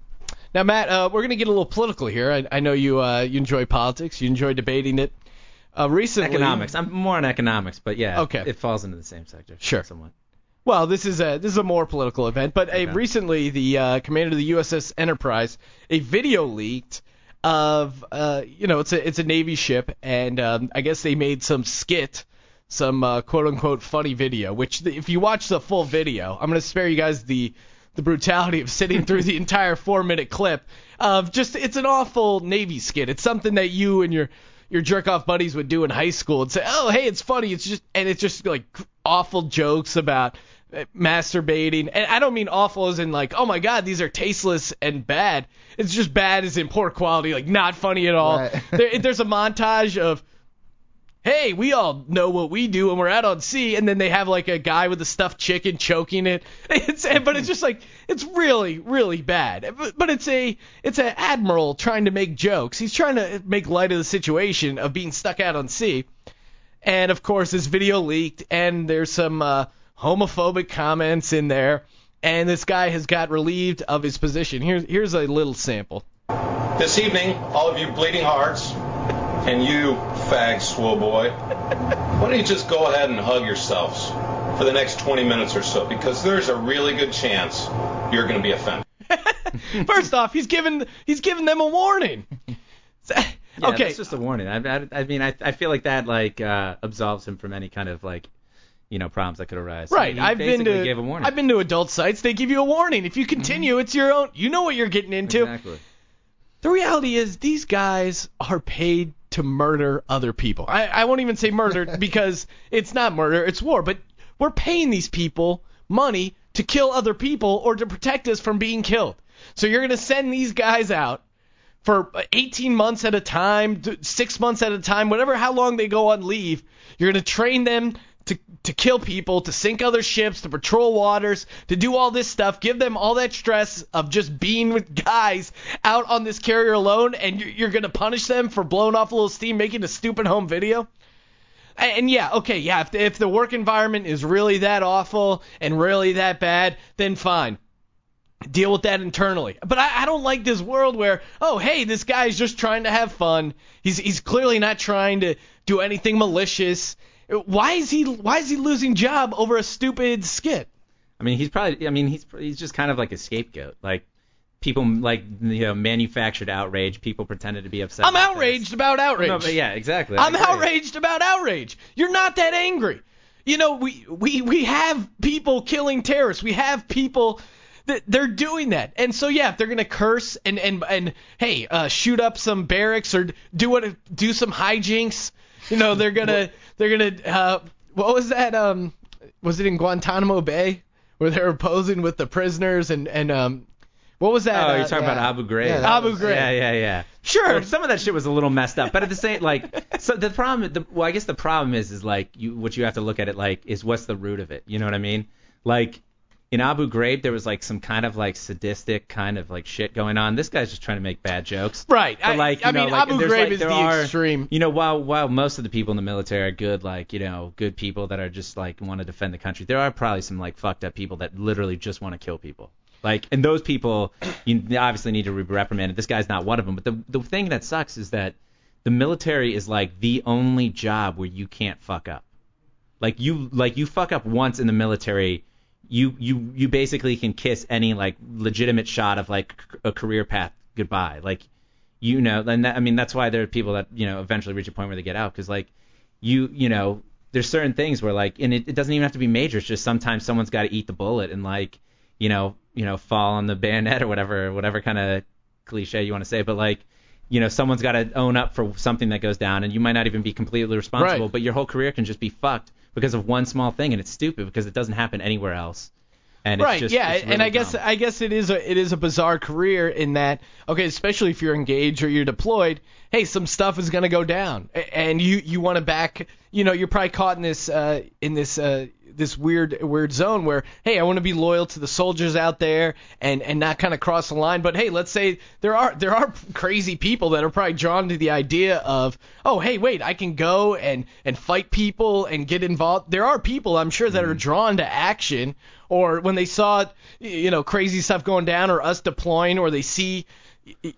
Now, 0.54 0.62
Matt, 0.62 0.88
uh, 0.88 1.10
we're 1.12 1.22
gonna 1.22 1.36
get 1.36 1.48
a 1.48 1.50
little 1.50 1.66
political 1.66 2.06
here. 2.06 2.30
I, 2.32 2.46
I 2.50 2.60
know 2.60 2.72
you 2.72 3.00
uh, 3.02 3.20
you 3.22 3.38
enjoy 3.38 3.66
politics. 3.66 4.20
You 4.20 4.28
enjoy 4.28 4.54
debating 4.54 4.98
it. 4.98 5.12
Uh, 5.78 5.90
recently, 5.90 6.30
economics. 6.30 6.74
I'm 6.74 6.90
more 6.90 7.16
on 7.18 7.24
economics, 7.26 7.78
but 7.80 7.98
yeah, 7.98 8.22
Okay. 8.22 8.42
it 8.46 8.56
falls 8.56 8.84
into 8.84 8.96
the 8.96 9.02
same 9.02 9.26
sector. 9.26 9.56
Sure. 9.58 9.82
Somewhat. 9.84 10.12
Well, 10.64 10.86
this 10.86 11.04
is 11.04 11.20
a 11.20 11.38
this 11.38 11.52
is 11.52 11.58
a 11.58 11.62
more 11.62 11.84
political 11.86 12.26
event, 12.28 12.54
but 12.54 12.68
Okay. 12.70 12.86
recently 12.86 13.50
the 13.50 13.78
uh, 13.78 14.00
commander 14.00 14.32
of 14.32 14.38
the 14.38 14.50
USS 14.52 14.92
Enterprise, 14.96 15.58
a 15.90 15.98
video 16.00 16.44
leaked 16.46 17.02
of 17.46 18.04
uh, 18.10 18.42
you 18.44 18.66
know 18.66 18.80
it's 18.80 18.92
a 18.92 19.06
it's 19.06 19.20
a 19.20 19.22
Navy 19.22 19.54
ship, 19.54 19.96
and 20.02 20.40
um, 20.40 20.68
I 20.74 20.80
guess 20.80 21.02
they 21.02 21.14
made 21.14 21.44
some 21.44 21.62
skit, 21.62 22.24
some 22.66 23.04
uh, 23.04 23.20
quote 23.20 23.46
unquote 23.46 23.82
funny 23.82 24.14
video. 24.14 24.52
Which 24.52 24.80
the, 24.80 24.96
if 24.96 25.08
you 25.08 25.20
watch 25.20 25.46
the 25.46 25.60
full 25.60 25.84
video, 25.84 26.36
I'm 26.40 26.50
gonna 26.50 26.60
spare 26.60 26.88
you 26.88 26.96
guys 26.96 27.22
the 27.22 27.54
the 27.94 28.02
brutality 28.02 28.62
of 28.62 28.70
sitting 28.70 29.04
through 29.04 29.22
the 29.22 29.36
entire 29.36 29.76
four 29.76 30.02
minute 30.02 30.28
clip 30.28 30.66
of 30.98 31.30
just 31.30 31.54
it's 31.54 31.76
an 31.76 31.86
awful 31.86 32.40
Navy 32.40 32.80
skit. 32.80 33.08
It's 33.08 33.22
something 33.22 33.54
that 33.54 33.68
you 33.68 34.02
and 34.02 34.12
your 34.12 34.28
your 34.68 34.82
jerk 34.82 35.06
off 35.06 35.24
buddies 35.24 35.54
would 35.54 35.68
do 35.68 35.84
in 35.84 35.90
high 35.90 36.10
school 36.10 36.42
and 36.42 36.50
say, 36.50 36.64
oh 36.66 36.90
hey, 36.90 37.06
it's 37.06 37.22
funny. 37.22 37.52
It's 37.52 37.64
just 37.64 37.84
and 37.94 38.08
it's 38.08 38.20
just 38.20 38.44
like 38.44 38.64
awful 39.04 39.42
jokes 39.42 39.94
about 39.94 40.36
masturbating. 40.96 41.88
And 41.92 42.06
I 42.06 42.18
don't 42.18 42.34
mean 42.34 42.48
awful 42.48 42.88
as 42.88 42.98
in 42.98 43.12
like, 43.12 43.34
oh 43.36 43.46
my 43.46 43.58
god, 43.58 43.84
these 43.84 44.00
are 44.00 44.08
tasteless 44.08 44.72
and 44.82 45.06
bad. 45.06 45.46
It's 45.78 45.94
just 45.94 46.12
bad 46.12 46.44
as 46.44 46.56
in 46.56 46.68
poor 46.68 46.90
quality, 46.90 47.34
like 47.34 47.46
not 47.46 47.74
funny 47.74 48.08
at 48.08 48.14
all. 48.14 48.38
Right. 48.38 48.62
there, 48.70 48.98
there's 48.98 49.20
a 49.20 49.24
montage 49.24 49.98
of 49.98 50.22
hey, 51.26 51.52
we 51.52 51.72
all 51.72 52.04
know 52.06 52.30
what 52.30 52.50
we 52.50 52.68
do 52.68 52.86
when 52.86 52.98
we're 52.98 53.08
out 53.08 53.24
on 53.24 53.40
sea, 53.40 53.74
and 53.74 53.88
then 53.88 53.98
they 53.98 54.10
have 54.10 54.28
like 54.28 54.46
a 54.46 54.58
guy 54.58 54.86
with 54.86 55.00
a 55.00 55.04
stuffed 55.04 55.38
chicken 55.38 55.76
choking 55.76 56.26
it. 56.26 56.44
It's 56.70 57.04
but 57.04 57.36
it's 57.36 57.48
just 57.48 57.62
like 57.62 57.82
it's 58.08 58.22
really 58.22 58.78
really 58.78 59.22
bad. 59.22 59.74
But, 59.76 59.98
but 59.98 60.08
it's 60.08 60.28
a 60.28 60.56
it's 60.82 60.98
an 60.98 61.14
admiral 61.16 61.74
trying 61.74 62.04
to 62.04 62.12
make 62.12 62.36
jokes. 62.36 62.78
He's 62.78 62.94
trying 62.94 63.16
to 63.16 63.42
make 63.44 63.68
light 63.68 63.92
of 63.92 63.98
the 63.98 64.04
situation 64.04 64.78
of 64.78 64.92
being 64.92 65.10
stuck 65.12 65.40
out 65.40 65.56
on 65.56 65.68
sea. 65.68 66.04
And 66.82 67.10
of 67.10 67.22
course, 67.24 67.50
this 67.50 67.66
video 67.66 68.00
leaked, 68.00 68.44
and 68.48 68.88
there's 68.88 69.10
some 69.10 69.42
uh, 69.42 69.64
homophobic 69.98 70.68
comments 70.68 71.32
in 71.32 71.48
there. 71.48 71.84
And 72.22 72.48
this 72.48 72.64
guy 72.64 72.88
has 72.88 73.06
got 73.06 73.30
relieved 73.30 73.82
of 73.82 74.02
his 74.02 74.18
position. 74.18 74.62
Here's 74.62 74.84
here's 74.84 75.14
a 75.14 75.26
little 75.26 75.54
sample. 75.54 76.04
This 76.78 76.98
evening, 76.98 77.36
all 77.36 77.70
of 77.70 77.78
you 77.78 77.90
bleeding 77.92 78.24
hearts, 78.24 78.72
and 79.46 79.64
you, 79.64 79.94
fag 80.28 80.60
swole 80.60 80.96
boy, 80.96 81.30
why 81.30 82.20
don't 82.20 82.36
you 82.36 82.44
just 82.44 82.68
go 82.68 82.86
ahead 82.86 83.10
and 83.10 83.18
hug 83.18 83.44
yourselves 83.44 84.10
for 84.58 84.64
the 84.64 84.72
next 84.72 84.98
20 84.98 85.24
minutes 85.24 85.54
or 85.54 85.62
so? 85.62 85.86
Because 85.86 86.24
there's 86.24 86.48
a 86.48 86.56
really 86.56 86.96
good 86.96 87.12
chance 87.12 87.66
you're 88.12 88.26
going 88.26 88.36
to 88.36 88.42
be 88.42 88.50
offended. 88.50 88.84
First 89.86 90.12
off, 90.14 90.32
he's 90.32 90.48
given 90.48 90.86
he's 91.04 91.20
given 91.20 91.44
them 91.44 91.60
a 91.60 91.66
warning. 91.66 92.26
Yeah, 93.58 93.68
okay. 93.68 93.88
it's 93.88 93.96
just 93.96 94.12
a 94.12 94.18
warning. 94.18 94.48
I, 94.48 94.56
I, 94.56 94.88
I 94.92 95.04
mean, 95.04 95.22
I, 95.22 95.32
I 95.40 95.52
feel 95.52 95.70
like 95.70 95.84
that 95.84 96.06
like 96.06 96.42
uh, 96.42 96.76
absolves 96.82 97.26
him 97.26 97.38
from 97.38 97.54
any 97.54 97.70
kind 97.70 97.88
of 97.88 98.04
like, 98.04 98.28
you 98.88 98.98
know, 98.98 99.08
problems 99.08 99.38
that 99.38 99.46
could 99.46 99.58
arise. 99.58 99.90
Right. 99.90 100.14
He 100.14 100.20
I've 100.20 100.38
been 100.38 100.64
to 100.64 100.84
gave 100.84 100.98
a 100.98 101.02
warning. 101.02 101.26
I've 101.26 101.34
been 101.34 101.48
to 101.48 101.58
adult 101.58 101.90
sites. 101.90 102.20
They 102.20 102.34
give 102.34 102.50
you 102.50 102.60
a 102.60 102.64
warning. 102.64 103.04
If 103.04 103.16
you 103.16 103.24
mm-hmm. 103.24 103.30
continue, 103.30 103.78
it's 103.78 103.94
your 103.94 104.12
own. 104.12 104.28
You 104.34 104.48
know 104.48 104.62
what 104.62 104.74
you're 104.74 104.88
getting 104.88 105.12
into. 105.12 105.42
Exactly. 105.42 105.78
The 106.62 106.70
reality 106.70 107.16
is 107.16 107.36
these 107.36 107.64
guys 107.64 108.28
are 108.40 108.60
paid 108.60 109.12
to 109.30 109.42
murder 109.42 110.02
other 110.08 110.32
people. 110.32 110.64
I, 110.68 110.86
I 110.86 111.04
won't 111.04 111.20
even 111.20 111.36
say 111.36 111.50
murder 111.50 111.96
because 111.98 112.46
it's 112.70 112.94
not 112.94 113.14
murder, 113.14 113.44
it's 113.44 113.60
war. 113.60 113.82
But 113.82 113.98
we're 114.38 114.50
paying 114.50 114.90
these 114.90 115.08
people 115.08 115.62
money 115.88 116.34
to 116.54 116.62
kill 116.62 116.90
other 116.90 117.14
people 117.14 117.60
or 117.64 117.76
to 117.76 117.86
protect 117.86 118.28
us 118.28 118.40
from 118.40 118.58
being 118.58 118.82
killed. 118.82 119.16
So 119.54 119.66
you're 119.66 119.80
going 119.80 119.90
to 119.90 119.96
send 119.96 120.32
these 120.32 120.52
guys 120.52 120.90
out 120.90 121.22
for 121.82 122.10
18 122.32 122.74
months 122.74 123.04
at 123.04 123.14
a 123.14 123.20
time, 123.20 123.82
six 124.02 124.40
months 124.40 124.62
at 124.62 124.72
a 124.72 124.78
time, 124.78 125.08
whatever 125.10 125.36
how 125.36 125.52
long 125.52 125.76
they 125.76 125.86
go 125.86 126.08
on 126.08 126.26
leave. 126.26 126.62
You're 126.98 127.12
going 127.12 127.22
to 127.22 127.30
train 127.30 127.64
them 127.64 127.96
to 128.26 128.38
to 128.64 128.72
kill 128.72 128.98
people, 128.98 129.40
to 129.42 129.52
sink 129.52 129.80
other 129.80 130.02
ships, 130.02 130.42
to 130.42 130.48
patrol 130.48 130.94
waters, 130.94 131.46
to 131.68 131.76
do 131.76 131.96
all 131.96 132.10
this 132.10 132.28
stuff. 132.28 132.60
Give 132.60 132.78
them 132.78 132.96
all 132.96 133.14
that 133.14 133.32
stress 133.32 133.82
of 133.94 134.10
just 134.10 134.38
being 134.38 134.72
with 134.72 135.04
guys 135.04 135.52
out 135.84 136.08
on 136.08 136.24
this 136.24 136.38
carrier 136.38 136.72
alone, 136.72 137.14
and 137.14 137.40
you're, 137.40 137.50
you're 137.50 137.70
going 137.70 137.84
to 137.84 137.88
punish 137.88 138.26
them 138.26 138.48
for 138.48 138.64
blowing 138.64 138.94
off 138.94 139.12
a 139.12 139.14
little 139.14 139.28
steam, 139.28 139.56
making 139.56 139.84
a 139.84 139.88
stupid 139.88 140.26
home 140.26 140.48
video. 140.48 140.88
And 141.76 141.92
and 141.92 142.10
yeah, 142.10 142.30
okay, 142.34 142.58
yeah, 142.58 142.80
if 142.80 142.90
the, 142.90 143.00
if 143.00 143.18
the 143.18 143.28
work 143.28 143.52
environment 143.52 144.06
is 144.06 144.24
really 144.24 144.58
that 144.58 144.82
awful 144.82 145.42
and 145.60 145.80
really 145.80 146.14
that 146.14 146.40
bad, 146.40 146.76
then 146.96 147.16
fine 147.16 147.58
deal 148.50 148.70
with 148.72 148.82
that 148.82 149.00
internally. 149.00 149.58
But 149.66 149.78
I, 149.78 150.02
I 150.02 150.06
don't 150.06 150.22
like 150.22 150.44
this 150.44 150.60
world 150.60 150.96
where, 150.96 151.22
oh, 151.40 151.58
hey, 151.58 151.84
this 151.84 152.04
guy's 152.04 152.38
just 152.38 152.58
trying 152.58 152.84
to 152.84 152.90
have 152.90 153.12
fun. 153.12 153.54
He's 153.82 153.98
he's 153.98 154.20
clearly 154.20 154.58
not 154.58 154.78
trying 154.78 155.20
to 155.20 155.36
do 155.64 155.80
anything 155.80 156.18
malicious. 156.18 156.96
Why 157.28 157.72
is 157.72 157.90
he 157.90 158.04
why 158.04 158.38
is 158.38 158.50
he 158.50 158.56
losing 158.56 158.94
job 158.94 159.34
over 159.36 159.56
a 159.56 159.62
stupid 159.62 160.24
skit? 160.24 160.68
I 161.18 161.24
mean, 161.24 161.38
he's 161.38 161.48
probably. 161.48 161.86
I 161.86 161.90
mean, 161.90 162.06
he's 162.06 162.26
he's 162.38 162.58
just 162.58 162.74
kind 162.74 162.90
of 162.90 162.98
like 162.98 163.12
a 163.12 163.16
scapegoat. 163.16 163.76
Like 163.82 164.06
people 164.60 164.84
like 164.84 165.24
you 165.40 165.60
know 165.60 165.74
manufactured 165.74 166.50
outrage. 166.50 167.00
People 167.00 167.24
pretended 167.24 167.64
to 167.64 167.70
be 167.70 167.80
upset. 167.80 168.06
I'm 168.06 168.16
outraged 168.16 168.74
about 168.74 169.00
outrage. 169.00 169.28
No, 169.28 169.38
but 169.38 169.52
yeah, 169.52 169.70
exactly. 169.70 170.18
I'm 170.18 170.36
outraged 170.36 170.96
about 170.96 171.22
outrage. 171.22 171.78
You're 171.94 172.12
not 172.12 172.36
that 172.36 172.54
angry. 172.54 173.00
You 173.44 173.58
know, 173.58 173.76
we 173.76 174.04
we 174.08 174.42
we 174.42 174.64
have 174.64 175.08
people 175.20 175.62
killing 175.62 176.02
terrorists. 176.02 176.42
We 176.42 176.52
have 176.52 176.86
people 176.86 177.40
that 177.86 178.02
they're 178.06 178.26
doing 178.26 178.70
that. 178.70 178.92
And 178.96 179.14
so 179.14 179.28
yeah, 179.28 179.50
if 179.50 179.56
they're 179.56 179.68
gonna 179.68 179.84
curse 179.84 180.36
and 180.44 180.58
and 180.58 180.84
and 180.88 181.14
hey, 181.38 181.66
uh, 181.66 181.88
shoot 181.88 182.20
up 182.20 182.38
some 182.38 182.64
barracks 182.66 183.14
or 183.14 183.28
do 183.54 183.70
what 183.70 183.84
do 184.14 184.32
some 184.32 184.52
hijinks, 184.52 185.30
you 185.70 185.76
know, 185.76 185.94
they're 185.94 186.10
gonna 186.10 186.50
they're 186.76 186.96
gonna 186.96 187.16
uh, 187.24 187.58
what 187.94 188.14
was 188.14 188.28
that 188.30 188.54
um 188.54 188.92
was 189.42 189.60
it 189.60 189.66
in 189.66 189.76
Guantanamo 189.76 190.40
Bay 190.40 190.82
where 191.18 191.30
they 191.30 191.42
were 191.42 191.54
posing 191.54 192.02
with 192.02 192.16
the 192.16 192.26
prisoners 192.26 192.90
and 192.90 193.08
and 193.08 193.30
um 193.30 193.66
what 194.18 194.32
was 194.32 194.44
that? 194.44 194.66
Oh, 194.66 194.72
uh, 194.72 194.76
you're 194.76 194.86
talking 194.88 195.04
about 195.04 195.18
Abu 195.18 195.46
Ghraib. 195.46 195.66
Yeah, 195.66 195.96
Abu 195.96 196.10
was- 196.10 196.20
Ghraib. 196.20 196.34
Yeah, 196.34 196.50
yeah, 196.50 196.72
yeah. 196.72 197.02
Sure. 197.20 197.46
Well, 197.54 197.62
some 197.62 197.82
of 197.82 197.90
that 197.90 198.00
shit 198.00 198.14
was 198.14 198.24
a 198.24 198.30
little 198.30 198.48
messed 198.48 198.78
up, 198.78 198.90
but 198.92 199.02
at 199.02 199.10
the 199.10 199.14
same, 199.14 199.42
like, 199.42 199.64
so 200.00 200.14
the 200.16 200.30
problem, 200.30 200.72
the, 200.72 200.86
well, 200.90 201.06
I 201.06 201.10
guess 201.10 201.24
the 201.24 201.34
problem 201.34 201.74
is, 201.74 201.90
is 201.92 202.02
like, 202.02 202.30
you, 202.34 202.56
what 202.56 202.76
you 202.78 202.84
have 202.84 202.94
to 202.94 203.02
look 203.02 203.18
at 203.18 203.28
it 203.28 203.36
like 203.36 203.66
is 203.66 203.84
what's 203.84 204.06
the 204.06 204.16
root 204.16 204.40
of 204.40 204.50
it. 204.52 204.62
You 204.66 204.78
know 204.78 204.86
what 204.86 204.94
I 204.94 204.98
mean? 204.98 205.26
Like, 205.64 206.00
in 206.52 206.60
Abu 206.60 206.88
Ghraib, 206.88 207.22
there 207.22 207.32
was 207.32 207.44
like 207.44 207.62
some 207.62 207.80
kind 207.80 208.06
of 208.06 208.16
like 208.16 208.36
sadistic 208.36 209.08
kind 209.08 209.36
of 209.36 209.50
like 209.50 209.66
shit 209.66 209.94
going 209.94 210.16
on. 210.16 210.36
This 210.36 210.48
guy's 210.48 210.70
just 210.70 210.82
trying 210.82 210.98
to 210.98 211.02
make 211.02 211.22
bad 211.22 211.44
jokes. 211.44 211.84
Right. 211.88 212.18
But 212.20 212.36
like, 212.36 212.64
I 212.64 212.68
you 212.68 212.72
know, 212.72 212.84
mean, 212.84 212.92
like, 212.92 213.08
Abu 213.08 213.18
Ghraib 213.18 213.30
like, 213.30 213.50
is 213.52 213.58
the 213.58 213.70
are, 213.70 214.02
extreme. 214.02 214.46
You 214.50 214.60
know, 214.60 214.70
while 214.70 215.02
while 215.02 215.28
most 215.28 215.58
of 215.58 215.64
the 215.64 215.70
people 215.70 215.92
in 215.92 215.96
the 215.96 216.02
military 216.02 216.48
are 216.48 216.52
good, 216.52 216.84
like 216.84 217.12
you 217.12 217.18
know, 217.18 217.52
good 217.56 217.76
people 217.76 218.06
that 218.08 218.20
are 218.20 218.28
just 218.28 218.56
like 218.56 218.80
want 218.80 219.00
to 219.00 219.04
defend 219.04 219.34
the 219.34 219.38
country, 219.38 219.66
there 219.66 219.78
are 219.78 219.90
probably 219.90 220.22
some 220.22 220.38
like 220.38 220.56
fucked 220.56 220.84
up 220.84 220.94
people 220.94 221.18
that 221.18 221.38
literally 221.38 221.76
just 221.76 222.00
want 222.00 222.12
to 222.12 222.24
kill 222.24 222.38
people. 222.38 222.70
Like, 223.02 223.26
and 223.30 223.44
those 223.44 223.62
people, 223.62 224.12
you 224.44 224.62
obviously 224.78 225.12
need 225.12 225.26
to 225.26 225.32
be 225.32 225.42
reprimanded. 225.42 225.96
This 225.96 226.06
guy's 226.06 226.28
not 226.28 226.44
one 226.44 226.58
of 226.58 226.66
them. 226.66 226.76
But 226.76 226.84
the 226.84 226.98
the 227.08 227.20
thing 227.22 227.48
that 227.50 227.64
sucks 227.64 227.96
is 227.96 228.10
that 228.10 228.34
the 228.84 228.90
military 228.90 229.54
is 229.54 229.68
like 229.68 229.98
the 229.98 230.22
only 230.26 230.68
job 230.68 231.16
where 231.16 231.28
you 231.28 231.48
can't 231.48 231.80
fuck 231.82 232.08
up. 232.08 232.24
Like 233.00 233.20
you 233.20 233.48
like 233.52 233.76
you 233.76 233.84
fuck 233.84 234.12
up 234.12 234.24
once 234.24 234.60
in 234.60 234.66
the 234.66 234.72
military, 234.72 235.44
you 235.88 236.14
you 236.18 236.52
you 236.54 236.68
basically 236.68 237.16
can 237.16 237.32
kiss 237.32 237.66
any 237.68 237.94
like 237.94 238.16
legitimate 238.34 238.88
shot 238.88 239.18
of 239.18 239.28
like 239.28 239.54
a 239.84 239.92
career 239.92 240.24
path 240.24 240.52
goodbye. 240.74 241.20
Like 241.22 241.48
you 241.98 242.20
know, 242.20 242.44
and 242.46 242.64
that, 242.64 242.76
I 242.76 242.80
mean 242.80 242.96
that's 242.96 243.14
why 243.14 243.30
there 243.30 243.42
are 243.42 243.46
people 243.46 243.74
that 243.74 243.88
you 243.92 244.06
know 244.06 244.20
eventually 244.20 244.54
reach 244.54 244.68
a 244.68 244.72
point 244.72 244.88
where 244.88 244.96
they 244.96 245.02
get 245.02 245.16
out 245.16 245.32
because 245.32 245.48
like 245.48 245.66
you 246.20 246.48
you 246.52 246.68
know 246.68 247.02
there's 247.32 247.48
certain 247.48 247.72
things 247.72 248.02
where 248.02 248.12
like 248.12 248.38
and 248.38 248.54
it, 248.54 248.68
it 248.68 248.74
doesn't 248.74 248.92
even 248.92 249.02
have 249.02 249.12
to 249.12 249.18
be 249.18 249.26
major. 249.26 249.58
It's 249.58 249.66
just 249.66 249.82
sometimes 249.84 250.24
someone's 250.24 250.50
got 250.50 250.62
to 250.62 250.72
eat 250.72 250.86
the 250.86 250.92
bullet 250.92 251.30
and 251.30 251.42
like 251.42 251.78
you 252.18 252.28
know 252.28 252.54
you 252.74 252.84
know 252.84 252.96
fall 252.96 253.34
on 253.34 253.46
the 253.46 253.56
bayonet 253.56 254.02
or 254.02 254.06
whatever 254.06 254.52
whatever 254.52 254.80
kind 254.80 254.98
of 254.98 255.24
cliche 255.64 256.04
you 256.04 256.12
want 256.12 256.22
to 256.22 256.28
say, 256.28 256.42
but 256.42 256.56
like 256.56 256.80
you 257.28 257.40
know 257.40 257.48
someone's 257.48 257.82
got 257.82 257.92
to 257.92 258.12
own 258.14 258.36
up 258.36 258.54
for 258.54 258.72
something 258.76 259.08
that 259.10 259.20
goes 259.20 259.36
down 259.36 259.64
and 259.64 259.72
you 259.72 259.80
might 259.80 259.92
not 259.92 260.06
even 260.06 260.22
be 260.22 260.32
completely 260.32 260.76
responsible, 260.76 261.26
Right. 261.26 261.32
but 261.32 261.42
your 261.42 261.52
whole 261.52 261.66
career 261.66 261.92
can 261.92 262.04
just 262.04 262.20
be 262.20 262.28
fucked 262.28 262.70
because 262.94 263.14
of 263.14 263.26
one 263.26 263.46
small 263.46 263.70
thing 263.72 263.92
and 263.92 264.00
it's 264.00 264.10
stupid 264.10 264.46
because 264.46 264.66
it 264.66 264.74
doesn't 264.74 264.94
happen 264.94 265.20
anywhere 265.20 265.52
else. 265.52 265.90
And 266.44 266.60
right. 266.60 266.74
it's 266.74 266.80
just, 266.80 266.94
yeah, 266.94 267.12
it's 267.14 267.22
and 267.22 267.32
really 267.32 267.44
I 267.44 267.48
guess. 267.50 267.74
I 267.74 267.94
guess 267.96 268.20
it 268.20 268.32
is 268.32 268.50
a 268.50 268.70
it 268.70 268.76
is 268.76 268.92
a 268.92 268.96
bizarre 268.96 269.40
career 269.40 269.88
in 269.88 270.12
that 270.12 270.40
okay, 270.68 270.84
especially 270.84 271.30
if 271.30 271.42
you're 271.42 271.56
engaged 271.56 272.04
or 272.04 272.08
you're 272.08 272.24
deployed. 272.24 272.80
Hey, 273.10 273.24
some 273.24 273.46
stuff 273.48 273.80
is 273.80 273.90
gonna 273.90 274.08
go 274.08 274.22
down, 274.22 274.70
and 274.92 275.20
you 275.20 275.38
you 275.44 275.60
want 275.60 275.74
to 275.74 275.82
back. 275.82 276.28
You 276.52 276.62
know, 276.62 276.70
you're 276.72 276.86
probably 276.86 277.08
caught 277.08 277.36
in 277.36 277.42
this 277.42 277.68
uh, 277.68 278.02
in 278.20 278.34
this 278.34 278.58
uh, 278.58 278.86
this 279.16 279.36
weird 279.38 279.78
weird 279.82 280.12
zone 280.12 280.44
where 280.44 280.64
hey, 280.84 280.98
I 280.98 281.02
want 281.02 281.16
to 281.16 281.22
be 281.22 281.32
loyal 281.32 281.66
to 281.66 281.80
the 281.80 281.86
soldiers 281.88 282.36
out 282.36 282.58
there 282.58 282.94
and 283.20 283.42
and 283.42 283.58
not 283.58 283.78
kind 283.78 283.94
of 283.94 284.00
cross 284.00 284.28
the 284.28 284.34
line. 284.34 284.62
But 284.62 284.76
hey, 284.76 284.90
let's 284.90 285.10
say 285.10 285.38
there 285.60 285.76
are 285.76 285.94
there 285.94 286.14
are 286.14 286.32
crazy 286.54 286.96
people 286.96 287.30
that 287.30 287.44
are 287.44 287.50
probably 287.50 287.72
drawn 287.74 288.08
to 288.10 288.16
the 288.16 288.30
idea 288.30 288.78
of 288.78 289.18
oh 289.44 289.58
hey 289.58 289.78
wait, 289.78 290.02
I 290.02 290.14
can 290.14 290.34
go 290.34 290.74
and 290.74 291.04
and 291.24 291.36
fight 291.38 291.70
people 291.70 292.26
and 292.26 292.46
get 292.46 292.62
involved. 292.62 293.10
There 293.10 293.24
are 293.24 293.38
people 293.38 293.76
I'm 293.76 293.90
sure 293.90 294.10
that 294.10 294.22
Mm-hmm. 294.22 294.30
are 294.30 294.34
drawn 294.34 294.76
to 294.78 294.86
action 294.92 295.54
or 295.88 296.20
when 296.20 296.34
they 296.34 296.44
saw 296.46 296.84
you 297.20 297.50
know 297.50 297.62
crazy 297.62 298.00
stuff 298.00 298.24
going 298.24 298.44
down 298.44 298.70
or 298.70 298.82
us 298.82 299.00
deploying 299.00 299.58
or 299.58 299.70
they 299.70 299.82
see 299.82 300.26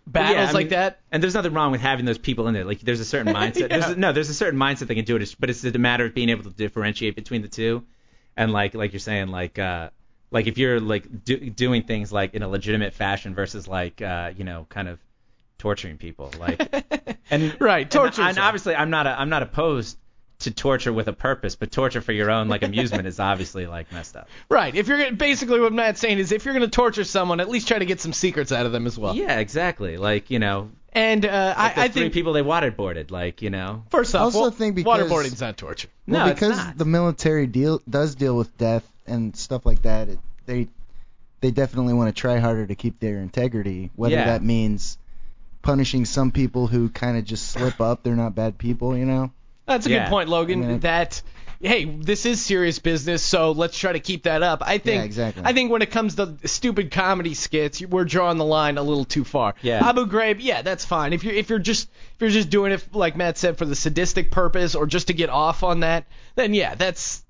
battles 0.06 0.36
yeah, 0.36 0.48
I 0.48 0.52
like 0.52 0.68
that 0.70 1.00
And 1.12 1.22
there's 1.22 1.34
nothing 1.34 1.52
wrong 1.52 1.72
with 1.72 1.82
having 1.82 2.06
those 2.06 2.16
people 2.16 2.48
in 2.48 2.54
there. 2.54 2.64
Like 2.64 2.80
there's 2.80 3.00
a 3.00 3.04
certain 3.04 3.34
mindset. 3.34 3.60
Yeah. 3.60 3.66
there's 3.68 3.88
a, 3.90 3.96
no, 3.96 4.12
there's 4.12 4.30
a 4.30 4.34
certain 4.34 4.58
mindset 4.58 4.86
they 4.86 4.94
can 4.94 5.04
do 5.04 5.16
it, 5.16 5.36
but 5.38 5.50
it's 5.50 5.62
a 5.64 5.78
matter 5.78 6.06
of 6.06 6.14
being 6.14 6.30
able 6.30 6.44
to 6.44 6.50
differentiate 6.50 7.16
between 7.16 7.42
the 7.42 7.48
two. 7.48 7.84
And 8.38 8.52
like 8.52 8.72
like 8.74 8.92
you're 8.94 9.00
saying, 9.00 9.28
like 9.28 9.58
uh 9.58 9.90
like 10.30 10.46
if 10.46 10.56
you're 10.56 10.80
like 10.80 11.24
do, 11.24 11.36
doing 11.50 11.82
things 11.82 12.10
like 12.12 12.32
in 12.34 12.42
a 12.42 12.48
legitimate 12.48 12.94
fashion 12.94 13.34
versus 13.34 13.68
like 13.68 14.00
uh 14.00 14.30
you 14.36 14.44
know 14.44 14.66
kind 14.70 14.88
of 14.88 14.98
torturing 15.58 15.98
people 15.98 16.30
like 16.38 17.18
and 17.30 17.60
right 17.60 17.90
torture. 17.90 18.22
And, 18.22 18.30
and 18.30 18.38
obviously 18.38 18.74
I'm 18.76 18.90
not 18.90 19.06
a, 19.08 19.20
I'm 19.20 19.28
not 19.28 19.42
opposed 19.42 19.98
to 20.40 20.52
torture 20.52 20.92
with 20.92 21.08
a 21.08 21.12
purpose, 21.12 21.56
but 21.56 21.72
torture 21.72 22.00
for 22.00 22.12
your 22.12 22.30
own 22.30 22.46
like 22.46 22.62
amusement 22.62 23.08
is 23.08 23.18
obviously 23.18 23.66
like 23.66 23.90
messed 23.90 24.16
up. 24.16 24.28
right 24.48 24.72
if 24.76 24.86
you're 24.86 24.98
gonna- 24.98 25.16
basically 25.16 25.58
what 25.58 25.72
Matt's 25.72 25.98
saying 26.00 26.18
is 26.18 26.30
if 26.30 26.44
you're 26.44 26.54
going 26.54 26.64
to 26.64 26.70
torture 26.70 27.02
someone 27.02 27.40
at 27.40 27.48
least 27.48 27.66
try 27.66 27.80
to 27.80 27.84
get 27.86 28.00
some 28.00 28.12
secrets 28.12 28.52
out 28.52 28.64
of 28.64 28.70
them 28.70 28.86
as 28.86 28.96
well 28.96 29.16
Yeah, 29.16 29.40
exactly. 29.40 29.96
Like 29.96 30.30
you 30.30 30.38
know. 30.38 30.70
And 30.92 31.24
uh, 31.24 31.54
Like 31.56 31.74
the 31.74 31.80
I, 31.80 31.84
I 31.84 31.88
three 31.88 32.02
think 32.02 32.14
people 32.14 32.32
they 32.32 32.42
waterboarded, 32.42 33.10
like 33.10 33.42
you 33.42 33.50
know. 33.50 33.84
first 33.90 34.14
I 34.14 34.18
off 34.20 34.24
also 34.26 34.40
wa- 34.40 34.50
think 34.50 34.74
because 34.74 35.00
waterboarding's 35.02 35.40
not 35.40 35.56
torture 35.56 35.88
Well, 36.06 36.24
No, 36.26 36.30
it's 36.30 36.40
because 36.40 36.56
not. 36.56 36.78
the 36.78 36.84
military 36.84 37.46
deal 37.46 37.80
does 37.88 38.14
deal 38.14 38.36
with 38.36 38.56
death 38.58 38.90
and 39.06 39.34
stuff 39.36 39.64
like 39.66 39.82
that. 39.82 40.08
It, 40.08 40.18
they 40.46 40.68
they 41.40 41.50
definitely 41.50 41.94
want 41.94 42.14
to 42.14 42.20
try 42.20 42.38
harder 42.38 42.66
to 42.66 42.74
keep 42.74 42.98
their 43.00 43.18
integrity, 43.18 43.90
whether 43.96 44.14
Yeah. 44.16 44.24
that 44.26 44.42
means 44.42 44.98
punishing 45.62 46.04
some 46.04 46.32
people 46.32 46.66
who 46.66 46.88
kind 46.88 47.16
of 47.16 47.24
just 47.24 47.48
slip 47.50 47.80
up. 47.80 48.02
They're 48.02 48.16
not 48.16 48.34
bad 48.34 48.58
people, 48.58 48.96
you 48.96 49.04
know. 49.04 49.30
That's 49.66 49.86
a 49.86 49.90
Yeah. 49.90 50.04
good 50.04 50.10
point, 50.10 50.28
Logan. 50.28 50.64
I 50.64 50.66
mean, 50.66 50.80
that 50.80 51.20
hey, 51.60 51.84
this 51.84 52.24
is 52.26 52.44
serious 52.44 52.78
business, 52.78 53.24
so 53.24 53.52
let's 53.52 53.78
try 53.78 53.92
to 53.92 54.00
keep 54.00 54.24
that 54.24 54.42
up. 54.42 54.62
I 54.64 54.78
think 54.78 55.00
Yeah, 55.00 55.04
exactly. 55.04 55.42
I 55.44 55.52
think 55.52 55.70
when 55.70 55.82
it 55.82 55.90
comes 55.90 56.14
to 56.16 56.36
stupid 56.44 56.90
comedy 56.90 57.34
skits, 57.34 57.80
we're 57.82 58.04
drawing 58.04 58.38
the 58.38 58.44
line 58.44 58.78
a 58.78 58.82
little 58.82 59.04
too 59.04 59.24
far. 59.24 59.54
Yeah. 59.62 59.86
Abu 59.86 60.06
Ghraib, 60.06 60.36
yeah, 60.40 60.62
that's 60.62 60.84
fine. 60.84 61.12
If 61.12 61.24
you're 61.24 61.34
if 61.34 61.50
you're 61.50 61.58
just 61.58 61.88
if 62.14 62.20
you're 62.20 62.30
just 62.30 62.50
doing 62.50 62.72
it 62.72 62.94
like 62.94 63.16
Matt 63.16 63.38
said 63.38 63.58
for 63.58 63.64
the 63.64 63.74
sadistic 63.74 64.30
purpose 64.30 64.74
or 64.74 64.86
just 64.86 65.08
to 65.08 65.14
get 65.14 65.30
off 65.30 65.62
on 65.62 65.80
that, 65.80 66.06
then 66.36 66.54
yeah, 66.54 66.74
that's 66.74 67.24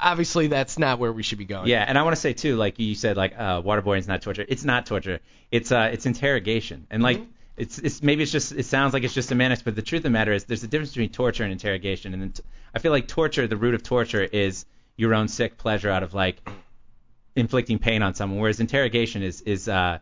obviously 0.00 0.46
that's 0.46 0.78
not 0.78 0.98
where 0.98 1.12
we 1.12 1.22
should 1.22 1.38
be 1.38 1.44
going. 1.44 1.66
Yeah, 1.66 1.84
and 1.86 1.98
I 1.98 2.02
want 2.02 2.14
to 2.14 2.20
say 2.20 2.32
too, 2.32 2.56
like 2.56 2.78
you 2.78 2.94
said, 2.94 3.16
like 3.16 3.34
uh, 3.36 3.62
waterboarding's 3.62 4.08
not 4.08 4.22
torture. 4.22 4.44
It's 4.46 4.64
not 4.64 4.86
torture. 4.86 5.20
It's 5.50 5.72
uh, 5.72 5.90
it's 5.92 6.06
interrogation, 6.06 6.86
and 6.90 7.02
like 7.02 7.20
it's 7.56 7.78
it's 7.78 8.02
maybe 8.02 8.22
it's 8.22 8.32
just 8.32 8.52
it 8.52 8.66
sounds 8.66 8.94
like 8.94 9.04
it's 9.04 9.14
just 9.14 9.28
semantics, 9.28 9.62
but 9.62 9.74
the 9.76 9.82
truth 9.82 10.00
of 10.00 10.04
the 10.04 10.10
matter 10.10 10.32
is 10.32 10.44
there's 10.44 10.64
a 10.64 10.68
difference 10.68 10.90
between 10.90 11.10
torture 11.10 11.42
and 11.42 11.52
interrogation, 11.52 12.14
and 12.14 12.22
then 12.22 12.30
t- 12.32 12.42
I 12.74 12.78
feel 12.78 12.92
like 12.92 13.08
torture, 13.08 13.46
the 13.46 13.56
root 13.56 13.74
of 13.74 13.82
torture 13.82 14.22
is 14.22 14.64
your 14.96 15.14
own 15.14 15.28
sick 15.28 15.58
pleasure 15.58 15.90
out 15.90 16.02
of 16.02 16.14
like 16.14 16.46
inflicting 17.36 17.78
pain 17.78 18.02
on 18.02 18.14
someone, 18.14 18.40
whereas 18.40 18.60
interrogation 18.60 19.22
is 19.22 19.42
is 19.42 19.68
uh 19.68 19.98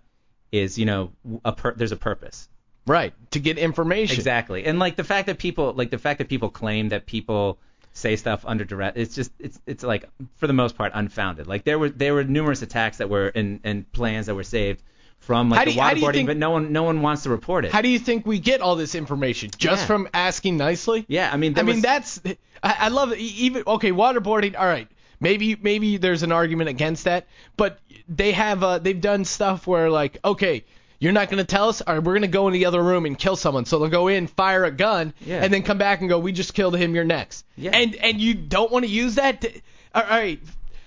is 0.53 0.79
you 0.79 0.87
know 0.87 1.13
a 1.45 1.53
pur- 1.53 1.75
there's 1.75 1.93
a 1.93 1.97
purpose. 1.97 2.49
Right. 2.87 3.13
To 3.33 3.41
get 3.41 3.59
information. 3.59 4.17
Exactly. 4.17 4.65
And 4.65 4.79
like 4.79 4.97
the 4.97 5.05
fact 5.05 5.27
that 5.27 5.39
people 5.39 5.73
like 5.73 5.91
the 5.91 5.99
fact 5.99 6.19
that 6.19 6.29
people 6.29 6.51
claim 6.51 6.91
that 6.91 7.07
people 7.07 7.59
say 7.93 8.15
stuff 8.15 8.45
under 8.47 8.65
duress 8.65 8.93
it's 8.95 9.17
just 9.17 9.33
it's 9.41 9.61
it's 9.67 9.83
like 9.83 10.09
for 10.37 10.47
the 10.47 10.53
most 10.53 10.77
part 10.77 10.93
unfounded. 10.95 11.47
Like 11.47 11.65
there 11.65 11.79
were 11.79 11.89
there 11.89 12.15
were 12.15 12.25
numerous 12.25 12.63
attacks 12.63 12.99
that 12.99 13.11
were 13.11 13.27
and 13.29 13.61
and 13.65 13.91
plans 13.93 14.27
that 14.27 14.35
were 14.35 14.45
saved 14.45 14.83
from 15.21 15.51
like 15.51 15.67
do 15.69 15.73
the 15.75 15.81
how 15.81 15.95
do 15.95 16.01
you 16.01 16.07
waterboarding, 16.07 16.13
think- 16.13 16.27
but 16.29 16.37
no 16.37 16.51
one 16.51 16.73
no 16.73 16.83
one 16.83 17.03
wants 17.03 17.23
to 17.25 17.31
report 17.31 17.65
it. 17.65 17.73
How 17.73 17.83
do 17.83 17.89
you 17.89 17.99
think 17.99 18.27
we 18.27 18.39
get 18.39 18.61
all 18.61 18.77
this 18.77 18.95
information? 18.95 19.51
Just 19.57 19.83
Yeah. 19.83 19.87
from 19.87 20.09
asking 20.13 20.57
nicely? 20.57 21.05
Yeah, 21.09 21.31
I 21.33 21.37
mean, 21.37 21.53
I 21.53 21.55
there 21.57 21.65
mean 21.65 21.81
that's 21.83 22.21
I, 22.63 22.77
I 22.79 22.89
love 22.89 23.13
it. 23.13 23.19
Even 23.19 23.63
okay, 23.67 23.93
waterboarding. 23.93 24.59
All 24.59 24.67
right, 24.67 24.89
maybe 25.21 25.57
maybe 25.61 25.97
there's 25.99 26.23
an 26.23 26.33
argument 26.33 26.69
against 26.71 27.05
that, 27.05 27.27
but 27.57 27.79
they 28.09 28.33
have 28.33 28.63
uh, 28.65 28.79
they've 28.79 29.01
done 29.01 29.25
stuff 29.25 29.67
where 29.67 29.91
like 29.91 30.19
okay. 30.25 30.65
You're 31.03 31.13
not 31.13 31.31
going 31.31 31.39
to 31.39 31.45
tell 31.47 31.71
us? 31.71 31.81
All 31.81 31.95
right, 31.95 32.05
we're 32.05 32.13
going 32.13 32.23
to 32.23 32.29
go 32.29 32.47
in 32.49 32.53
the 32.53 32.67
other 32.67 32.83
room 32.83 33.07
and 33.07 33.19
kill 33.19 33.35
someone. 33.35 33.65
So 33.65 33.79
they'll 33.79 33.89
go 33.89 34.09
in, 34.09 34.27
fire 34.27 34.65
a 34.67 34.71
gun, 34.71 35.15
Yeah. 35.25 35.43
and 35.43 35.51
then 35.51 35.63
come 35.63 35.79
back 35.79 36.01
and 36.01 36.11
go, 36.11 36.19
"We 36.19 36.31
just 36.31 36.53
killed 36.53 36.77
him. 36.77 36.95
You're 36.95 37.05
next." 37.07 37.47
Yeah. 37.57 37.71
And 37.73 37.95
and 37.97 38.21
you 38.21 38.35
don't 38.35 38.71
want 38.71 38.85
to 38.85 38.91
use 38.91 39.15
that. 39.15 39.41
To, 39.41 39.51
all 39.95 40.03
right, 40.03 40.39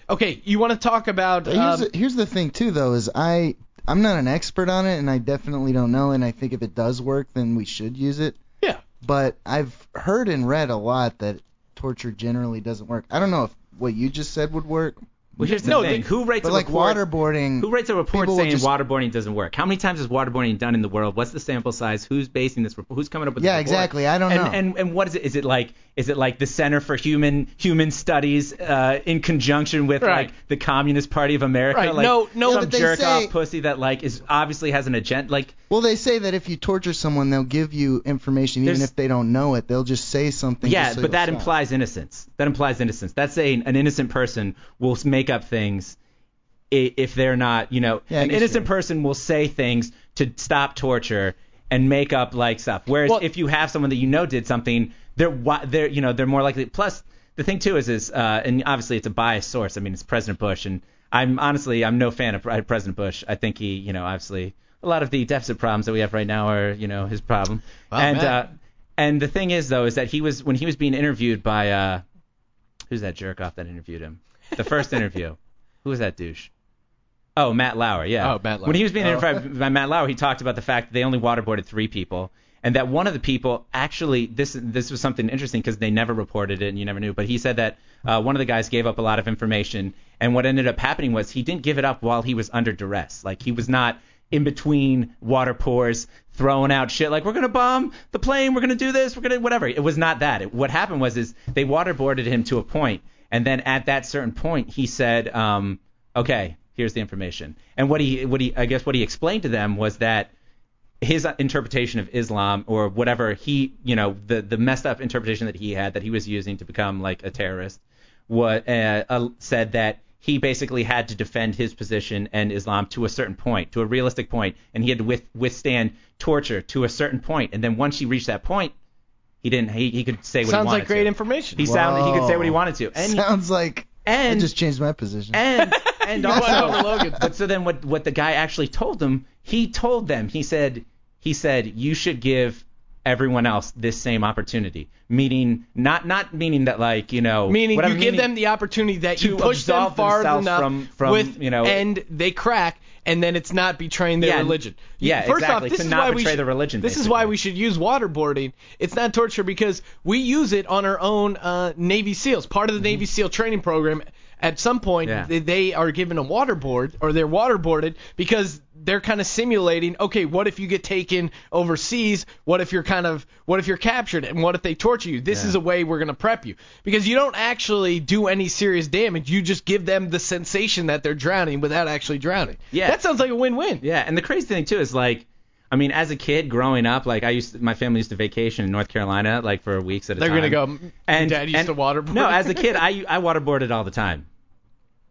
okay. 0.07 0.39
You 0.45 0.59
want 0.59 0.71
to 0.73 0.77
talk 0.77 1.07
about? 1.07 1.47
Here's, 1.47 1.57
Um, 1.57 1.79
the, 1.79 1.97
here's 1.97 2.13
the 2.13 2.27
thing 2.27 2.51
too, 2.51 2.69
though, 2.69 2.93
is 2.93 3.09
I 3.15 3.55
I'm 3.87 4.01
not 4.01 4.17
an 4.17 4.27
expert 4.27 4.69
on 4.69 4.85
it, 4.85 4.97
and 4.97 5.09
I 5.09 5.17
definitely 5.17 5.73
don't 5.73 5.91
know. 5.91 6.11
And 6.11 6.23
I 6.23 6.31
think 6.31 6.53
if 6.53 6.61
it 6.61 6.73
does 6.75 7.01
work, 7.01 7.27
then 7.33 7.55
we 7.55 7.65
should 7.65 7.97
use 7.97 8.19
it. 8.19 8.35
Yeah. 8.61 8.77
But 9.05 9.37
I've 9.45 9.87
heard 9.93 10.29
and 10.29 10.47
read 10.47 10.69
a 10.69 10.77
lot 10.77 11.17
that 11.19 11.39
torture 11.75 12.11
generally 12.11 12.61
doesn't 12.61 12.87
work. 12.87 13.05
I 13.11 13.19
don't 13.19 13.31
know 13.31 13.45
if 13.45 13.55
what 13.77 13.93
you 13.93 14.09
just 14.09 14.33
said 14.33 14.53
would 14.53 14.65
work. 14.65 14.95
Well, 15.35 15.49
here's 15.49 15.63
the 15.63 15.71
No, 15.71 15.81
thing. 15.81 16.01
they- 16.01 16.07
who 16.07 16.25
writes 16.25 16.43
but 16.43 16.51
a 16.51 16.53
like 16.53 16.67
report? 16.67 16.95
waterboarding? 16.95 17.59
Who 17.59 17.71
writes 17.71 17.89
a 17.89 17.95
report 17.95 18.29
saying 18.29 18.51
just- 18.51 18.63
waterboarding 18.65 19.11
doesn't 19.11 19.33
work? 19.33 19.55
How 19.55 19.65
many 19.65 19.77
times 19.77 19.99
is 19.99 20.07
waterboarding 20.07 20.59
done 20.59 20.75
in 20.75 20.83
the 20.83 20.87
world? 20.89 21.15
What's 21.15 21.31
the 21.31 21.39
sample 21.39 21.71
size? 21.71 22.05
Who's 22.05 22.29
basing 22.29 22.61
this 22.61 22.77
report? 22.77 22.95
Who's 22.95 23.09
coming 23.09 23.27
up 23.27 23.33
with 23.33 23.43
Yeah, 23.43 23.57
this 23.57 23.71
report? 23.71 23.73
exactly. 23.79 24.07
I 24.07 24.17
don't 24.19 24.31
and, 24.31 24.43
know. 24.43 24.51
And 24.51 24.77
and 24.77 24.93
what 24.93 25.07
is 25.07 25.15
it? 25.15 25.23
Is 25.23 25.35
it 25.35 25.43
like 25.43 25.73
is 25.95 26.09
it 26.09 26.17
like 26.17 26.39
the 26.39 26.47
Center 26.47 26.79
for 26.79 26.95
Human 26.95 27.47
Human 27.57 27.91
Studies 27.91 28.51
uh, 28.59 28.99
in 29.05 29.21
conjunction 29.21 29.85
with 29.85 30.01
Right. 30.01 30.25
like 30.27 30.33
the 30.47 30.57
Communist 30.57 31.09
Party 31.11 31.35
of 31.35 31.43
America? 31.43 31.77
Right. 31.79 31.93
Like 31.93 32.03
No- 32.03 32.29
no- 32.33 32.53
some 32.53 32.69
they 32.69 32.79
jerk 32.79 32.99
say- 32.99 33.05
off 33.25 33.29
pussy 33.29 33.59
that 33.61 33.77
like 33.77 34.01
is 34.03 34.21
obviously 34.27 34.71
has 34.71 34.87
an 34.87 34.95
agenda. 34.95 35.31
Like 35.31 35.53
Well, 35.69 35.81
they 35.81 35.95
say 35.95 36.17
that 36.19 36.33
if 36.33 36.49
you 36.49 36.55
torture 36.57 36.93
someone, 36.93 37.29
they'll 37.29 37.43
give 37.43 37.73
you 37.73 38.01
information, 38.05 38.63
even 38.67 38.81
if 38.81 38.95
they 38.95 39.07
don't 39.07 39.31
know 39.31 39.53
it. 39.55 39.67
They'll 39.67 39.83
just 39.83 40.09
say 40.09 40.31
something. 40.31 40.69
yeah, 40.71 40.93
so 40.93 41.01
but 41.03 41.11
that 41.11 41.25
stop. 41.29 41.35
implies 41.35 41.71
innocence. 41.71 42.27
That 42.37 42.47
implies 42.47 42.81
innocence. 42.81 43.13
That's 43.13 43.33
saying 43.33 43.63
an 43.67 43.75
innocent 43.75 44.09
person 44.09 44.55
will 44.79 44.97
make 45.05 45.29
up 45.29 45.43
things 45.43 45.95
if 46.71 47.13
they're 47.13 47.37
not, 47.37 47.71
you 47.71 47.81
know, 47.81 48.01
Yeah, 48.09 48.21
an 48.21 48.31
innocent 48.31 48.63
you're 48.65 48.75
person 48.75 49.03
will 49.03 49.13
say 49.13 49.47
things 49.47 49.91
to 50.15 50.31
stop 50.37 50.75
torture 50.75 51.35
and 51.69 51.87
make 51.87 52.13
up 52.13 52.33
like 52.33 52.59
stuff. 52.59 52.83
Whereas 52.87 53.11
Well- 53.11 53.19
if 53.21 53.37
you 53.37 53.45
have 53.47 53.69
someone 53.69 53.89
that 53.91 53.97
you 53.97 54.07
know 54.07 54.25
did 54.25 54.47
something, 54.47 54.91
they're 55.15 55.35
they're 55.65 55.87
you 55.87 56.01
know 56.01 56.13
they're 56.13 56.25
more 56.25 56.41
likely. 56.43 56.65
Plus, 56.65 57.03
the 57.35 57.43
thing 57.43 57.59
too 57.59 57.77
is 57.77 57.89
is 57.89 58.11
uh, 58.11 58.41
and 58.45 58.63
obviously 58.65 58.97
it's 58.97 59.07
a 59.07 59.11
biased 59.11 59.49
source. 59.49 59.77
I 59.77 59.81
mean, 59.81 59.93
it's 59.93 60.03
President 60.03 60.39
Bush, 60.39 60.65
and 60.65 60.81
I'm 61.11 61.39
honestly 61.39 61.83
I'm 61.85 61.97
no 61.97 62.11
fan 62.11 62.35
of 62.35 62.41
Pre- 62.43 62.61
President 62.61 62.95
Bush. 62.95 63.23
I 63.27 63.35
think 63.35 63.57
he, 63.57 63.75
you 63.75 63.93
know, 63.93 64.03
obviously 64.05 64.53
a 64.81 64.87
lot 64.87 65.03
of 65.03 65.09
the 65.09 65.23
deficit 65.25 65.57
problems 65.59 65.85
that 65.85 65.93
we 65.93 65.99
have 65.99 66.13
right 66.13 66.27
now 66.27 66.47
are 66.49 66.71
you 66.71 66.87
know 66.87 67.05
his 67.07 67.21
problem. 67.21 67.61
Wow, 67.91 67.99
and 67.99 68.17
uh, 68.19 68.47
and 68.97 69.21
the 69.21 69.27
thing 69.27 69.51
is 69.51 69.69
though 69.69 69.85
is 69.85 69.95
that 69.95 70.07
he 70.07 70.21
was 70.21 70.43
when 70.43 70.55
he 70.55 70.65
was 70.65 70.75
being 70.75 70.93
interviewed 70.93 71.41
by 71.43 71.71
uh, 71.71 72.01
who's 72.89 73.01
that 73.01 73.15
jerk 73.15 73.41
off 73.41 73.55
that 73.55 73.67
interviewed 73.67 74.01
him? 74.01 74.19
The 74.55 74.63
first 74.63 74.93
interview. 74.99 75.35
Who 75.83 75.89
was 75.89 75.99
that 75.99 76.15
douche? 76.15 76.49
Oh, 77.35 77.51
Matt 77.53 77.75
Lauer, 77.77 78.05
yeah. 78.05 78.33
Oh, 78.35 78.39
Matt 78.43 78.61
Lauer. 78.61 78.67
When 78.67 78.75
he 78.75 78.83
was 78.83 78.91
being 78.91 79.05
Oh. 79.07 79.17
interviewed 79.17 79.57
by 79.59 79.69
Matt 79.69 79.89
Lauer, 79.89 80.07
he 80.07 80.13
talked 80.15 80.41
about 80.41 80.55
the 80.55 80.61
fact 80.61 80.87
that 80.89 80.93
they 80.93 81.03
only 81.03 81.19
waterboarded 81.19 81.65
three 81.65 81.87
people, 81.87 82.31
and 82.63 82.75
that 82.75 82.87
one 82.87 83.07
of 83.07 83.13
the 83.13 83.19
people 83.19 83.65
actually 83.73 84.25
this 84.25 84.57
this 84.59 84.89
was 84.89 85.01
something 85.01 85.29
interesting 85.29 85.61
because 85.61 85.77
they 85.77 85.91
never 85.91 86.13
reported 86.13 86.61
it 86.61 86.69
and 86.69 86.79
you 86.79 86.85
never 86.85 86.99
knew. 86.99 87.13
But 87.13 87.25
he 87.25 87.37
said 87.37 87.57
that 87.57 87.77
uh, 88.05 88.21
one 88.21 88.35
of 88.35 88.39
the 88.39 88.45
guys 88.45 88.69
gave 88.69 88.87
up 88.87 88.97
a 88.97 89.01
lot 89.01 89.19
of 89.19 89.27
information, 89.27 89.93
and 90.19 90.33
what 90.33 90.45
ended 90.45 90.67
up 90.67 90.79
happening 90.79 91.11
was 91.11 91.29
he 91.29 91.43
didn't 91.43 91.61
give 91.61 91.77
it 91.77 91.85
up 91.85 92.01
while 92.01 92.21
he 92.21 92.33
was 92.33 92.49
under 92.53 92.71
duress. 92.71 93.23
Like 93.23 93.41
he 93.41 93.51
was 93.51 93.67
not 93.67 93.99
in 94.31 94.43
between 94.43 95.15
water 95.21 95.53
pours 95.53 96.07
throwing 96.33 96.71
out 96.71 96.89
shit 96.89 97.11
like 97.11 97.23
we're 97.23 97.33
gonna 97.33 97.49
bomb 97.49 97.91
the 98.11 98.19
plane, 98.19 98.53
we're 98.53 98.61
gonna 98.61 98.75
do 98.75 98.91
this, 98.91 99.15
we're 99.15 99.21
gonna 99.21 99.39
whatever. 99.39 99.67
It 99.67 99.83
was 99.83 99.97
not 99.97 100.19
that. 100.19 100.41
It, 100.41 100.53
what 100.53 100.71
happened 100.71 101.01
was 101.01 101.17
is 101.17 101.35
they 101.53 101.65
waterboarded 101.65 102.25
him 102.25 102.43
to 102.45 102.59
a 102.59 102.63
point, 102.63 103.03
and 103.29 103.45
then 103.45 103.59
at 103.61 103.87
that 103.87 104.05
certain 104.05 104.31
point 104.31 104.69
he 104.69 104.87
said, 104.87 105.27
um, 105.35 105.79
okay, 106.15 106.57
here's 106.73 106.93
the 106.93 107.01
information. 107.01 107.57
And 107.75 107.89
what 107.89 107.99
he 107.99 108.25
what 108.25 108.39
he 108.41 108.55
I 108.55 108.65
guess 108.65 108.85
what 108.85 108.95
he 108.95 109.03
explained 109.03 109.43
to 109.43 109.49
them 109.49 109.75
was 109.75 109.97
that 109.97 110.31
his 111.03 111.27
interpretation 111.39 111.99
of 111.99 112.09
Islam 112.13 112.63
or 112.67 112.89
whatever 112.89 113.33
he 113.33 113.73
you 113.83 113.95
know 113.95 114.15
the 114.27 114.41
the 114.41 114.57
messed 114.57 114.85
up 114.85 115.01
interpretation 115.01 115.47
that 115.47 115.55
he 115.55 115.71
had 115.71 115.93
that 115.93 116.03
he 116.03 116.09
was 116.09 116.27
using 116.27 116.57
to 116.57 116.65
become 116.65 117.01
like 117.01 117.23
a 117.23 117.29
terrorist 117.29 117.79
what 118.27 118.67
uh, 118.67 119.03
uh, 119.09 119.29
said 119.39 119.73
that 119.73 119.99
he 120.19 120.37
basically 120.37 120.83
had 120.83 121.09
to 121.09 121.15
defend 121.15 121.53
his 121.53 121.73
position 121.73 122.29
and 122.31 122.49
Islam 122.49 122.85
to 122.87 123.03
a 123.03 123.09
certain 123.09 123.35
point, 123.35 123.73
to 123.73 123.81
a 123.81 123.85
realistic 123.85 124.29
point, 124.29 124.55
and 124.73 124.81
he 124.81 124.89
had 124.89 124.99
to 124.99 125.03
with, 125.03 125.23
withstand 125.35 125.91
torture 126.17 126.61
to 126.61 126.85
a 126.85 126.89
certain 126.89 127.19
point. 127.19 127.53
And 127.53 127.61
then 127.61 127.75
once 127.75 127.99
he 127.99 128.05
reached 128.05 128.27
that 128.27 128.41
point, 128.41 128.71
he 129.41 129.49
didn't. 129.49 129.71
He, 129.71 129.89
he 129.89 130.05
could 130.05 130.23
say 130.23 130.39
what 130.39 130.45
he 130.45 130.51
sounds 130.51 130.67
wanted 130.67 130.79
like 130.79 130.87
great 130.87 131.01
to. 131.03 131.07
information. 131.07 131.59
He 131.59 131.65
sounded. 131.65 132.05
He 132.05 132.17
could 132.17 132.25
say 132.25 132.37
what 132.37 132.45
he 132.45 132.51
wanted 132.51 132.75
to. 132.75 132.91
And 132.95 133.11
Sounds 133.11 133.51
like 133.51 133.85
I 134.07 134.11
and 134.11 134.39
just 134.39 134.55
changed 134.55 134.79
my 134.79 134.93
position. 134.93 135.35
and 135.35 135.73
and 136.07 136.25
also, 136.25 136.69
Logan. 136.81 137.15
but 137.19 137.35
so 137.35 137.45
then 137.45 137.65
what 137.65 137.83
what 137.83 138.05
the 138.05 138.11
guy 138.11 138.33
actually 138.33 138.69
told 138.69 138.99
them, 138.99 139.25
he 139.41 139.67
told 139.67 140.07
them, 140.07 140.29
he 140.29 140.41
said 140.41 140.85
he 141.23 141.33
said 141.33 141.67
you 141.67 141.93
should 141.93 142.19
give 142.19 142.63
everyone 143.05 143.45
else 143.45 143.71
this 143.75 143.97
same 144.01 144.23
opportunity. 144.23 144.89
Meaning 145.09 145.65
not 145.75 146.05
not 146.07 146.33
meaning 146.33 146.65
that 146.65 146.79
like, 146.79 147.13
you 147.13 147.21
know, 147.21 147.49
Meaning 147.49 147.77
you 147.77 147.83
give 147.89 147.97
meaning- 147.99 148.15
them 148.15 148.35
the 148.35 148.47
opportunity 148.47 148.97
that 148.99 149.23
you 149.23 149.37
push 149.37 149.63
them 149.63 149.91
far 149.93 150.21
enough 150.21 150.59
from- 150.59 150.87
from, 150.97 151.11
with, 151.11 151.41
you 151.41 151.49
know- 151.49 151.65
and 151.65 152.03
they 152.09 152.31
crack, 152.31 152.79
and 153.05 153.21
then 153.21 153.35
it's 153.35 153.51
not 153.53 153.77
betraying 153.77 154.21
their 154.21 154.31
Yeah, 154.31 154.37
religion. 154.39 154.75
yeah, 154.99 155.21
First 155.21 155.43
exactly, 155.43 155.55
off, 155.55 155.69
this 155.71 155.79
to 155.79 155.85
is 155.85 155.89
not 155.91 156.09
why 156.09 156.15
we 156.15 156.23
should, 156.23 156.39
the 156.39 156.45
religion, 156.45 156.81
This 156.81 156.97
is 156.97 157.07
why 157.09 157.25
we 157.25 157.35
should 157.37 157.57
use 157.57 157.77
waterboarding. 157.77 158.53
It's 158.79 158.95
not 158.95 159.13
torture 159.13 159.43
because 159.43 159.81
we 160.03 160.19
use 160.19 160.51
it 160.53 160.67
on 160.67 160.85
our 160.85 160.99
own 160.99 161.35
uh, 161.37 161.73
Navy 161.77 162.13
SEALs. 162.13 162.45
Part 162.47 162.69
of 162.69 162.75
the 162.75 162.81
Navy 162.81 163.05
SEAL 163.05 163.29
training 163.29 163.61
program. 163.61 164.01
At 164.41 164.59
some 164.59 164.81
point, 164.81 165.09
Mm-hmm. 165.09 165.19
Yeah. 165.19 165.39
they, 165.39 165.39
they 165.39 165.73
are 165.73 165.91
given 165.91 166.17
a 166.17 166.23
waterboard 166.23 166.93
or 166.99 167.13
they're 167.13 167.27
waterboarded 167.27 167.95
because 168.17 168.59
they're 168.85 169.01
kind 169.01 169.21
of 169.21 169.27
simulating. 169.27 169.95
Okay, 169.99 170.25
what 170.25 170.47
if 170.47 170.59
you 170.59 170.67
get 170.67 170.83
taken 170.83 171.31
overseas? 171.51 172.25
What 172.43 172.61
if 172.61 172.71
you're 172.71 172.83
kind 172.83 173.05
of 173.07 173.25
what 173.45 173.59
if 173.59 173.67
you're 173.67 173.77
captured? 173.77 174.25
And 174.25 174.41
what 174.43 174.55
if 174.55 174.61
they 174.61 174.75
torture 174.75 175.09
you? 175.09 175.21
This 175.21 175.43
Yeah. 175.43 175.49
is 175.49 175.55
a 175.55 175.59
way 175.59 175.83
we're 175.83 175.99
gonna 175.99 176.13
prep 176.13 176.45
you 176.45 176.55
because 176.83 177.07
you 177.07 177.15
don't 177.15 177.35
actually 177.37 177.99
do 177.99 178.27
any 178.27 178.47
serious 178.47 178.87
damage. 178.87 179.29
You 179.29 179.41
just 179.41 179.65
give 179.65 179.85
them 179.85 180.09
the 180.09 180.19
sensation 180.19 180.87
that 180.87 181.03
they're 181.03 181.13
drowning 181.15 181.61
without 181.61 181.87
actually 181.87 182.19
drowning. 182.19 182.57
Yeah. 182.71 182.87
that 182.87 183.01
sounds 183.01 183.19
like 183.19 183.29
a 183.29 183.35
win-win. 183.35 183.79
Yeah, 183.83 184.03
and 184.05 184.17
the 184.17 184.21
crazy 184.21 184.47
thing 184.47 184.65
too 184.65 184.79
is 184.79 184.93
like, 184.93 185.25
I 185.71 185.75
mean, 185.75 185.91
as 185.91 186.11
a 186.11 186.15
kid 186.15 186.49
growing 186.49 186.85
up, 186.85 187.05
like 187.05 187.23
I 187.23 187.31
used, 187.31 187.53
to, 187.53 187.63
my 187.63 187.73
family 187.73 187.99
used 187.99 188.11
to 188.11 188.15
vacation 188.15 188.63
in 188.65 188.71
North 188.71 188.89
Carolina, 188.89 189.41
like 189.43 189.63
for 189.63 189.81
weeks 189.81 190.09
at 190.09 190.17
a 190.17 190.19
time. 190.19 190.29
They're 190.29 190.37
gonna 190.37 190.49
go. 190.51 190.77
And 191.07 191.29
Dad 191.29 191.43
used 191.49 191.55
and- 191.55 191.67
to 191.67 191.73
waterboard. 191.73 192.13
No, 192.13 192.27
as 192.29 192.47
a 192.47 192.53
kid, 192.53 192.75
I 192.79 193.03
I 193.07 193.19
waterboarded 193.21 193.71
all 193.71 193.83
the 193.83 193.89
time. 193.91 194.27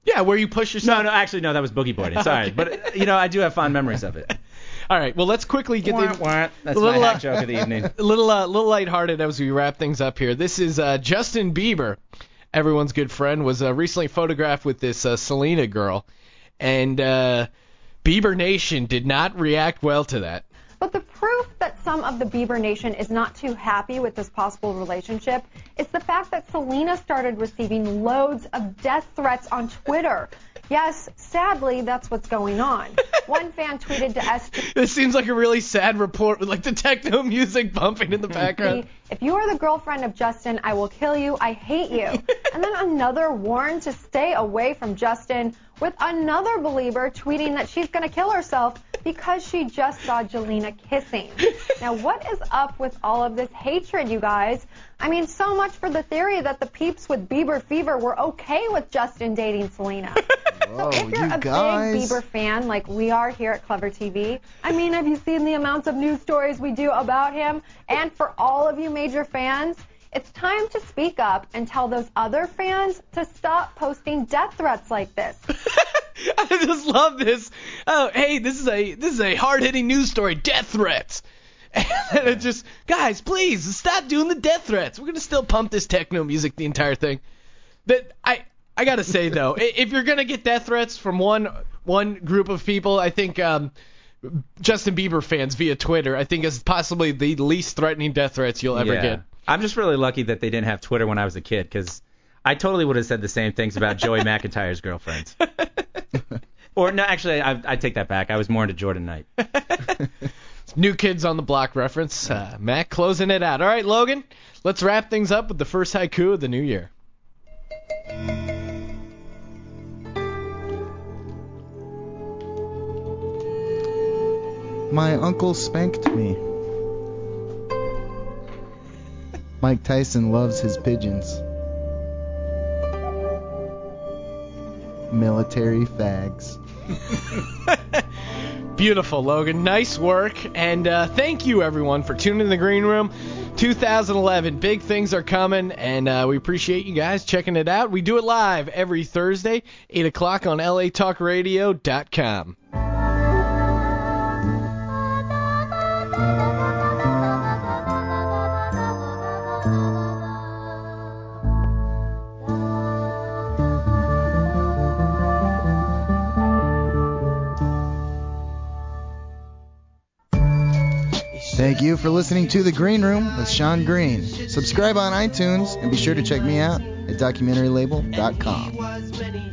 Yeah, 0.05 0.20
where 0.22 0.36
you 0.36 0.48
push 0.48 0.74
yourself. 0.74 1.05
No, 1.05 1.11
no, 1.11 1.16
actually, 1.16 1.42
no, 1.42 1.53
that 1.53 1.61
was 1.61 1.70
boogie 1.70 1.94
boarding. 1.94 2.22
Sorry, 2.22 2.50
but 2.50 2.96
you 2.96 3.07
know, 3.07 3.16
I 3.16 3.28
do 3.28 3.40
have 3.40 3.55
fond 3.55 3.72
memories 3.72 4.03
of 4.03 4.16
it. 4.16 4.32
All 4.90 4.98
right, 4.98 5.14
well 5.16 5.26
let's 5.26 5.44
quickly 5.44 5.80
get 5.80 5.94
Wah, 5.94 6.12
the. 6.12 6.18
wah. 6.18 6.48
That's 6.64 6.78
little, 6.78 7.00
my 7.00 7.09
uh, 7.09 7.18
joke 7.18 7.42
of 7.42 7.48
the 7.48 7.61
evening. 7.61 7.84
A 7.84 7.92
little, 8.03 8.30
uh, 8.30 8.46
little 8.46 8.68
lighthearted 8.68 9.20
as 9.20 9.38
we 9.38 9.50
wrap 9.50 9.78
things 9.78 10.00
up 10.00 10.18
here. 10.18 10.34
This 10.34 10.59
is 10.59 10.78
uh, 10.78 10.98
Justin 10.98 11.55
Bieber, 11.55 11.96
everyone's 12.53 12.92
good 12.92 13.11
friend, 13.11 13.44
was 13.44 13.62
uh, 13.62 13.72
recently 13.72 14.09
photographed 14.09 14.64
with 14.64 14.80
this 14.80 15.07
uh, 15.07 15.16
Selena 15.16 15.66
girl, 15.66 16.05
and 16.59 17.00
uh, 17.00 17.46
Bieber 18.05 18.36
Nation 18.36 18.86
did 18.86 19.07
not 19.07 19.38
react 19.38 19.82
well 19.82 20.05
to 20.07 20.20
that. 20.20 20.44
But 20.82 20.90
the 20.90 20.98
proof 20.98 21.46
that 21.60 21.80
some 21.84 22.02
of 22.02 22.18
the 22.18 22.24
Bieber 22.24 22.60
Nation 22.60 22.92
is 22.94 23.08
not 23.08 23.36
too 23.36 23.54
happy 23.54 24.00
with 24.00 24.16
this 24.16 24.28
possible 24.28 24.74
relationship 24.74 25.44
is 25.76 25.86
the 25.86 26.00
fact 26.00 26.32
that 26.32 26.50
Selena 26.50 26.96
started 26.96 27.40
receiving 27.40 28.02
loads 28.02 28.48
of 28.52 28.82
death 28.82 29.06
threats 29.14 29.46
on 29.52 29.68
Twitter. 29.68 30.28
Yes, 30.68 31.08
sadly, 31.14 31.82
that's 31.82 32.10
what's 32.10 32.28
going 32.28 32.60
on. 32.60 32.88
One 33.26 33.52
fan 33.52 33.78
tweeted 33.78 34.14
to 34.14 34.40
ST. 34.40 34.74
This 34.74 34.90
seems 34.90 35.14
like 35.14 35.28
a 35.28 35.34
really 35.34 35.60
sad 35.60 36.00
report 36.00 36.40
with 36.40 36.48
like 36.48 36.64
the 36.64 36.72
techno 36.72 37.22
music 37.22 37.72
bumping 37.72 38.12
in 38.12 38.20
the 38.20 38.26
background. 38.26 38.88
If 39.08 39.22
you 39.22 39.36
are 39.36 39.52
the 39.52 39.58
girlfriend 39.58 40.04
of 40.04 40.16
Justin, 40.16 40.58
I 40.64 40.74
will 40.74 40.88
kill 40.88 41.16
you. 41.16 41.38
I 41.40 41.52
hate 41.52 41.92
you. 41.92 42.06
and 42.54 42.64
then 42.64 42.72
another 42.74 43.30
warned 43.30 43.82
to 43.82 43.92
stay 43.92 44.34
away 44.34 44.74
from 44.74 44.96
Justin, 44.96 45.54
with 45.78 45.94
another 46.00 46.58
Belieber 46.58 47.14
tweeting 47.14 47.54
that 47.54 47.68
she's 47.68 47.88
going 47.88 48.08
to 48.08 48.12
kill 48.12 48.30
herself 48.30 48.82
because 49.05 49.46
she 49.46 49.64
just 49.64 50.00
saw 50.03 50.22
Jelena 50.22 50.76
kissing. 50.88 51.30
now, 51.80 51.94
what 51.94 52.24
is 52.32 52.38
up 52.50 52.78
with 52.78 52.96
all 53.03 53.22
of 53.22 53.36
this 53.36 53.50
hatred, 53.53 54.09
you 54.09 54.20
guys? 54.20 54.66
I 55.00 55.09
mean, 55.09 55.26
so 55.26 55.55
much 55.55 55.72
for 55.72 55.90
the 55.90 56.03
theory 56.03 56.40
that 56.40 56.61
the 56.61 56.66
peeps 56.66 57.09
with 57.09 57.28
Bieber 57.28 57.62
fever 57.62 57.98
were 57.98 58.18
okay 58.18 58.66
with 58.68 58.90
Justin 58.90 59.34
dating 59.34 59.70
Selena. 59.70 60.14
Whoa, 60.68 60.88
if 60.90 61.11
you're 61.11 61.26
you 61.26 61.34
a 61.34 61.38
guys. 61.38 61.92
big 61.92 62.09
Bieber 62.09 62.22
fan 62.22 62.66
like 62.68 62.86
we 62.88 63.11
are 63.11 63.30
here 63.30 63.53
at 63.53 63.66
Clevver 63.66 63.90
TV, 63.90 64.40
I 64.64 64.72
mean, 64.72 64.92
have 64.92 65.07
you 65.07 65.16
seen 65.16 65.44
the 65.44 65.55
amounts 65.55 65.86
of 65.86 65.94
news 65.94 66.20
stories 66.20 66.59
we 66.61 66.72
do 66.72 66.90
about 66.90 67.32
him? 67.32 67.62
And 67.88 68.12
for 68.12 68.32
all 68.38 68.68
of 68.68 68.78
you 68.78 68.88
major 68.88 69.24
fans, 69.24 69.76
it's 70.14 70.30
time 70.32 70.68
to 70.68 70.80
speak 70.80 71.18
up 71.18 71.46
and 71.55 71.66
tell 71.66 71.88
those 71.88 72.11
other 72.14 72.46
fans 72.46 73.03
to 73.12 73.24
stop 73.24 73.74
posting 73.76 74.26
death 74.26 74.55
threats 74.55 74.90
like 74.90 75.14
this. 75.14 75.38
I 76.38 76.58
just 76.64 76.86
love 76.86 77.18
this. 77.18 77.50
Oh, 77.86 78.10
hey, 78.14 78.38
this 78.38 78.60
is 78.60 78.68
a 78.68 78.94
this 78.94 79.14
is 79.14 79.20
a 79.20 79.34
hard-hitting 79.34 79.86
news 79.86 80.10
story. 80.10 80.34
Death 80.34 80.68
threats. 80.68 81.22
And 81.74 82.28
it 82.28 82.40
just, 82.40 82.66
guys, 82.86 83.22
please 83.22 83.76
stop 83.76 84.06
doing 84.06 84.28
the 84.28 84.34
death 84.34 84.66
threats. 84.66 84.98
We're 84.98 85.06
gonna 85.06 85.20
still 85.20 85.42
pump 85.42 85.70
this 85.70 85.86
techno 85.86 86.22
music 86.22 86.54
the 86.54 86.66
entire 86.66 86.94
thing. 86.94 87.20
That 87.86 88.12
I 88.22 88.44
I 88.76 88.84
gotta 88.84 89.04
say 89.04 89.28
though, 89.30 89.56
if 89.58 89.90
you're 89.90 90.02
gonna 90.02 90.24
get 90.24 90.44
death 90.44 90.66
threats 90.66 90.98
from 90.98 91.18
one 91.18 91.48
one 91.84 92.14
group 92.16 92.50
of 92.50 92.64
people, 92.66 93.00
I 93.00 93.08
think 93.08 93.38
um, 93.38 93.70
Justin 94.60 94.94
Bieber 94.94 95.22
fans 95.22 95.54
via 95.54 95.74
Twitter, 95.74 96.14
I 96.14 96.24
think 96.24 96.44
is 96.44 96.62
possibly 96.62 97.12
the 97.12 97.36
least 97.36 97.76
threatening 97.76 98.12
death 98.12 98.34
threats 98.34 98.62
you'll 98.62 98.78
ever 98.78 98.94
yeah. 98.94 99.02
get. 99.02 99.20
I'm 99.48 99.60
just 99.60 99.76
really 99.76 99.96
lucky 99.96 100.24
that 100.24 100.40
they 100.40 100.50
didn't 100.50 100.66
have 100.66 100.80
Twitter 100.80 101.06
when 101.06 101.18
I 101.18 101.24
was 101.24 101.36
a 101.36 101.40
kid, 101.40 101.64
because 101.64 102.02
I 102.45 102.55
totally 102.55 102.84
would 102.84 102.97
have 102.97 103.07
said 103.07 103.20
the 103.20 103.28
same 103.28 103.53
things 103.53 103.76
about 103.76 103.97
Joey 103.97 104.20
McIntyre's 104.22 104.80
girlfriends. 104.80 105.36
or 106.74 106.93
no, 106.93 107.03
actually, 107.03 107.40
I, 107.40 107.61
I 107.64 107.76
take 107.76 107.95
that 107.95 108.09
back. 108.09 108.30
I 108.30 108.36
was 108.36 108.49
more 108.49 108.64
into 108.64 108.74
Jordan 108.74 109.07
Knight. 109.07 109.26
New 110.76 110.95
Kids 110.95 111.24
on 111.24 111.36
the 111.36 111.43
Block 111.43 111.76
reference. 111.76 112.30
Uh, 112.30 112.57
Matt 112.59 112.88
closing 112.88 113.30
it 113.30 113.43
out. 113.43 113.61
All 113.61 113.66
right, 113.68 113.84
Logan, 113.84 114.24
let's 114.64 114.82
wrap 114.82 115.11
things 115.11 115.30
up 115.30 115.49
with 115.49 115.59
the 115.59 115.64
first 115.64 115.93
haiku 115.93 116.32
of 116.32 116.40
the 116.40 116.49
new 116.49 116.62
year. 116.62 116.90
My 124.93 125.14
uncle 125.14 125.55
spanked 125.55 126.07
me. 126.11 126.36
Mike 129.61 129.82
Tyson 129.84 130.32
loves 130.32 130.61
his 130.61 130.76
pigeons. 130.76 131.41
Military 135.12 135.84
fags. 135.86 136.58
Beautiful, 138.76 139.22
Logan. 139.22 139.62
Nice 139.64 139.98
work. 139.98 140.36
And 140.56 140.88
uh, 140.88 141.06
thank 141.06 141.46
you, 141.46 141.62
everyone, 141.62 142.02
for 142.02 142.14
tuning 142.14 142.40
in 142.40 142.48
the 142.48 142.56
green 142.56 142.84
room. 142.84 143.12
2011, 143.56 144.58
big 144.58 144.80
things 144.80 145.12
are 145.14 145.22
coming, 145.22 145.72
and 145.72 146.08
uh, 146.08 146.24
we 146.28 146.36
appreciate 146.36 146.86
you 146.86 146.94
guys 146.94 147.24
checking 147.24 147.54
it 147.56 147.68
out. 147.68 147.90
We 147.90 148.00
do 148.00 148.16
it 148.16 148.24
live 148.24 148.68
every 148.68 149.04
Thursday, 149.04 149.62
8 149.90 150.06
o'clock 150.06 150.46
on 150.46 150.58
latalkradio.com. 150.58 152.56
you 171.82 171.96
for 171.96 172.10
listening 172.10 172.48
to 172.48 172.62
The 172.62 172.72
Green 172.72 173.02
Room 173.02 173.36
with 173.36 173.48
Sean 173.48 173.84
Green. 173.84 174.24
Subscribe 174.24 174.96
on 174.96 175.12
iTunes 175.12 175.80
and 175.82 175.90
be 175.90 175.96
sure 175.96 176.14
to 176.14 176.22
check 176.22 176.42
me 176.42 176.58
out 176.58 176.80
at 176.80 177.16
documentaryLabel.com. 177.16 179.51